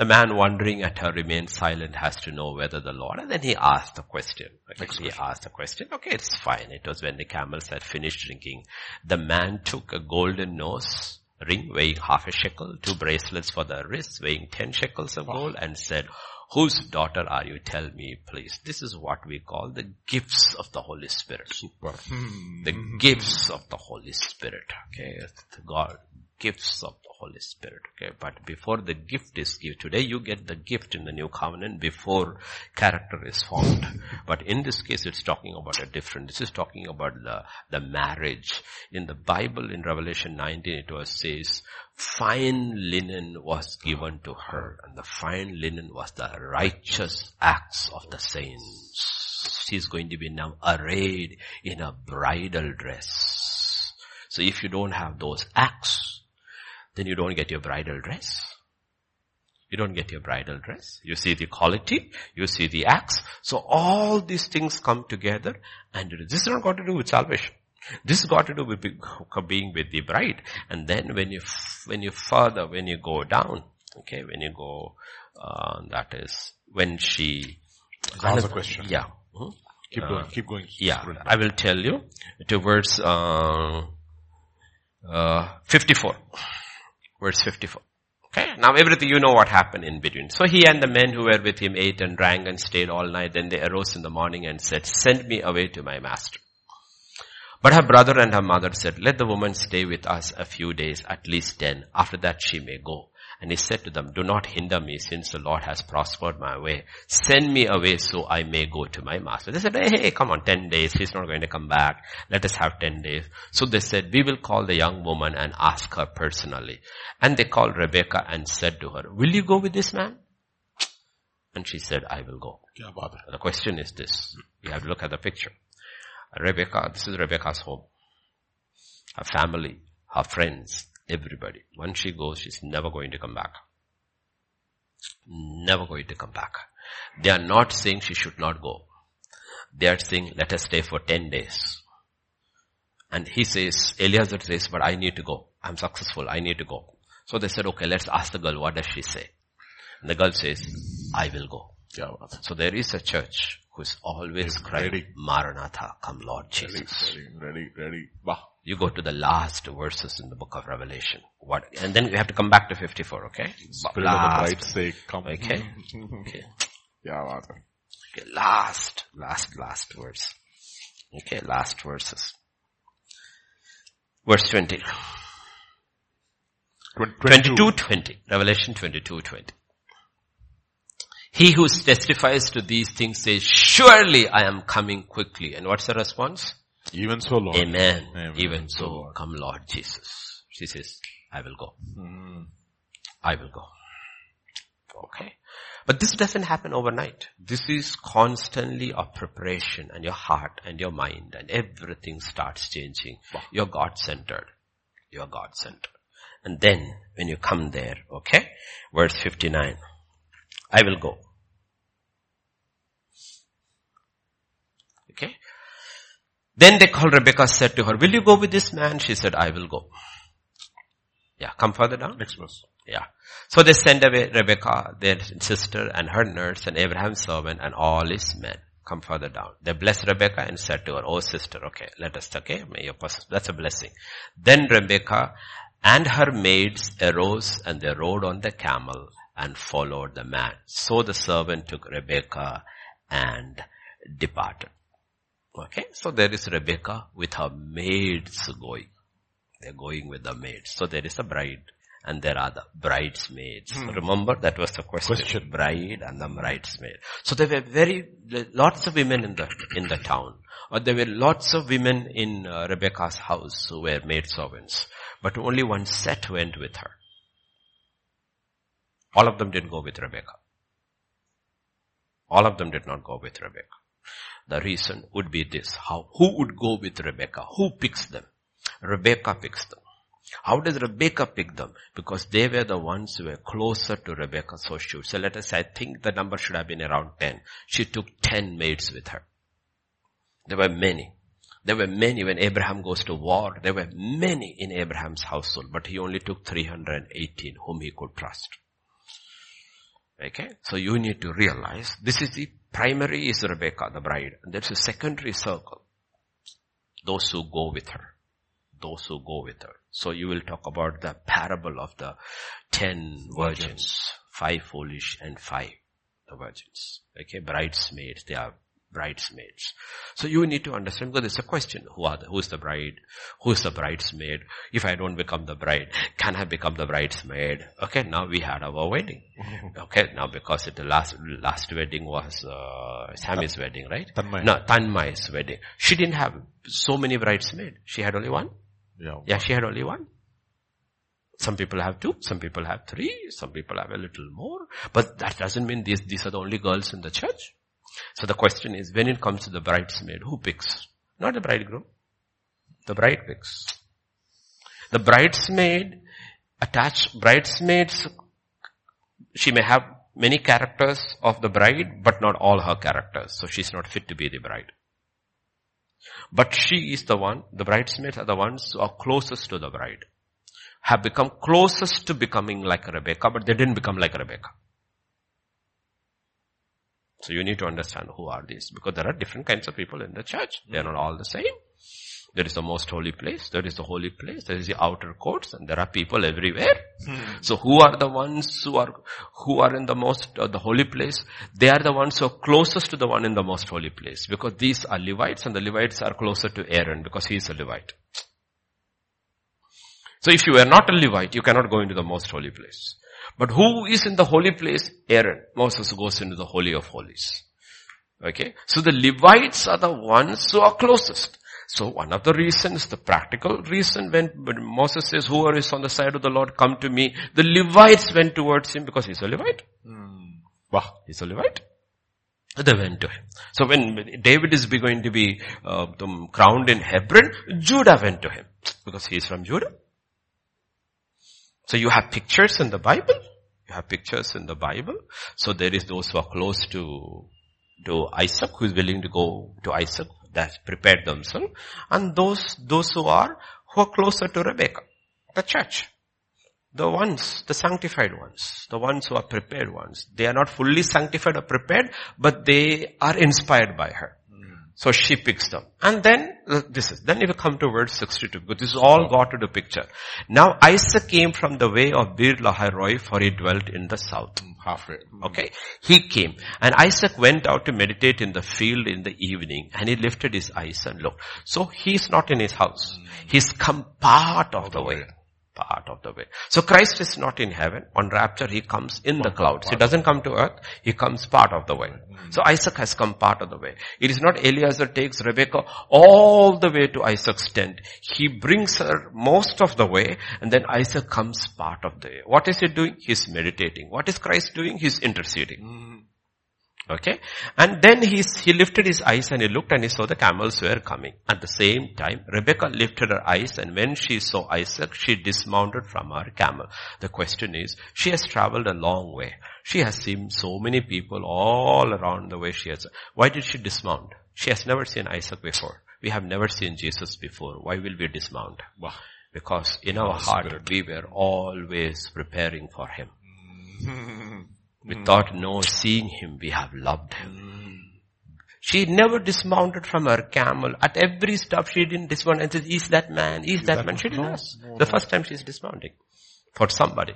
[0.00, 3.42] The man wondering at her remained silent has to know whether the Lord, and then
[3.42, 4.48] he asked the question.
[4.78, 5.88] Next he asked the question.
[5.92, 6.70] Okay, it's fine.
[6.70, 8.64] It was when the camels had finished drinking.
[9.04, 13.82] The man took a golden nose ring weighing half a shekel, two bracelets for the
[13.86, 16.06] wrists weighing ten shekels of gold and said,
[16.50, 17.58] whose daughter are you?
[17.58, 18.58] Tell me please.
[18.64, 21.52] This is what we call the gifts of the Holy Spirit.
[21.52, 21.92] Super.
[22.64, 22.96] The hmm.
[22.96, 24.72] gifts of the Holy Spirit.
[24.94, 25.20] Okay.
[25.54, 25.98] The God,
[26.38, 27.82] gifts of Holy Spirit.
[27.94, 28.12] Okay.
[28.18, 31.78] But before the gift is given, today you get the gift in the new covenant
[31.78, 32.38] before
[32.74, 33.86] character is formed.
[34.26, 37.80] but in this case it's talking about a different, this is talking about the, the
[37.80, 38.62] marriage.
[38.90, 41.62] In the Bible in Revelation 19 it was says,
[41.94, 48.08] fine linen was given to her and the fine linen was the righteous acts of
[48.10, 49.66] the saints.
[49.66, 53.92] She's going to be now arrayed in a bridal dress.
[54.30, 56.09] So if you don't have those acts,
[56.94, 58.54] then you don't get your bridal dress.
[59.70, 61.00] You don't get your bridal dress.
[61.04, 63.22] You see the quality, you see the acts.
[63.42, 65.60] So all these things come together
[65.94, 67.54] and this is not got to do with salvation.
[68.04, 70.42] This has got to do with being with the bride.
[70.68, 71.40] And then when you,
[71.86, 73.62] when you further, when you go down,
[74.00, 74.96] okay, when you go,
[75.40, 77.58] uh, that is when she,
[78.22, 78.86] Ask the question.
[78.88, 79.04] yeah.
[79.34, 79.54] Mhm.
[79.92, 80.26] Keep going.
[80.26, 80.66] Keep going.
[80.78, 82.02] Yeah, I will tell you
[82.46, 83.82] towards uh,
[85.08, 86.16] uh, 54.
[87.20, 87.82] Verse 54.
[88.32, 90.30] Okay, now everything, you know what happened in between.
[90.30, 93.08] So he and the men who were with him ate and drank and stayed all
[93.10, 93.32] night.
[93.32, 96.38] Then they arose in the morning and said, send me away to my master.
[97.60, 100.72] But her brother and her mother said, let the woman stay with us a few
[100.72, 101.84] days, at least ten.
[101.94, 103.09] After that she may go.
[103.40, 106.58] And he said to them, do not hinder me since the Lord has prospered my
[106.58, 106.84] way.
[107.06, 109.50] Send me away so I may go to my master.
[109.50, 110.92] They said, hey, hey, come on, 10 days.
[110.92, 112.04] He's not going to come back.
[112.30, 113.24] Let us have 10 days.
[113.50, 116.80] So they said, we will call the young woman and ask her personally.
[117.22, 120.18] And they called Rebecca and said to her, will you go with this man?
[121.54, 122.60] And she said, I will go.
[122.78, 123.14] Baat?
[123.30, 124.36] The question is this.
[124.62, 125.52] You have to look at the picture.
[126.38, 127.84] Rebecca, this is Rebecca's home.
[129.16, 129.80] Her family,
[130.14, 131.62] her friends, everybody.
[131.76, 133.52] Once she goes, she's never going to come back.
[135.26, 136.52] Never going to come back.
[137.22, 138.84] They are not saying she should not go.
[139.76, 141.82] They are saying, let us stay for 10 days.
[143.10, 145.48] And he says, Eliezer says, but I need to go.
[145.62, 146.26] I'm successful.
[146.28, 146.94] I need to go.
[147.26, 149.30] So they said, okay, let's ask the girl, what does she say?
[150.00, 150.66] And the girl says,
[151.14, 151.74] I will go.
[151.96, 152.38] Hai?
[152.42, 155.06] So there is a church who's always crying, Ready.
[155.16, 157.16] Maranatha, come Lord Ready, Jesus.
[157.16, 158.08] ready, ready, ready.
[158.24, 158.38] Bah.
[158.62, 161.22] You go to the last verses in the book of Revelation.
[161.38, 163.54] What, and then we have to come back to 54, okay?
[163.70, 165.26] Spirit of the Last, bride say, come.
[165.26, 165.62] Okay.
[166.20, 166.44] okay.
[167.06, 167.62] Baat hai?
[168.12, 170.34] Okay, last, last, last verse.
[171.14, 172.34] Okay, last verses.
[174.26, 174.82] Verse 20.
[176.96, 178.22] Twen- 22, 20.
[178.30, 179.44] Revelation 22, 20.
[181.32, 185.54] He who testifies to these things says, surely I am coming quickly.
[185.54, 186.54] And what's the response?
[186.92, 187.56] Even so, Lord.
[187.56, 188.06] Amen.
[188.10, 188.32] Amen.
[188.36, 189.14] Even So, Lord.
[189.14, 190.44] come Lord Jesus.
[190.50, 191.00] She says,
[191.32, 191.74] I will go.
[191.94, 192.42] Hmm.
[193.22, 193.64] I will go.
[195.04, 195.34] Okay.
[195.86, 197.28] But this doesn't happen overnight.
[197.38, 203.18] This is constantly a preparation and your heart and your mind and everything starts changing.
[203.52, 204.46] You're God-centered.
[205.10, 205.88] You're God-centered.
[206.44, 208.48] And then when you come there, okay,
[208.94, 209.76] verse 59,
[210.72, 211.18] I will go.
[215.10, 215.36] Okay.
[216.60, 218.98] Then they called Rebecca said to her, will you go with this man?
[218.98, 219.88] She said, I will go.
[221.38, 222.18] Yeah, come further down.
[222.18, 222.62] Next verse.
[222.86, 223.06] Yeah.
[223.48, 228.06] So they sent away Rebecca, their sister, and her nurse, and Abraham's servant, and all
[228.06, 228.58] his men.
[228.86, 229.52] Come further down.
[229.62, 232.94] They blessed Rebecca and said to her, Oh sister, okay, let us, okay, may your
[232.94, 233.92] pers- that's a blessing.
[234.36, 235.32] Then Rebecca
[235.82, 240.52] and her maids arose and they rode on the camel and followed the man.
[240.66, 242.64] So the servant took Rebecca
[243.10, 243.62] and
[244.18, 244.68] departed.
[245.56, 248.88] Okay, so there is Rebecca with her maids going.
[249.60, 250.70] They're going with the maids.
[250.70, 251.62] So there is a bride
[252.04, 253.76] and there are the bridesmaids.
[253.78, 255.16] Remember that was the question.
[255.16, 255.50] Question.
[255.50, 256.96] Bride and the bridesmaid.
[257.24, 258.08] So there were very,
[258.54, 260.34] lots of women in the, in the town.
[260.70, 264.86] Or there were lots of women in uh, Rebecca's house who were maidservants.
[265.22, 266.90] But only one set went with her.
[269.14, 270.34] All of them didn't go with Rebecca.
[272.30, 273.79] All of them did not go with Rebecca.
[274.50, 275.76] The reason would be this.
[275.76, 277.44] How, who would go with Rebecca?
[277.56, 278.24] Who picks them?
[278.82, 279.78] Rebecca picks them.
[280.42, 281.72] How does Rebecca pick them?
[281.94, 285.52] Because they were the ones who were closer to Rebecca, so she So let us
[285.52, 287.40] I think the number should have been around 10.
[287.68, 289.22] She took 10 maids with her.
[290.48, 291.14] There were many.
[291.64, 293.56] There were many when Abraham goes to war.
[293.62, 298.48] There were many in Abraham's household, but he only took 318 whom he could trust.
[300.20, 300.48] Okay.
[300.64, 304.36] So you need to realize this is the primary is Rebecca, the bride.
[304.44, 305.82] And there's a secondary circle.
[307.04, 308.14] Those who go with her.
[308.80, 309.74] Those who go with her.
[309.90, 312.16] So you will talk about the parable of the
[312.70, 314.12] ten virgins, virgins.
[314.32, 315.72] five foolish and five
[316.28, 317.00] the virgins.
[317.20, 317.40] Okay.
[317.40, 318.24] Bridesmaids.
[318.24, 318.54] They are
[318.92, 319.74] bridesmaids.
[320.14, 321.86] So you need to understand because it's a question.
[321.94, 323.00] Who are the, who is the bride?
[323.42, 324.40] Who is the bridesmaid?
[324.72, 327.60] If I don't become the bride, can I become the bridesmaid?
[327.82, 329.22] Okay, now we had our wedding.
[329.76, 334.06] Okay, now because it, the last, last wedding was, uh, Sammy's Tan- wedding, right?
[334.14, 334.44] Tanmay.
[334.44, 335.58] No, Tanmai's wedding.
[335.78, 336.34] She didn't have
[336.66, 337.76] so many bridesmaids.
[337.84, 338.50] She had only one.
[338.98, 339.20] Yeah.
[339.26, 340.06] Yeah, she had only one.
[341.38, 345.18] Some people have two, some people have three, some people have a little more, but
[345.20, 347.54] that doesn't mean these, these are the only girls in the church.
[348.14, 350.88] So the question is, when it comes to the bridesmaid, who picks?
[351.18, 351.84] Not the bridegroom.
[352.86, 353.66] The bride picks.
[354.90, 356.00] The bridesmaid,
[356.60, 358.08] attached, bridesmaids,
[359.34, 359.82] she may have
[360.16, 363.38] many characters of the bride, but not all her characters.
[363.38, 364.72] So she's not fit to be the bride.
[366.32, 369.70] But she is the one, the bridesmaids are the ones who are closest to the
[369.70, 370.04] bride.
[370.82, 374.48] Have become closest to becoming like Rebecca, but they didn't become like Rebecca.
[377.22, 380.02] So you need to understand who are these because there are different kinds of people
[380.02, 380.62] in the church.
[380.70, 381.54] They are not all the same.
[382.34, 383.48] There is the most holy place.
[383.48, 384.44] There is the holy place.
[384.44, 386.76] There is the outer courts and there are people everywhere.
[387.04, 387.16] Hmm.
[387.40, 388.94] So who are the ones who are,
[389.44, 391.24] who are in the most, uh, the holy place?
[391.58, 394.26] They are the ones who are closest to the one in the most holy place
[394.28, 397.54] because these are Levites and the Levites are closer to Aaron because he is a
[397.54, 397.94] Levite.
[400.20, 402.94] So if you are not a Levite, you cannot go into the most holy place.
[403.38, 404.90] But who is in the holy place?
[405.08, 405.42] Aaron.
[405.56, 407.42] Moses goes into the holy of holies.
[408.24, 408.54] Okay.
[408.66, 411.38] So the Levites are the ones who are closest.
[411.68, 415.82] So one of the reasons, the practical reason when, when Moses says, whoever is on
[415.82, 417.14] the side of the Lord, come to me.
[417.34, 419.62] The Levites went towards him because he's a Levite.
[419.86, 420.40] Mm.
[420.72, 420.98] Wow.
[421.06, 421.60] He's a Levite.
[422.56, 423.22] They went to him.
[423.52, 425.86] So when David is going to be uh,
[426.32, 427.30] crowned in Hebron,
[427.60, 428.44] Judah went to him
[428.84, 429.72] because he is from Judah.
[431.70, 433.14] So you have pictures in the Bible.
[433.68, 434.96] You have pictures in the Bible.
[435.36, 437.28] So there is those who are close to,
[437.86, 441.52] to Isaac, who is willing to go to Isaac, that prepared themselves.
[441.88, 443.38] And those, those who are,
[443.72, 444.80] who are closer to Rebecca,
[445.36, 445.86] the church.
[446.74, 450.08] The ones, the sanctified ones, the ones who are prepared ones.
[450.12, 454.16] They are not fully sanctified or prepared, but they are inspired by her.
[454.80, 455.64] So she picks them.
[455.82, 458.76] And then, uh, this is, then if you come to verse 62, because this is
[458.76, 459.84] all got to the picture.
[460.26, 464.36] Now Isaac came from the way of Beer Lahai for he dwelt in the south.
[464.36, 465.00] Mm, halfway.
[465.12, 465.26] Mm.
[465.26, 465.50] Okay.
[465.82, 466.36] He came.
[466.62, 470.32] And Isaac went out to meditate in the field in the evening and he lifted
[470.32, 471.20] his eyes and looked.
[471.44, 472.96] So he's not in his house.
[472.98, 473.06] Mm.
[473.26, 475.02] He's come part of the way
[475.60, 476.24] part of the way.
[476.48, 477.84] So Christ is not in heaven.
[477.96, 479.68] On rapture, he comes in the clouds.
[479.68, 480.58] He doesn't come to earth.
[480.82, 481.92] He comes part of the way.
[482.30, 483.74] So Isaac has come part of the way.
[484.00, 487.80] It is not Eliezer takes Rebecca all the way to Isaac's tent.
[488.00, 492.20] He brings her most of the way and then Isaac comes part of the way.
[492.24, 492.96] What is he doing?
[492.98, 493.90] He's meditating.
[493.90, 494.78] What is Christ doing?
[494.78, 495.60] He's interceding.
[495.60, 496.09] Mm-hmm.
[496.90, 497.20] Okay.
[497.56, 500.60] And then he, he lifted his eyes and he looked and he saw the camels
[500.60, 501.12] were coming.
[501.28, 505.86] At the same time, Rebecca lifted her eyes and when she saw Isaac, she dismounted
[505.86, 506.66] from her camel.
[506.98, 509.34] The question is, she has traveled a long way.
[509.62, 512.86] She has seen so many people all around the way she has.
[513.14, 514.12] Why did she dismount?
[514.34, 515.82] She has never seen Isaac before.
[516.02, 517.54] We have never seen Jesus before.
[517.60, 518.62] Why will we dismount?
[518.80, 518.94] Wow.
[519.32, 524.48] Because in our heart, we were always preparing for him.
[524.84, 527.90] Without no seeing him, we have loved him.
[528.60, 530.74] She never dismounted from her camel.
[530.80, 533.86] At every stop she didn't dismount and said, is that man, is, is that, that,
[533.86, 533.96] man?
[533.96, 534.58] She didn't no, ask.
[534.62, 534.90] No, the no.
[534.90, 535.92] first time she's dismounting.
[536.54, 537.14] For somebody.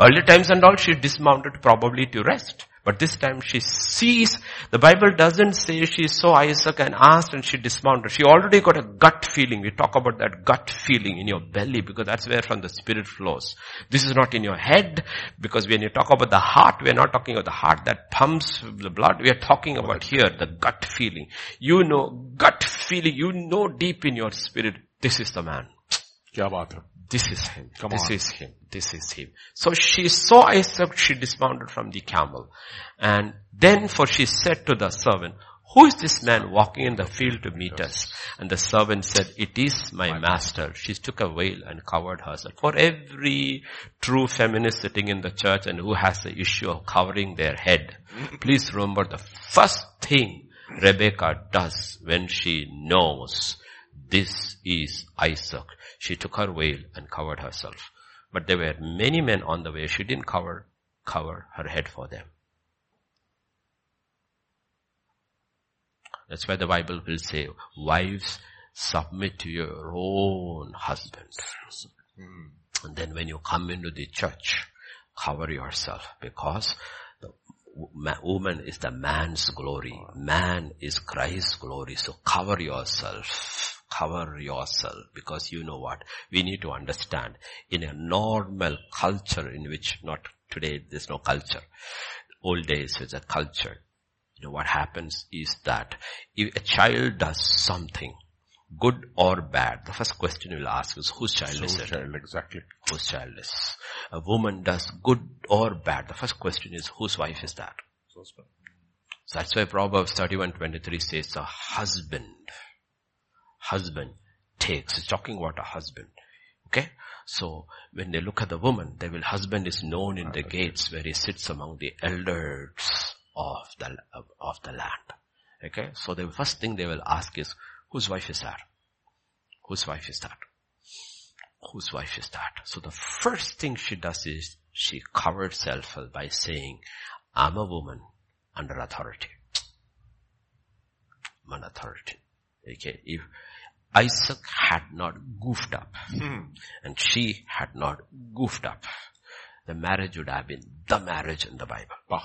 [0.00, 2.66] Early times and all, she dismounted probably to rest.
[2.85, 4.39] But this time she sees,
[4.71, 8.11] the Bible doesn't say she saw Isaac and asked and she dismounted.
[8.11, 9.61] She already got a gut feeling.
[9.61, 13.05] We talk about that gut feeling in your belly because that's where from the spirit
[13.05, 13.55] flows.
[13.89, 15.03] This is not in your head
[15.39, 18.09] because when you talk about the heart, we are not talking about the heart that
[18.11, 19.21] pumps the blood.
[19.21, 21.27] We are talking about here the gut feeling.
[21.59, 25.67] You know, gut feeling, you know deep in your spirit, this is the man.
[26.35, 27.70] क्या बात है this is him.
[27.78, 28.12] Come this on.
[28.12, 28.50] is him.
[28.70, 29.30] This is him.
[29.54, 32.50] So she saw Isaac, she dismounted from the camel.
[32.98, 35.34] And then for she said to the servant,
[35.74, 38.12] who is this man walking in the field to meet us?
[38.38, 40.72] And the servant said, it is my master.
[40.74, 42.54] She took a veil and covered herself.
[42.58, 43.64] For every
[44.00, 47.96] true feminist sitting in the church and who has the issue of covering their head,
[48.16, 48.36] mm-hmm.
[48.36, 50.48] please remember the first thing
[50.80, 53.56] Rebecca does when she knows
[54.08, 55.64] this is Isaac.
[56.04, 57.90] She took her veil and covered herself.
[58.30, 59.86] But there were many men on the way.
[59.86, 60.66] She didn't cover
[61.06, 62.26] cover her head for them.
[66.28, 67.48] That's why the Bible will say,
[67.78, 68.38] wives,
[68.74, 71.38] submit to your own husbands.
[72.20, 72.50] Mm.
[72.84, 74.66] And then when you come into the church,
[75.18, 76.76] cover yourself because
[77.22, 77.32] the
[78.22, 79.98] woman is the man's glory.
[80.14, 81.94] Man is Christ's glory.
[81.94, 83.82] So cover yourself.
[83.90, 86.02] Cover yourself because you know what?
[86.32, 87.34] We need to understand
[87.70, 90.20] in a normal culture in which not
[90.50, 91.62] today there's no culture.
[92.42, 93.76] Old days was a culture.
[94.36, 95.94] You know what happens is that
[96.36, 98.14] if a child does something
[98.78, 101.86] good or bad, the first question you'll ask is whose child so is it?
[101.86, 102.60] child, exactly.
[102.90, 103.76] Whose child is?
[104.12, 106.08] A woman does good or bad.
[106.08, 107.74] The first question is whose wife is that?
[108.08, 108.24] So
[109.32, 112.26] that's why Proverbs 31:23 says a husband,
[113.64, 114.10] husband
[114.58, 116.08] takes, it's talking about a husband.
[116.68, 116.88] Okay?
[117.26, 120.48] So when they look at the woman, they will, husband is known in the ah,
[120.48, 123.96] gates where he sits among the elders of the,
[124.40, 125.08] of the land.
[125.64, 125.90] Okay?
[125.94, 127.54] So the first thing they will ask is,
[127.90, 128.58] Whose wife is that?
[129.68, 130.36] Whose wife is that?
[131.72, 132.62] Whose wife is that?
[132.64, 136.80] So the first thing she does is she covers herself by saying,
[137.36, 138.00] I'm a woman
[138.56, 139.28] under authority.
[141.46, 142.16] I'm an authority.
[142.68, 143.00] Okay.
[143.04, 143.20] If
[143.94, 146.40] Isaac had not goofed up hmm.
[146.82, 148.00] and she had not
[148.34, 148.84] goofed up,
[149.66, 151.96] the marriage would have been the marriage in the Bible.
[152.10, 152.22] Wow.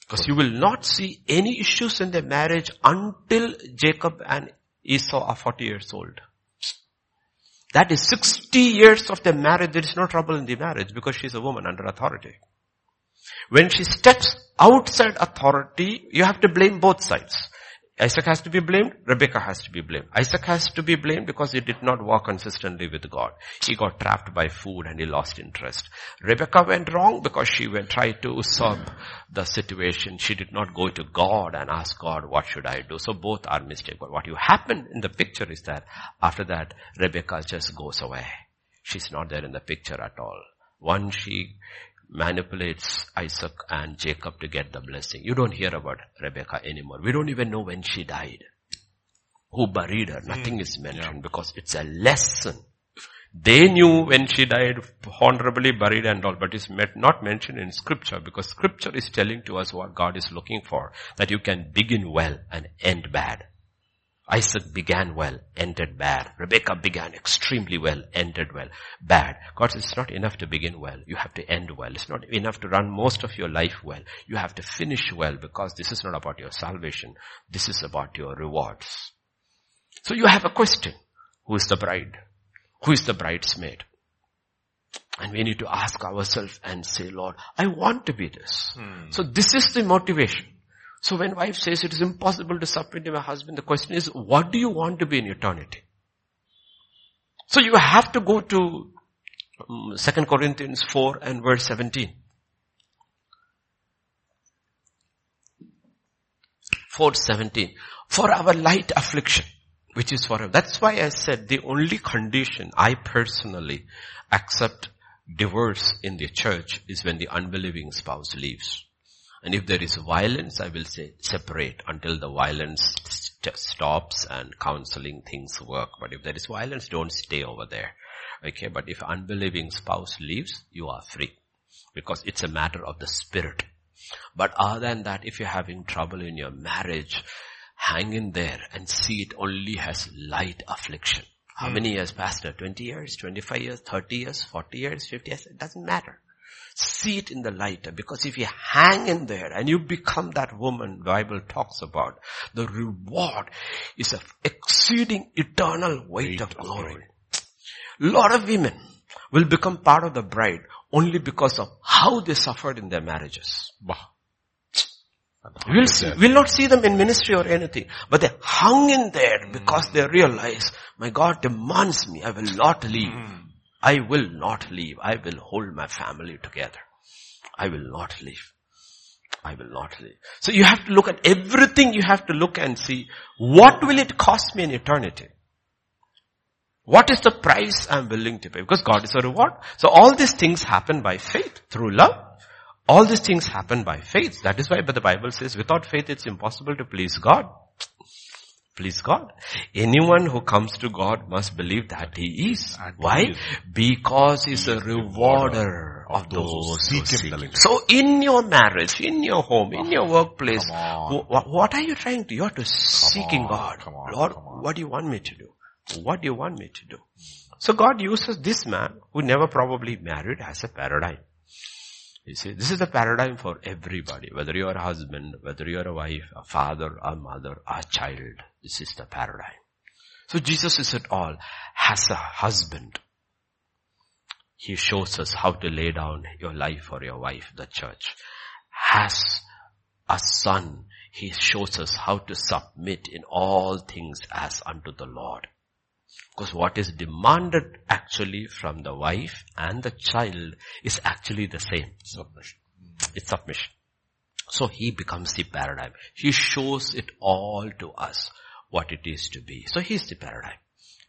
[0.00, 4.52] Because you will not see any issues in their marriage until Jacob and
[4.84, 6.20] Esau are 40 years old.
[7.72, 9.72] That is 60 years of their marriage.
[9.72, 12.34] There is no trouble in the marriage because she's a woman under authority.
[13.48, 17.48] When she steps outside authority, you have to blame both sides.
[18.00, 20.08] Isaac has to be blamed, Rebecca has to be blamed.
[20.12, 23.30] Isaac has to be blamed because he did not walk consistently with God.
[23.64, 25.88] He got trapped by food and he lost interest.
[26.20, 28.90] Rebecca went wrong because she went tried to usurp
[29.30, 30.18] the situation.
[30.18, 32.98] She did not go to God and ask God, what should I do?
[32.98, 33.98] So both are mistakes.
[34.00, 35.84] But what you happen in the picture is that
[36.20, 38.26] after that, Rebecca just goes away.
[38.82, 40.42] She's not there in the picture at all.
[40.80, 41.54] Once she
[42.08, 45.22] manipulates Isaac and Jacob to get the blessing.
[45.24, 47.00] You don't hear about Rebecca anymore.
[47.02, 48.44] We don't even know when she died.
[49.52, 50.20] Who buried her?
[50.20, 50.28] Hmm.
[50.28, 51.22] Nothing is mentioned yeah.
[51.22, 52.56] because it's a lesson.
[53.36, 54.76] They knew when she died,
[55.20, 59.58] honorably buried and all, but it's not mentioned in scripture because scripture is telling to
[59.58, 60.92] us what God is looking for.
[61.16, 63.46] That you can begin well and end bad.
[64.28, 66.32] Isaac began well, ended bad.
[66.38, 68.68] Rebecca began extremely well, ended well.
[69.02, 69.36] Bad.
[69.54, 70.98] God says it's not enough to begin well.
[71.06, 71.92] You have to end well.
[71.92, 74.00] It's not enough to run most of your life well.
[74.26, 77.14] You have to finish well because this is not about your salvation.
[77.50, 79.12] This is about your rewards.
[80.04, 80.94] So you have a question.
[81.46, 82.16] Who is the bride?
[82.84, 83.84] Who is the bridesmaid?
[85.18, 88.72] And we need to ask ourselves and say, Lord, I want to be this.
[88.74, 89.10] Hmm.
[89.10, 90.46] So this is the motivation.
[91.04, 94.06] So when wife says it is impossible to submit to my husband, the question is,
[94.06, 95.80] what do you want to be in eternity?
[97.46, 98.90] So you have to go to
[99.68, 102.10] um, 2 Corinthians 4 and verse 17.
[106.88, 107.74] 417.
[108.08, 109.44] For our light affliction,
[109.92, 110.48] which is forever.
[110.48, 113.84] That's why I said the only condition I personally
[114.32, 114.88] accept
[115.36, 118.86] divorce in the church is when the unbelieving spouse leaves.
[119.44, 124.58] And if there is violence, I will say separate until the violence st- stops and
[124.58, 125.90] counseling things work.
[126.00, 127.94] But if there is violence, don't stay over there.
[128.42, 131.34] Okay, but if unbelieving spouse leaves, you are free.
[131.94, 133.64] Because it's a matter of the spirit.
[134.34, 137.22] But other than that, if you're having trouble in your marriage,
[137.76, 141.24] hang in there and see it only has light affliction.
[141.54, 141.74] How hmm.
[141.74, 142.52] many years, pastor?
[142.52, 145.46] 20 years, 25 years, 30 years, 40 years, 50 years?
[145.46, 146.18] It doesn't matter.
[146.74, 150.58] See it in the light because if you hang in there and you become that
[150.58, 152.18] woman Bible talks about,
[152.52, 153.50] the reward
[153.96, 157.04] is an exceeding eternal weight, weight of glory.
[158.00, 158.74] A lot of women
[159.30, 163.72] will become part of the bride only because of how they suffered in their marriages.
[165.68, 169.46] We'll, see, we'll not see them in ministry or anything, but they hung in there
[169.52, 173.12] because they realize, my God demands me, I will not leave.
[173.12, 173.43] Mm.
[173.84, 174.96] I will not leave.
[175.02, 176.78] I will hold my family together.
[177.58, 178.52] I will not leave.
[179.44, 180.16] I will not leave.
[180.40, 183.08] So you have to look at everything you have to look and see
[183.38, 185.28] what will it cost me in eternity?
[186.84, 188.60] What is the price I'm willing to pay?
[188.60, 189.52] Because God is a reward.
[189.76, 192.16] So all these things happen by faith through love.
[192.88, 194.42] All these things happen by faith.
[194.42, 197.44] That is why but the Bible says without faith it's impossible to please God.
[198.76, 199.32] Please God.
[199.74, 202.76] Anyone who comes to God must believe that He is.
[202.82, 203.20] And Why?
[203.22, 203.38] He is.
[203.72, 207.50] Because He's a rewarder of those who seek Him.
[207.54, 211.12] So in your marriage, in your home, in your workplace, come on.
[211.12, 212.34] wh- wh- what are you trying to?
[212.34, 213.78] You are to seeking God.
[213.80, 214.62] come on, Lord, come on.
[214.62, 215.52] what do you want me to do?
[216.02, 216.98] What do you want me to do?
[217.58, 221.18] So God uses this man who never probably married as a paradigm.
[222.24, 225.92] You see, this is the paradigm for everybody, whether you're a husband, whether you're a
[225.92, 228.40] wife, a father, a mother, a child.
[228.62, 229.60] This is the paradigm.
[230.28, 231.36] So Jesus is it all.
[231.74, 232.98] Has a husband.
[234.56, 238.14] He shows us how to lay down your life for your wife, the church.
[238.70, 239.42] Has
[240.08, 240.86] a son.
[241.12, 245.46] He shows us how to submit in all things as unto the Lord.
[246.36, 251.92] Because what is demanded actually from the wife and the child is actually the same.
[252.02, 252.58] Submission.
[253.14, 253.72] It's submission.
[254.50, 255.92] So he becomes the paradigm.
[256.14, 258.30] He shows it all to us
[258.70, 259.66] what it is to be.
[259.68, 260.58] So he's the paradigm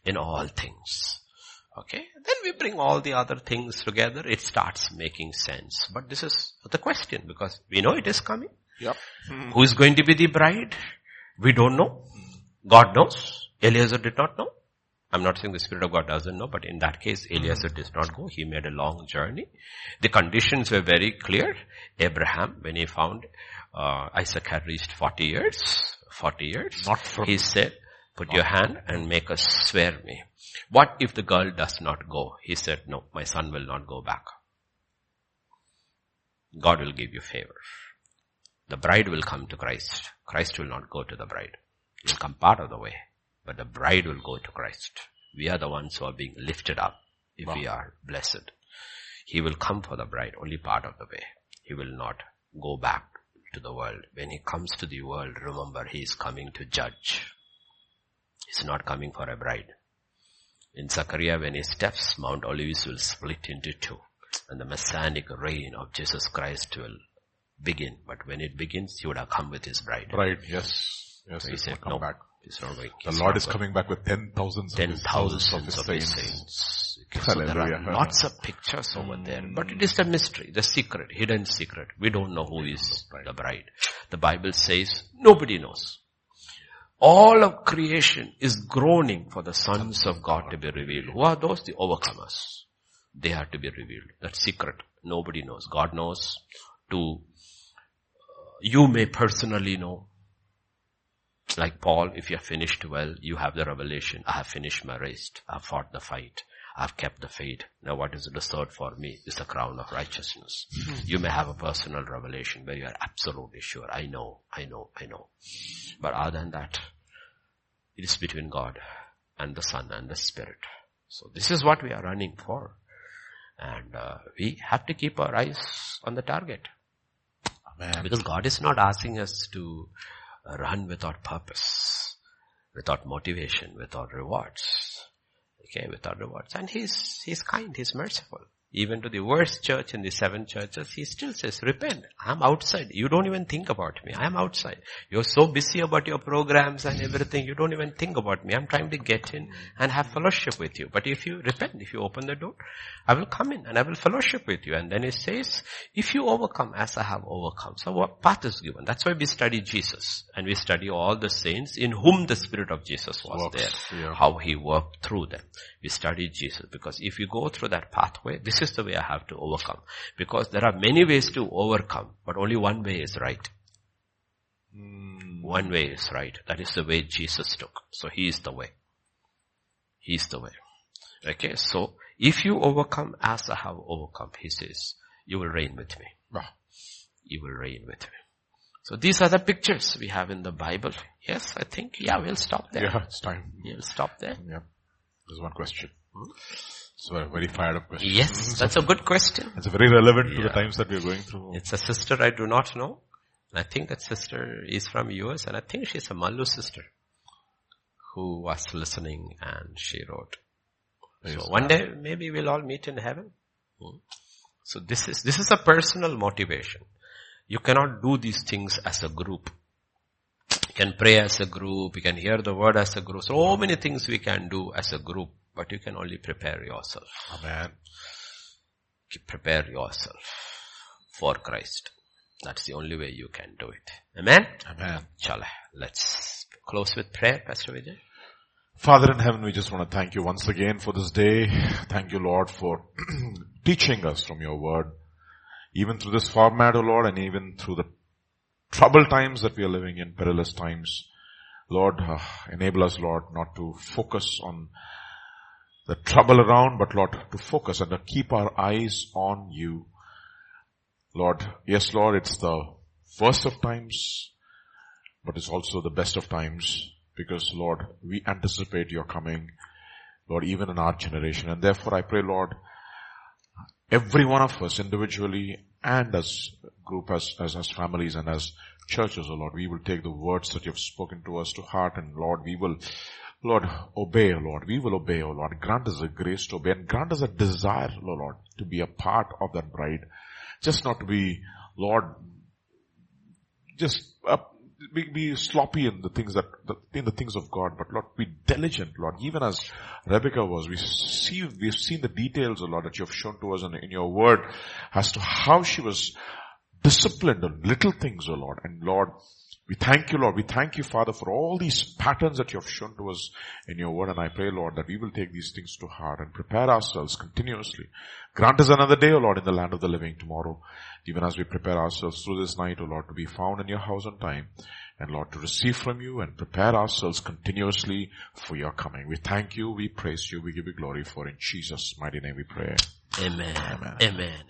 [0.04, 1.20] in all things.
[1.78, 2.04] Okay.
[2.14, 4.22] Then we bring all the other things together.
[4.26, 5.88] It starts making sense.
[5.92, 8.48] But this is the question because we know it is coming.
[8.80, 8.96] Yep.
[9.52, 10.74] Who is going to be the bride?
[11.38, 12.04] We don't know.
[12.66, 13.48] God knows.
[13.62, 14.48] Eliezer did not know.
[15.16, 17.90] I'm not saying the Spirit of God doesn't know, but in that case, Eliezer did
[17.94, 18.26] not go.
[18.30, 19.46] He made a long journey.
[20.02, 21.56] The conditions were very clear.
[21.98, 23.24] Abraham, when he found
[23.72, 26.88] uh, Isaac had reached 40 years, 40 years,
[27.24, 27.72] he said,
[28.14, 30.22] put your hand and make us swear me.
[30.70, 32.36] What if the girl does not go?
[32.42, 34.24] He said, no, my son will not go back.
[36.60, 37.54] God will give you favor.
[38.68, 40.10] The bride will come to Christ.
[40.26, 41.56] Christ will not go to the bride.
[42.02, 42.96] He will come part of the way,
[43.46, 45.00] but the bride will go to Christ.
[45.36, 46.96] We are the ones who are being lifted up
[47.36, 48.50] if we are blessed.
[49.26, 51.22] He will come for the bride, only part of the way.
[51.62, 52.22] He will not
[52.60, 53.04] go back
[53.54, 54.06] to the world.
[54.14, 57.22] When he comes to the world, remember he is coming to judge.
[58.46, 59.66] He's not coming for a bride.
[60.74, 63.98] In Zechariah, when he steps, Mount Olives will split into two.
[64.48, 66.96] And the messianic reign of Jesus Christ will
[67.62, 67.96] begin.
[68.06, 70.12] But when it begins, he would have come with his bride.
[70.12, 70.38] Right.
[70.48, 71.22] Yes.
[71.28, 71.44] Yes.
[71.44, 72.16] So he said, no, back.
[72.46, 72.90] He's not going.
[73.04, 76.98] The Lord is coming back with ten thousands of ten his, thousands of his saints.
[77.06, 80.62] Okay, so there are lots of pictures over there, but it is the mystery, the
[80.62, 81.88] secret, hidden secret.
[82.00, 83.64] We don't know who is the bride.
[84.10, 85.98] The Bible says nobody knows.
[86.98, 91.10] All of creation is groaning for the sons of God to be revealed.
[91.12, 91.62] Who are those?
[91.62, 92.62] The overcomers.
[93.14, 94.10] They are to be revealed.
[94.22, 94.76] That secret.
[95.04, 95.66] Nobody knows.
[95.70, 96.38] God knows.
[96.90, 100.06] To uh, you may personally know.
[101.56, 104.22] Like Paul, if you have finished well, you have the revelation.
[104.26, 105.30] I have finished my race.
[105.48, 106.42] I have fought the fight.
[106.76, 107.60] I have kept the faith.
[107.82, 110.66] Now what is reserved for me is the crown of righteousness.
[111.04, 113.88] You may have a personal revelation where you are absolutely sure.
[113.90, 115.28] I know, I know, I know.
[116.00, 116.78] But other than that,
[117.96, 118.78] it is between God
[119.38, 120.58] and the Son and the Spirit.
[121.08, 122.76] So this is what we are running for.
[123.58, 126.68] And uh, we have to keep our eyes on the target.
[127.74, 128.02] Amen.
[128.02, 129.88] Because God is not asking us to
[130.58, 132.16] run without purpose,
[132.74, 134.62] without motivation, without rewards.
[135.64, 136.54] Okay, without rewards.
[136.54, 138.40] And He's, He's kind, He's merciful.
[138.72, 142.04] Even to the worst church in the seven churches, He still says, repent.
[142.22, 142.88] I'm outside.
[142.90, 144.12] You don't even think about me.
[144.14, 144.82] I'm outside.
[145.08, 148.54] You're so busy about your programs and everything, you don't even think about me.
[148.54, 149.48] I'm trying to get in
[149.78, 150.88] and have fellowship with you.
[150.92, 152.54] But if you repent, if you open the door,
[153.06, 154.74] I will come in and I will fellowship with you.
[154.74, 155.62] And then he says,
[155.94, 157.74] if you overcome as I have overcome.
[157.78, 158.84] So what path is given?
[158.84, 160.24] That's why we study Jesus.
[160.36, 164.00] And we study all the saints in whom the Spirit of Jesus was Works, there.
[164.00, 164.14] yeah.
[164.14, 165.40] How He worked through them.
[165.82, 169.02] We study Jesus because if you go through that pathway, this is the way I
[169.02, 169.80] have to overcome.
[170.16, 173.48] Because there are many ways to overcome, but only one way is right.
[175.42, 176.36] One way is right.
[176.48, 177.82] That is the way Jesus took.
[177.92, 178.70] So He is the way.
[179.98, 180.50] He is the way.
[181.26, 185.98] Okay, so if you overcome as I have overcome, He says, you will reign with
[185.98, 186.06] me.
[187.24, 188.18] You will reign with me.
[188.82, 190.92] So these are the pictures we have in the Bible.
[191.26, 192.84] Yes, I think, yeah, we'll stop there.
[192.84, 193.52] Yeah, it's time.
[193.64, 194.36] We'll stop there.
[194.48, 194.60] Yeah.
[195.26, 195.90] There's one question.
[196.14, 196.30] Hmm?
[196.96, 198.10] It's a very fired up question.
[198.10, 199.52] Yes, that's a good question.
[199.56, 201.54] It's very relevant to the times that we're going through.
[201.54, 203.00] It's a sister I do not know.
[203.54, 206.82] I think that sister is from US and I think she's a Mallu sister
[208.14, 210.36] who was listening and she wrote.
[211.22, 213.30] Praise So one day maybe we'll all meet in heaven.
[213.80, 213.98] Hmm.
[214.64, 216.82] So this is, this is a personal motivation.
[217.46, 219.50] You cannot do these things as a group.
[220.50, 223.22] You can pray as a group, you can hear the word as a group.
[223.22, 227.08] So many things we can do as a group, but you can only prepare yourself.
[227.32, 227.70] Amen.
[229.26, 230.22] Prepare yourself
[231.18, 231.90] for Christ.
[232.44, 233.90] That's the only way you can do it.
[234.18, 234.46] Amen?
[234.70, 235.06] Amen.
[235.20, 237.96] Chala, let's close with prayer, Pastor Vijay?
[238.76, 241.48] Father in heaven, we just want to thank you once again for this day.
[241.88, 242.84] Thank you, Lord, for
[243.64, 244.92] teaching us from your word.
[245.74, 247.84] Even through this format, O oh Lord, and even through the
[248.70, 251.08] troubled times that we are living in, perilous times.
[251.70, 252.18] Lord, uh,
[252.52, 254.68] enable us, Lord, not to focus on
[255.86, 259.86] the trouble around, but Lord, to focus and to keep our eyes on you.
[261.14, 262.60] Lord, yes, Lord, it's the
[263.20, 264.32] worst of times,
[265.24, 269.48] but it's also the best of times because Lord, we anticipate your coming,
[270.28, 271.48] Lord, even in our generation.
[271.48, 272.54] And therefore I pray, Lord,
[273.90, 276.50] every one of us individually and as
[276.84, 278.52] group, as, as, as families and as
[278.88, 281.62] churches, oh Lord, we will take the words that you have spoken to us to
[281.62, 282.76] heart and Lord, we will,
[283.46, 283.64] Lord,
[283.96, 284.64] obey, oh Lord.
[284.66, 285.60] We will obey, oh Lord.
[285.60, 288.80] Grant us a grace to obey and grant us a desire, oh Lord, to be
[288.80, 290.06] a part of that bride.
[290.62, 291.40] Just not to be,
[291.76, 292.04] Lord,
[293.76, 294.38] just uh,
[294.94, 296.46] be, be, sloppy in the things that,
[296.94, 299.16] in the things of God, but Lord, be diligent, Lord.
[299.20, 299.70] Even as
[300.06, 303.54] Rebecca was, we see, we've seen the details, oh Lord, that you have shown to
[303.54, 304.40] us in, in your word
[304.94, 306.16] as to how she was
[306.82, 308.60] disciplined on little things, oh Lord.
[308.64, 309.10] And Lord,
[309.68, 310.36] we thank you, Lord.
[310.36, 313.30] We thank you, Father, for all these patterns that you have shown to us
[313.66, 314.10] in your word.
[314.10, 317.16] And I pray, Lord, that we will take these things to heart and prepare ourselves
[317.16, 317.86] continuously.
[318.34, 320.60] Grant us another day, O Lord, in the land of the living tomorrow,
[321.06, 323.80] even as we prepare ourselves through this night, O Lord, to be found in your
[323.80, 324.48] house on time.
[325.00, 329.08] And Lord, to receive from you and prepare ourselves continuously for your coming.
[329.08, 332.36] We thank you, we praise you, we give you glory for in Jesus' mighty name
[332.36, 332.76] we pray.
[333.20, 333.56] Amen.
[333.56, 333.96] Amen.
[334.00, 334.42] Amen.